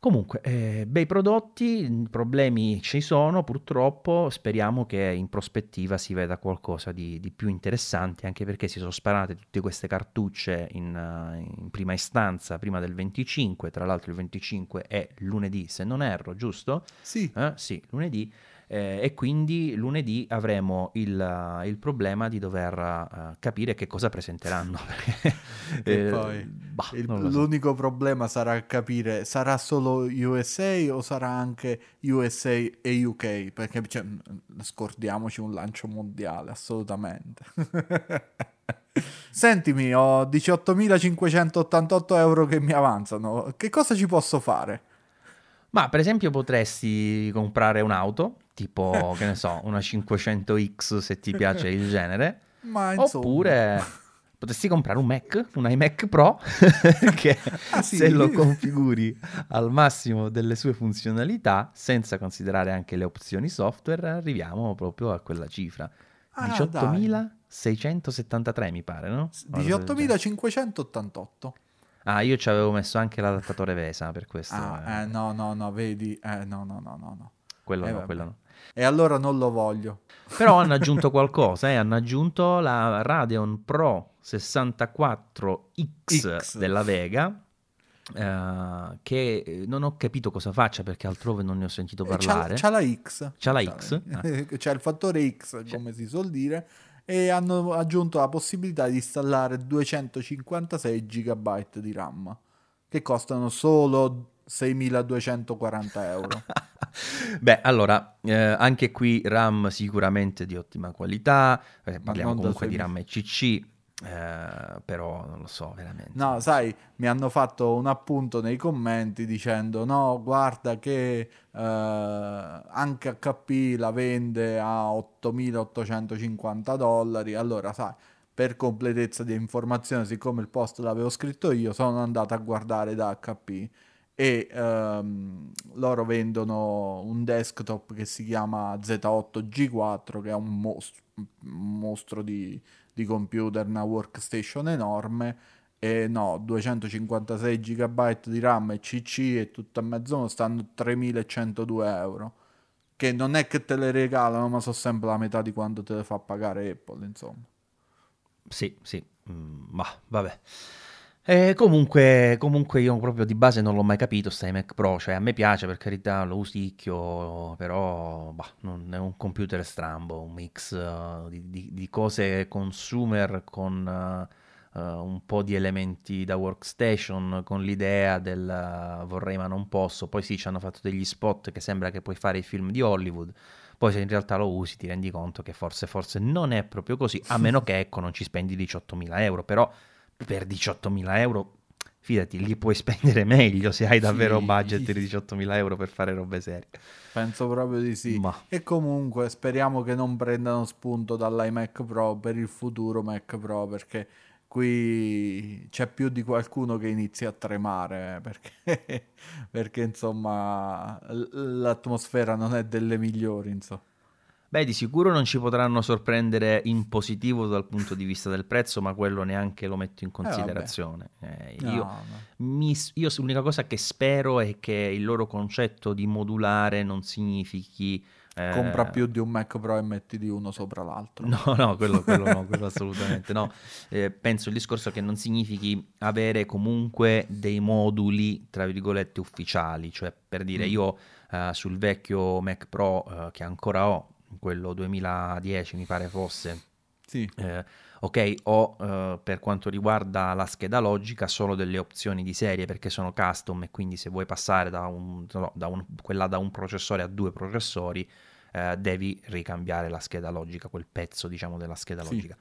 Comunque, 0.00 0.40
eh, 0.42 0.84
bei 0.86 1.06
prodotti, 1.06 2.06
problemi 2.08 2.80
ci 2.82 3.00
sono 3.00 3.42
purtroppo, 3.42 4.30
speriamo 4.30 4.86
che 4.86 5.12
in 5.16 5.28
prospettiva 5.28 5.98
si 5.98 6.14
veda 6.14 6.38
qualcosa 6.38 6.92
di, 6.92 7.18
di 7.18 7.32
più 7.32 7.48
interessante, 7.48 8.26
anche 8.26 8.44
perché 8.44 8.68
si 8.68 8.78
sono 8.78 8.92
sparate 8.92 9.34
tutte 9.34 9.60
queste 9.60 9.88
cartucce 9.88 10.68
in, 10.72 10.94
uh, 10.94 11.60
in, 11.62 11.70
prima 11.70 11.94
istanza, 11.94 12.58
prima 12.60 12.78
del 12.78 12.94
25, 12.94 13.70
tra 13.70 13.86
l'altro 13.86 14.12
il 14.12 14.16
25 14.18 14.82
è 14.82 15.08
lunedì 15.18 15.66
se 15.66 15.82
non 15.82 16.00
erro, 16.00 16.36
giusto? 16.36 16.84
Sì. 17.00 17.28
Eh? 17.34 17.52
Sì, 17.56 17.82
lunedì 17.90 18.32
eh, 18.70 19.00
e 19.02 19.14
quindi 19.14 19.74
lunedì 19.74 20.26
avremo 20.28 20.90
il, 20.94 21.62
il 21.64 21.76
problema 21.78 22.28
di 22.28 22.38
dover 22.38 22.78
uh, 22.78 23.36
capire 23.38 23.74
che 23.74 23.86
cosa 23.86 24.10
presenteranno. 24.10 24.78
eh, 25.84 26.08
poi, 26.10 26.44
bah, 26.44 26.90
il, 26.92 27.06
l'unico 27.06 27.70
so. 27.70 27.74
problema 27.74 28.28
sarà 28.28 28.66
capire 28.66 29.24
sarà 29.24 29.56
solo 29.56 30.04
USA 30.04 30.94
o 30.94 31.00
sarà 31.00 31.28
anche 31.28 31.80
USA 32.02 32.50
e 32.50 33.04
UK, 33.04 33.52
perché 33.52 33.82
cioè, 33.88 34.04
scordiamoci 34.60 35.40
un 35.40 35.54
lancio 35.54 35.88
mondiale, 35.88 36.50
assolutamente. 36.50 37.44
Sentimi, 39.30 39.94
ho 39.94 40.24
18.588 40.24 42.16
euro 42.16 42.44
che 42.44 42.60
mi 42.60 42.72
avanzano, 42.72 43.54
che 43.56 43.70
cosa 43.70 43.94
ci 43.94 44.06
posso 44.06 44.40
fare? 44.40 44.82
Ma 45.70 45.88
per 45.88 46.00
esempio 46.00 46.30
potresti 46.30 47.30
comprare 47.32 47.80
un'auto 47.80 48.36
tipo, 48.58 49.14
che 49.16 49.24
ne 49.24 49.36
so, 49.36 49.60
una 49.62 49.78
500X 49.78 50.98
se 50.98 51.20
ti 51.20 51.32
piace 51.32 51.68
il 51.68 51.88
genere. 51.88 52.40
Ma 52.66 52.94
insomma... 52.94 53.24
Oppure 53.24 53.80
potresti 54.36 54.66
comprare 54.66 54.98
un 54.98 55.06
Mac, 55.06 55.50
un 55.54 55.70
iMac 55.70 56.06
Pro, 56.06 56.40
che 57.14 57.38
ah, 57.70 57.82
sì? 57.82 57.94
se 57.96 58.08
lo 58.08 58.30
configuri 58.30 59.16
al 59.48 59.70
massimo 59.70 60.28
delle 60.28 60.56
sue 60.56 60.72
funzionalità, 60.72 61.70
senza 61.72 62.18
considerare 62.18 62.72
anche 62.72 62.96
le 62.96 63.04
opzioni 63.04 63.48
software, 63.48 64.08
arriviamo 64.08 64.74
proprio 64.74 65.12
a 65.12 65.20
quella 65.20 65.46
cifra. 65.46 65.88
Ah, 66.32 66.48
18.673 66.48 68.72
mi 68.72 68.82
pare, 68.82 69.08
no? 69.08 69.30
18.588. 69.52 71.52
Ah, 72.04 72.20
io 72.22 72.36
ci 72.36 72.48
avevo 72.48 72.70
messo 72.72 72.98
anche 72.98 73.20
l'adattatore 73.20 73.74
VESA 73.74 74.10
per 74.10 74.26
questo. 74.26 74.56
Ah, 74.56 74.82
eh. 74.84 75.02
eh, 75.02 75.06
no, 75.06 75.30
no, 75.32 75.54
no, 75.54 75.70
vedi, 75.70 76.14
eh, 76.14 76.44
no, 76.44 76.64
no, 76.64 76.80
no, 76.80 76.96
no, 76.96 77.16
no. 77.18 77.32
Quello 77.62 77.86
eh, 77.86 77.92
no, 77.92 78.04
quello 78.06 78.24
no. 78.24 78.36
E 78.74 78.84
allora 78.84 79.18
non 79.18 79.38
lo 79.38 79.50
voglio. 79.50 80.00
Però 80.36 80.60
hanno 80.60 80.74
aggiunto 80.74 81.10
qualcosa, 81.10 81.70
eh? 81.70 81.74
hanno 81.74 81.94
aggiunto 81.94 82.60
la 82.60 83.00
Radeon 83.02 83.64
Pro 83.64 84.16
64X 84.22 86.38
X. 86.38 86.58
della 86.58 86.82
Vega, 86.82 87.42
Uh, 88.10 88.96
che 89.02 89.64
non 89.66 89.82
ho 89.82 89.98
capito 89.98 90.30
cosa 90.30 90.50
faccia 90.50 90.82
perché 90.82 91.06
altrove 91.06 91.42
non 91.42 91.58
ne 91.58 91.66
ho 91.66 91.68
sentito 91.68 92.06
eh, 92.06 92.08
parlare. 92.08 92.54
C'ha, 92.54 92.60
c'ha 92.60 92.70
la 92.70 92.82
X. 92.82 93.32
C'ha 93.36 93.52
la 93.52 93.62
X. 93.62 94.00
Ah. 94.12 94.22
C'è 94.56 94.72
il 94.72 94.80
fattore 94.80 95.36
X, 95.36 95.62
come 95.70 95.92
si 95.92 96.06
suol 96.06 96.30
dire, 96.30 96.66
e 97.04 97.28
hanno 97.28 97.74
aggiunto 97.74 98.18
la 98.18 98.28
possibilità 98.28 98.88
di 98.88 98.94
installare 98.96 99.58
256 99.58 101.04
GB 101.04 101.78
di 101.80 101.92
RAM, 101.92 102.34
che 102.88 103.02
costano 103.02 103.50
solo 103.50 104.30
6.240 104.48 105.90
euro. 106.04 106.42
Beh, 107.40 107.60
allora, 107.62 108.18
eh, 108.22 108.34
anche 108.34 108.90
qui 108.90 109.22
RAM 109.24 109.68
sicuramente 109.68 110.46
di 110.46 110.56
ottima 110.56 110.92
qualità, 110.92 111.62
eh, 111.84 112.00
parliamo 112.00 112.34
comunque 112.34 112.68
di 112.68 112.76
RAM 112.76 112.98
ECC, 112.98 113.42
eh, 114.04 114.80
però 114.84 115.26
non 115.26 115.40
lo 115.40 115.46
so 115.46 115.72
veramente. 115.74 116.12
No, 116.14 116.38
sai, 116.40 116.74
mi 116.96 117.08
hanno 117.08 117.28
fatto 117.28 117.74
un 117.74 117.86
appunto 117.86 118.40
nei 118.40 118.56
commenti 118.56 119.26
dicendo 119.26 119.84
no, 119.84 120.20
guarda 120.22 120.78
che 120.78 121.18
eh, 121.20 121.60
anche 121.60 123.18
HP 123.18 123.76
la 123.76 123.90
vende 123.90 124.60
a 124.60 124.90
8.850 124.92 126.76
dollari, 126.76 127.34
allora 127.34 127.72
sai, 127.72 127.92
per 128.32 128.56
completezza 128.56 129.24
di 129.24 129.34
informazione, 129.34 130.04
siccome 130.04 130.42
il 130.42 130.48
post 130.48 130.78
l'avevo 130.78 131.08
scritto 131.10 131.50
io, 131.50 131.72
sono 131.72 131.98
andato 131.98 132.34
a 132.34 132.38
guardare 132.38 132.94
da 132.94 133.18
HP 133.18 133.68
e 134.20 134.48
um, 134.52 135.52
loro 135.74 136.04
vendono 136.04 137.02
un 137.02 137.22
desktop 137.22 137.94
che 137.94 138.04
si 138.04 138.24
chiama 138.24 138.74
Z8G4 138.74 140.20
che 140.20 140.30
è 140.30 140.34
un 140.34 140.60
mostro, 140.60 141.02
un 141.14 141.78
mostro 141.78 142.22
di, 142.22 142.60
di, 142.92 143.04
computer, 143.04 143.64
una 143.64 143.84
workstation 143.84 144.70
enorme. 144.70 145.36
E 145.78 146.08
no, 146.08 146.42
256 146.44 147.60
GB 147.60 148.18
di 148.24 148.40
RAM 148.40 148.72
e 148.72 148.80
CC 148.80 149.18
e 149.36 149.50
tutto 149.52 149.78
a 149.78 149.84
mezzo 149.84 150.26
stanno 150.26 150.70
3102 150.74 151.88
euro. 151.88 152.34
Che 152.96 153.12
non 153.12 153.36
è 153.36 153.46
che 153.46 153.64
te 153.64 153.76
le 153.76 153.92
regalano 153.92 154.48
ma 154.48 154.58
sono 154.58 154.74
sempre 154.74 155.10
la 155.10 155.18
metà 155.18 155.42
di 155.42 155.52
quanto 155.52 155.84
te 155.84 155.94
le 155.94 156.02
fa 156.02 156.18
pagare 156.18 156.70
Apple 156.70 157.06
insomma. 157.06 157.44
Sì, 158.48 158.76
sì, 158.82 159.00
mm, 159.30 159.66
ma 159.70 159.86
vabbè 160.08 160.40
eh, 161.30 161.52
comunque, 161.52 162.36
comunque 162.38 162.80
io 162.80 162.96
proprio 162.96 163.26
di 163.26 163.34
base 163.34 163.60
non 163.60 163.74
l'ho 163.74 163.82
mai 163.82 163.98
capito 163.98 164.30
sta 164.30 164.50
Mac 164.50 164.72
Pro, 164.72 164.98
cioè 164.98 165.12
a 165.12 165.20
me 165.20 165.34
piace 165.34 165.66
per 165.66 165.76
carità, 165.76 166.24
lo 166.24 166.38
usicchio, 166.38 167.54
però 167.56 168.32
bah, 168.32 168.48
non 168.60 168.88
è 168.94 168.96
un 168.96 169.14
computer 169.18 169.62
strambo, 169.62 170.22
un 170.22 170.32
mix 170.32 170.70
uh, 170.70 171.28
di, 171.28 171.50
di, 171.50 171.68
di, 171.74 171.90
cose 171.90 172.48
consumer 172.48 173.42
con 173.44 174.28
uh, 174.72 174.78
uh, 174.80 175.04
un 175.04 175.26
po' 175.26 175.42
di 175.42 175.54
elementi 175.54 176.24
da 176.24 176.36
workstation, 176.36 177.42
con 177.44 177.60
l'idea 177.60 178.18
del 178.18 179.04
vorrei 179.06 179.36
ma 179.36 179.48
non 179.48 179.68
posso, 179.68 180.08
poi 180.08 180.22
sì 180.22 180.38
ci 180.38 180.48
hanno 180.48 180.60
fatto 180.60 180.78
degli 180.80 181.04
spot 181.04 181.52
che 181.52 181.60
sembra 181.60 181.90
che 181.90 182.00
puoi 182.00 182.16
fare 182.16 182.38
i 182.38 182.42
film 182.42 182.70
di 182.70 182.80
Hollywood, 182.80 183.34
poi 183.76 183.92
se 183.92 184.00
in 184.00 184.08
realtà 184.08 184.38
lo 184.38 184.50
usi 184.50 184.78
ti 184.78 184.86
rendi 184.86 185.10
conto 185.10 185.42
che 185.42 185.52
forse, 185.52 185.86
forse 185.86 186.18
non 186.18 186.52
è 186.52 186.64
proprio 186.64 186.96
così, 186.96 187.22
a 187.26 187.36
meno 187.36 187.62
che 187.62 187.78
ecco 187.78 188.00
non 188.00 188.14
ci 188.14 188.24
spendi 188.24 188.56
18.000 188.56 189.20
euro, 189.20 189.44
però 189.44 189.70
per 190.24 190.46
18.000 190.46 191.18
euro, 191.18 191.52
fidati, 192.00 192.42
li 192.42 192.56
puoi 192.56 192.74
spendere 192.74 193.24
meglio 193.24 193.70
se 193.70 193.86
hai 193.86 194.00
davvero 194.00 194.38
sì. 194.38 194.44
budget 194.44 194.80
di 194.92 194.92
18.000 194.92 195.54
euro 195.54 195.76
per 195.76 195.88
fare 195.88 196.14
robe 196.14 196.40
serie. 196.40 196.68
Penso 197.12 197.48
proprio 197.48 197.80
di 197.80 197.94
sì. 197.94 198.18
Ma... 198.18 198.34
E 198.48 198.62
comunque 198.62 199.28
speriamo 199.28 199.82
che 199.82 199.94
non 199.94 200.16
prendano 200.16 200.64
spunto 200.64 201.16
dall'iMac 201.16 201.84
Pro 201.84 202.16
per 202.16 202.36
il 202.36 202.48
futuro 202.48 203.02
Mac 203.02 203.36
Pro 203.38 203.66
perché 203.66 204.08
qui 204.48 205.66
c'è 205.68 205.86
più 205.86 206.08
di 206.08 206.22
qualcuno 206.22 206.78
che 206.78 206.88
inizia 206.88 207.28
a 207.28 207.32
tremare 207.32 208.16
eh, 208.16 208.20
perché, 208.20 209.04
perché 209.50 209.82
insomma 209.82 210.98
l'atmosfera 211.08 212.34
non 212.34 212.54
è 212.54 212.64
delle 212.64 212.96
migliori 212.96 213.50
insomma. 213.50 213.82
Beh, 214.50 214.64
di 214.64 214.72
sicuro 214.72 215.12
non 215.12 215.26
ci 215.26 215.38
potranno 215.38 215.82
sorprendere 215.82 216.62
in 216.64 216.88
positivo 216.88 217.46
dal 217.46 217.66
punto 217.66 217.94
di 217.94 218.04
vista 218.04 218.30
del 218.30 218.46
prezzo, 218.46 218.80
ma 218.80 218.94
quello 218.94 219.22
neanche 219.22 219.66
lo 219.66 219.76
metto 219.76 220.04
in 220.04 220.08
eh, 220.08 220.12
considerazione. 220.12 221.10
Eh, 221.20 221.56
eh, 221.60 221.66
io, 221.66 221.84
no. 221.84 222.02
Mi, 222.38 222.74
io, 222.94 223.10
l'unica 223.18 223.42
cosa 223.42 223.66
che 223.66 223.76
spero 223.76 224.40
è 224.40 224.58
che 224.58 224.72
il 224.72 225.04
loro 225.04 225.26
concetto 225.26 225.92
di 225.92 226.06
modulare 226.06 226.82
non 226.82 227.02
significhi... 227.02 228.02
Eh... 228.34 228.52
Compra 228.54 228.86
più 228.86 229.06
di 229.06 229.18
un 229.18 229.28
Mac 229.28 229.58
Pro 229.58 229.76
e 229.76 229.82
metti 229.82 230.16
di 230.16 230.30
uno 230.30 230.50
sopra 230.50 230.82
l'altro. 230.82 231.26
No, 231.26 231.54
no, 231.54 231.76
quello, 231.76 232.02
quello 232.02 232.32
no, 232.32 232.46
quello 232.46 232.66
assolutamente 232.66 233.34
no. 233.34 233.52
Eh, 233.90 234.10
penso 234.10 234.48
il 234.48 234.54
discorso 234.54 234.90
che 234.90 235.02
non 235.02 235.16
significhi 235.16 235.92
avere 235.98 236.46
comunque 236.46 237.26
dei 237.28 237.60
moduli, 237.60 238.46
tra 238.48 238.64
virgolette, 238.64 239.20
ufficiali. 239.20 239.90
Cioè, 239.92 240.14
per 240.26 240.44
dire, 240.44 240.66
mm. 240.66 240.70
io 240.70 240.98
uh, 241.32 241.52
sul 241.52 241.76
vecchio 241.76 242.40
Mac 242.40 242.66
Pro 242.68 243.30
che 243.32 243.42
ancora 243.42 243.88
ho, 243.88 244.12
quello 244.38 244.72
2010 244.74 245.76
mi 245.76 245.84
pare 245.84 246.08
fosse. 246.08 246.62
Sì. 247.06 247.28
Eh, 247.36 247.64
ok, 248.00 248.34
ho 248.44 248.76
eh, 248.80 249.18
per 249.22 249.40
quanto 249.40 249.70
riguarda 249.70 250.34
la 250.34 250.44
scheda 250.44 250.78
logica 250.78 251.26
solo 251.26 251.54
delle 251.54 251.78
opzioni 251.78 252.22
di 252.22 252.34
serie 252.34 252.66
perché 252.66 252.90
sono 252.90 253.12
custom 253.14 253.62
e 253.62 253.70
quindi 253.70 253.96
se 253.96 254.10
vuoi 254.10 254.26
passare 254.26 254.68
da, 254.68 254.86
un, 254.86 255.26
da, 255.54 255.66
un, 255.68 255.84
quella 256.02 256.26
da 256.26 256.36
un 256.36 256.50
processore 256.50 257.00
a 257.02 257.06
due 257.06 257.32
processori 257.32 258.06
eh, 258.52 258.76
devi 258.76 259.18
ricambiare 259.26 259.88
la 259.88 260.00
scheda 260.00 260.28
logica, 260.30 260.68
quel 260.68 260.86
pezzo 260.90 261.28
diciamo 261.28 261.56
della 261.56 261.74
scheda 261.74 262.02
Sì. 262.02 262.14
logica. 262.14 262.36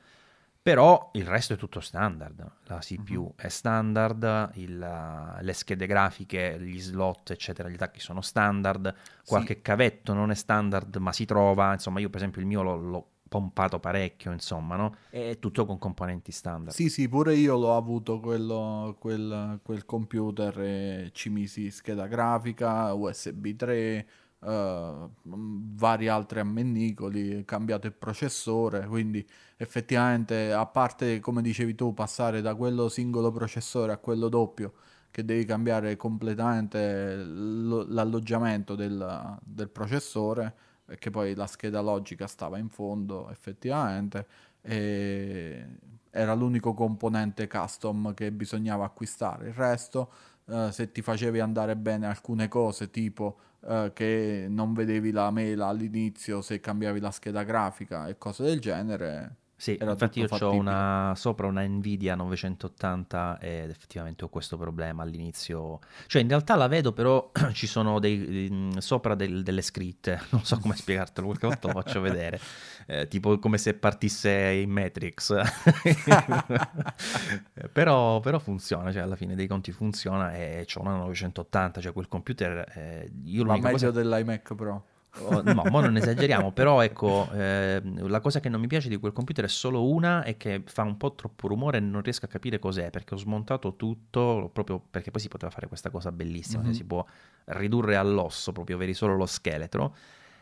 Però 0.68 1.12
il 1.14 1.26
resto 1.26 1.54
è 1.54 1.56
tutto 1.56 1.80
standard, 1.80 2.46
la 2.66 2.80
CPU 2.80 3.22
Mhm. 3.22 3.32
è 3.38 3.48
standard, 3.48 4.50
il- 4.56 5.38
le 5.40 5.54
schede 5.54 5.86
grafiche, 5.86 6.58
gli 6.60 6.78
slot, 6.82 7.32
eccetera, 7.32 7.70
gli 7.70 7.78
tacchi 7.78 8.02
sono 8.02 8.20
standard, 8.20 8.94
qualche 9.26 9.62
cavetto 9.62 10.12
non 10.12 10.30
è 10.30 10.36
standard 10.36 10.94
ma 10.98 11.14
si 11.14 11.24
trova, 11.24 11.72
insomma 11.72 12.02
io 12.02 12.10
per 12.10 12.18
esempio 12.18 12.42
il 12.42 12.48
mio 12.48 12.64
l'ho, 12.64 12.76
l'ho 12.76 13.08
pompato 13.30 13.80
parecchio, 13.80 14.34
insomma, 14.34 14.76
no? 14.76 14.96
È 15.10 15.38
tutto 15.40 15.66
con 15.66 15.78
componenti 15.78 16.34
standard. 16.34 16.76
Sì, 16.76 16.90
sì, 16.90 17.08
pure 17.08 17.34
io 17.36 17.58
l'ho 17.58 17.76
avuto 17.78 18.20
quello, 18.20 18.98
quel, 19.00 19.60
quel 19.64 19.86
computer 19.86 20.60
e 20.60 21.10
ci 21.14 21.30
misi 21.30 21.72
scheda 21.72 22.08
grafica, 22.08 22.94
USB 22.94 23.56
3, 23.56 24.08
eh, 24.44 25.10
vari 25.24 26.08
altri 26.08 26.40
ammennicoli, 26.40 27.44
cambiato 27.46 27.88
il 27.88 27.94
processore, 27.94 28.86
quindi 28.88 29.26
effettivamente 29.58 30.52
a 30.54 30.66
parte, 30.66 31.20
come 31.20 31.42
dicevi 31.42 31.76
tu, 31.76 31.94
passare 31.94 32.42
da 32.42 32.56
quello 32.56 32.90
singolo 32.90 33.32
processore 33.32 33.92
a 33.92 33.98
quello 33.98 34.30
doppio, 34.30 34.74
che 35.12 35.26
devi 35.26 35.46
cambiare 35.46 35.96
completamente 35.96 37.16
lo- 37.24 37.86
l'alloggiamento 37.88 38.76
del, 38.76 39.38
del 39.44 39.70
processore, 39.70 40.54
perché 40.86 41.10
poi 41.10 41.36
la 41.36 41.48
scheda 41.48 41.82
logica 41.82 42.28
stava 42.28 42.58
in 42.58 42.70
fondo 42.70 43.30
effettivamente 43.30 44.26
e 44.62 45.66
era 46.12 46.34
l'unico 46.34 46.74
componente 46.74 47.48
custom 47.48 48.14
che 48.14 48.32
bisognava 48.32 48.86
acquistare. 48.86 49.48
Il 49.50 49.54
resto, 49.54 50.12
eh, 50.46 50.70
se 50.72 50.92
ti 50.92 51.02
facevi 51.02 51.40
andare 51.40 51.76
bene 51.76 52.08
alcune 52.08 52.48
cose, 52.48 52.90
tipo 52.90 53.38
eh, 53.68 53.92
che 53.94 54.48
non 54.50 54.74
vedevi 54.74 55.12
la 55.12 55.30
mela 55.32 55.68
all'inizio 55.68 56.42
se 56.42 56.60
cambiavi 56.60 57.00
la 57.00 57.12
scheda 57.12 57.44
grafica 57.44 58.08
e 58.08 58.18
cose 58.18 58.44
del 58.44 58.60
genere, 58.60 59.36
Sì, 59.60 59.76
infatti 59.82 60.20
io 60.20 60.28
ho 60.30 60.52
una, 60.54 61.14
sopra 61.16 61.48
una 61.48 61.66
Nvidia 61.66 62.14
980 62.14 63.40
ed 63.40 63.72
effettivamente 63.72 64.24
ho 64.24 64.30
questo 64.30 64.56
problema 64.56 65.02
all'inizio. 65.02 65.80
Cioè 66.06 66.22
in 66.22 66.28
realtà 66.28 66.56
la 66.56 66.68
vedo 66.68 66.94
però 66.94 67.32
ci 67.54 67.66
sono 67.66 67.98
dei, 67.98 68.48
mm, 68.52 68.78
sopra 68.78 69.16
del- 69.16 69.42
delle 69.42 69.64
scritte, 69.64 70.22
non 70.30 70.46
so 70.46 70.60
come 70.60 70.74
spiegartelo, 70.78 71.26
qualche 71.26 71.48
volta 71.48 71.72
lo 71.72 71.82
faccio 71.82 72.02
vedere, 72.02 72.40
Eh, 72.86 73.08
tipo 73.08 73.40
come 73.40 73.58
se 73.58 73.74
partisse 73.74 74.30
in 74.32 74.70
Matrix. 74.70 75.34
Però, 77.74 78.20
però 78.20 78.40
funziona, 78.40 78.92
cioè 78.92 79.02
alla 79.02 79.16
fine 79.16 79.36
dei 79.36 79.48
conti 79.48 79.72
funziona 79.72 80.36
e 80.36 80.66
c'ho 80.66 80.82
una 80.82 80.96
980, 80.98 81.82
cioè 81.82 81.94
quel 81.94 82.08
computer... 82.08 82.72
eh, 82.76 83.12
io 83.26 83.44
Ma 83.44 83.54
meglio 83.54 83.72
cosa... 83.72 83.92
dell'iMac 83.92 84.56
Pro. 84.56 84.86
Oh, 85.20 85.42
no, 85.42 85.66
mo 85.66 85.80
non 85.80 85.96
esageriamo, 85.98 86.52
però 86.52 86.82
ecco, 86.82 87.30
eh, 87.34 87.82
la 87.84 88.20
cosa 88.20 88.40
che 88.40 88.50
non 88.50 88.60
mi 88.62 88.68
piace 88.68 88.88
di 88.90 88.98
quel 88.98 89.14
computer 89.14 89.46
è 89.46 89.48
solo 89.48 89.90
una 89.90 90.24
e 90.24 90.38
che 90.38 90.62
fa 90.66 90.84
un 90.84 90.96
po' 90.98 91.16
troppo 91.16 91.48
rumore 91.48 91.78
e 91.78 91.82
non 91.82 92.02
riesco 92.04 92.26
a 92.26 92.28
capire 92.28 92.60
cos'è, 92.60 92.90
perché 92.92 93.16
ho 93.16 93.18
smontato 93.18 93.76
tutto, 93.76 94.50
proprio 94.54 94.80
perché 94.80 95.10
poi 95.10 95.22
si 95.22 95.28
poteva 95.28 95.52
fare 95.52 95.68
questa 95.68 95.90
cosa 95.90 96.12
bellissima, 96.12 96.62
Mhm. 96.62 96.68
che 96.70 96.74
si 96.76 96.84
può 96.84 97.04
ridurre 97.46 97.96
all'osso, 97.96 98.52
proprio 98.52 98.78
vedi 98.78 98.94
solo 98.94 99.16
lo 99.16 99.26
scheletro, 99.26 99.96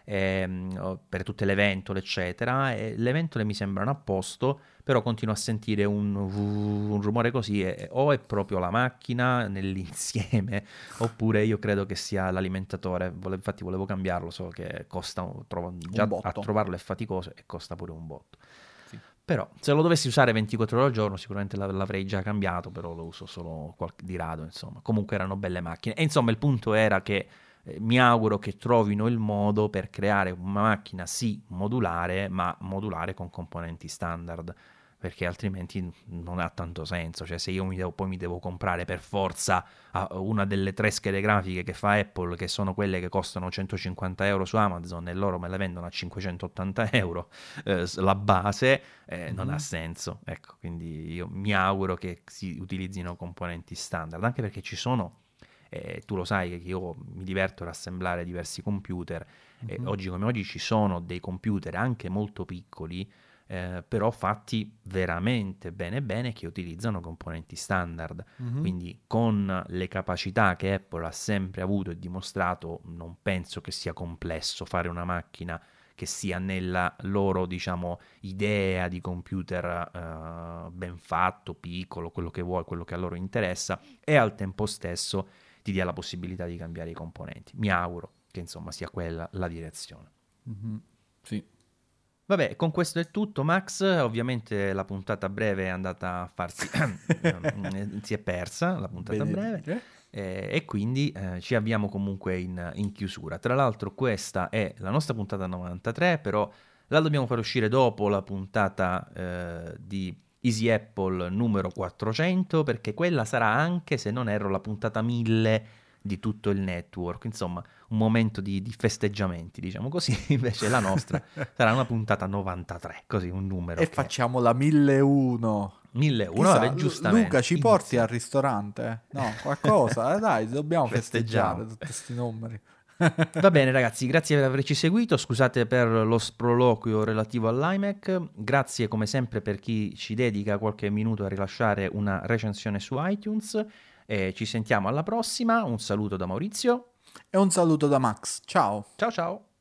ehm, 0.04 1.00
per 1.08 1.24
tutte 1.24 1.46
le 1.46 1.56
ventole, 1.56 2.00
eccetera, 2.00 2.74
e 2.74 2.96
le 2.98 3.12
ventole 3.12 3.44
mi 3.46 3.54
sembrano 3.54 3.92
a 3.92 3.96
posto, 3.96 4.60
però 4.86 5.02
continuo 5.02 5.34
a 5.34 5.38
sentire 5.38 5.84
un, 5.84 6.14
un 6.14 7.02
rumore 7.02 7.32
così, 7.32 7.64
e 7.64 7.88
o 7.90 8.12
è 8.12 8.20
proprio 8.20 8.60
la 8.60 8.70
macchina 8.70 9.48
nell'insieme, 9.48 10.64
oppure 11.00 11.44
io 11.44 11.58
credo 11.58 11.88
che 11.88 11.96
sia 11.96 12.30
l'alimentatore, 12.30 13.12
Vole- 13.12 13.34
infatti 13.34 13.64
volevo 13.64 13.86
cambiarlo, 13.86 14.30
so 14.30 14.50
che 14.50 14.86
costa, 14.88 15.28
trovo- 15.48 15.74
già 15.90 16.08
a 16.22 16.32
trovarlo 16.34 16.76
è 16.76 16.78
faticoso 16.78 17.32
e 17.36 17.46
costa 17.48 17.76
pure 17.76 17.94
un 17.94 18.06
botto. 18.06 18.38
Sì. 18.86 19.00
Però 19.26 19.50
se 19.60 19.74
lo 19.74 19.82
dovessi 19.82 20.08
usare 20.08 20.32
24 20.32 20.78
ore 20.78 20.86
al 20.86 20.94
giorno 20.94 21.18
sicuramente 21.18 21.58
l'av- 21.58 21.74
l'avrei 21.74 22.06
già 22.06 22.22
cambiato, 22.22 22.70
però 22.70 22.94
lo 22.94 23.06
uso 23.06 23.26
solo 23.26 23.74
qualche, 23.76 24.06
di 24.06 24.16
rado, 24.16 24.44
insomma. 24.44 24.82
Comunque 24.84 25.16
erano 25.16 25.36
belle 25.36 25.62
macchine. 25.62 25.96
E 25.96 26.04
insomma 26.04 26.30
il 26.30 26.38
punto 26.38 26.76
era 26.76 27.02
che 27.02 27.28
eh, 27.64 27.78
mi 27.80 28.00
auguro 28.00 28.38
che 28.38 28.56
trovino 28.56 29.08
il 29.08 29.18
modo 29.18 29.70
per 29.70 29.90
creare 29.90 30.30
una 30.30 30.62
macchina 30.62 31.08
sì 31.08 31.42
modulare, 31.48 32.30
ma 32.30 32.56
modulare 32.60 33.16
con 33.16 33.32
componenti 33.32 33.88
standard, 33.88 34.54
perché 34.98 35.26
altrimenti 35.26 35.92
non 36.08 36.40
ha 36.40 36.50
tanto 36.50 36.84
senso. 36.86 37.26
Cioè 37.26 37.38
se 37.38 37.52
io 37.52 37.64
mi 37.66 37.76
devo- 37.76 37.92
poi 37.92 38.08
mi 38.08 38.18
devo 38.18 38.40
comprare 38.40 38.86
per 38.86 39.00
forza 39.00 39.66
una 40.12 40.46
delle 40.46 40.74
tre 40.74 40.92
schede 40.92 41.22
grafiche 41.22 41.64
che 41.64 41.74
fa 41.74 41.94
Apple, 41.94 42.36
che 42.36 42.48
sono 42.48 42.74
quelle 42.74 43.00
che 43.00 43.08
costano 43.10 43.50
150 43.52 44.26
euro 44.28 44.44
su 44.46 44.58
Amazon 44.58 45.08
e 45.08 45.14
loro 45.14 45.40
me 45.40 45.48
le 45.48 45.58
vendono 45.58 45.86
a 45.86 45.90
580 45.90 46.92
euro 46.92 47.30
eh, 47.64 47.86
la 47.96 48.16
base, 48.16 48.82
eh, 49.06 49.32
non 49.32 49.48
Mhm. 49.48 49.54
ha 49.54 49.60
senso. 49.60 50.20
Ecco, 50.26 50.56
quindi 50.60 51.14
io 51.14 51.28
mi 51.30 51.54
auguro 51.54 51.96
che 51.96 52.22
si 52.26 52.58
utilizzino 52.60 53.16
componenti 53.16 53.76
standard, 53.76 54.24
anche 54.24 54.42
perché 54.42 54.62
ci 54.62 54.76
sono, 54.76 55.20
eh, 55.70 56.02
tu 56.06 56.16
lo 56.16 56.26
sai 56.26 56.50
che 56.50 56.56
io 56.68 56.96
mi 57.14 57.24
diverto 57.24 57.64
ad 57.64 57.70
assemblare 57.70 58.26
diversi 58.26 58.62
computer, 58.62 59.26
e 59.66 59.80
Mhm. 59.80 59.88
oggi 59.88 60.10
come 60.10 60.26
oggi 60.26 60.44
ci 60.44 60.60
sono 60.60 61.00
dei 61.00 61.20
computer 61.20 61.76
anche 61.76 62.10
molto 62.10 62.46
piccoli, 62.46 63.10
eh, 63.48 63.84
però 63.88 64.10
fatti 64.12 64.78
veramente 64.84 65.72
bene 65.72 66.02
bene 66.02 66.34
che 66.34 66.48
utilizzano 66.48 67.00
componenti 67.00 67.56
standard. 67.56 68.24
Mhm. 68.38 68.60
Quindi 68.60 69.02
con 69.08 69.64
le 69.68 69.88
capacità 69.88 70.56
che 70.56 70.74
Apple 70.74 71.06
ha 71.06 71.12
sempre 71.12 71.62
avuto 71.62 71.92
e 71.92 72.00
dimostrato, 72.00 72.82
non 72.86 73.18
penso 73.22 73.62
che 73.62 73.72
sia 73.72 73.94
complesso 73.94 74.66
fare 74.66 74.88
una 74.88 75.06
macchina 75.06 75.62
che 75.96 76.06
sia 76.06 76.40
nella 76.40 76.94
loro, 77.02 77.46
diciamo, 77.46 78.00
idea 78.22 78.90
di 78.90 79.00
computer 79.00 79.90
eh, 79.94 80.70
ben 80.72 80.98
fatto, 80.98 81.54
piccolo, 81.54 82.12
quello 82.12 82.30
che 82.32 82.42
vuoi, 82.42 82.66
quello 82.66 82.84
che 82.84 82.94
a 82.96 82.98
loro 82.98 83.16
interessa, 83.16 83.80
e 84.04 84.16
al 84.16 84.36
tempo 84.36 84.66
stesso 84.66 85.30
ti 85.64 85.72
dia 85.72 85.86
la 85.86 85.94
possibilità 85.94 86.46
di 86.46 86.58
cambiare 86.58 86.90
i 86.90 86.94
componenti. 86.94 87.54
Mi 87.56 87.70
auguro 87.70 88.12
che 88.30 88.42
insomma 88.42 88.72
sia 88.72 88.90
quella 88.90 89.28
la 89.32 89.48
direzione. 89.48 90.12
Mhm. 90.44 90.82
Sì. 91.22 91.44
Vabbè, 92.28 92.56
con 92.56 92.72
questo 92.72 93.00
è 93.00 93.12
tutto, 93.12 93.44
Max. 93.44 93.82
Ovviamente 93.82 94.74
la 94.74 94.84
puntata 94.84 95.30
breve 95.30 95.66
è 95.66 95.68
andata 95.68 96.22
a 96.22 96.32
farsi. 96.34 96.68
ehm, 97.22 98.02
si 98.02 98.16
è 98.16 98.18
persa 98.18 98.80
la 98.80 98.88
puntata 98.88 99.24
Bene 99.24 99.60
breve. 99.62 99.82
eh, 100.10 100.50
e 100.52 100.66
quindi 100.66 101.12
eh, 101.12 101.40
ci 101.40 101.54
avviamo 101.54 101.88
comunque 101.88 102.40
in, 102.40 102.72
in 102.76 102.92
chiusura. 102.92 103.38
Tra 103.38 103.54
l'altro, 103.54 103.94
questa 103.94 104.50
è 104.50 104.74
la 104.78 104.90
nostra 104.90 105.14
puntata 105.14 105.46
93, 105.46 106.18
però 106.18 106.52
la 106.88 107.00
dobbiamo 107.00 107.28
far 107.28 107.38
uscire 107.38 107.68
dopo 107.68 108.10
la 108.10 108.24
puntata 108.24 109.08
eh, 109.14 109.76
di 109.80 110.16
Easy 110.42 110.70
Apple 110.70 111.30
numero 111.30 111.70
400, 111.70 112.64
perché 112.64 112.96
quella 112.96 113.24
sarà 113.24 113.48
anche, 113.48 113.98
se 113.98 114.10
non 114.10 114.30
erro, 114.30 114.50
la 114.50 114.60
puntata 114.60 115.02
1000 115.04 115.66
di 116.06 116.20
tutto 116.20 116.52
il 116.52 116.60
network. 116.60 117.26
Insomma, 117.26 117.64
un 117.90 117.98
momento 117.98 118.40
di, 118.40 118.62
di 118.62 118.74
festeggiamenti, 118.78 119.60
diciamo 119.60 119.90
così. 119.90 120.16
Invece 120.34 120.70
la 120.70 120.80
nostra 120.80 121.22
sarà 121.54 121.74
una 121.74 121.86
puntata 121.86 122.28
93, 122.28 123.04
così 123.08 123.30
un 123.30 123.48
numero. 123.48 123.82
E 123.82 123.88
che- 123.88 123.94
facciamo 123.94 124.40
la 124.40 124.54
1001. 124.54 125.74
1001, 125.96 126.42
Chissà, 126.42 126.60
vabbè, 126.60 126.74
giustamente. 126.74 127.28
Luca, 127.28 127.42
ci 127.42 127.58
porti 127.58 127.96
Inizia. 127.96 128.02
al 128.02 128.08
ristorante? 128.08 129.02
No, 129.12 129.34
qualcosa? 129.42 130.16
Eh, 130.16 130.20
dai, 130.20 130.48
dobbiamo 130.50 130.88
festeggiare 130.88 131.66
tutti 131.66 131.86
questi 131.86 132.14
numeri. 132.14 132.60
Va 133.42 133.52
bene 133.52 133.72
ragazzi, 133.72 134.06
grazie 134.06 134.38
per 134.38 134.46
averci 134.46 134.74
seguito, 134.74 135.18
scusate 135.18 135.66
per 135.66 135.88
lo 135.88 136.18
sproloquio 136.18 137.04
relativo 137.04 137.50
all'iMac, 137.50 138.30
grazie 138.34 138.88
come 138.88 139.06
sempre 139.06 139.42
per 139.42 139.60
chi 139.60 139.94
ci 139.96 140.16
dedica 140.16 140.58
qualche 140.58 140.90
minuto 140.90 141.26
a 141.26 141.28
rilasciare 141.28 141.90
una 141.92 142.22
recensione 142.24 142.80
su 142.80 142.96
iTunes 143.00 143.66
e 144.06 144.34
ci 144.34 144.46
sentiamo 144.46 144.88
alla 144.88 145.04
prossima, 145.04 145.64
un 145.64 145.80
saluto 145.80 146.16
da 146.18 146.26
Maurizio, 146.26 146.92
E 147.30 147.38
un 147.38 147.50
saluto 147.50 147.88
da 147.88 147.98
Max. 147.98 148.42
Ciao. 148.46 148.88
ciao 148.96 149.12
ciao! 149.12 149.55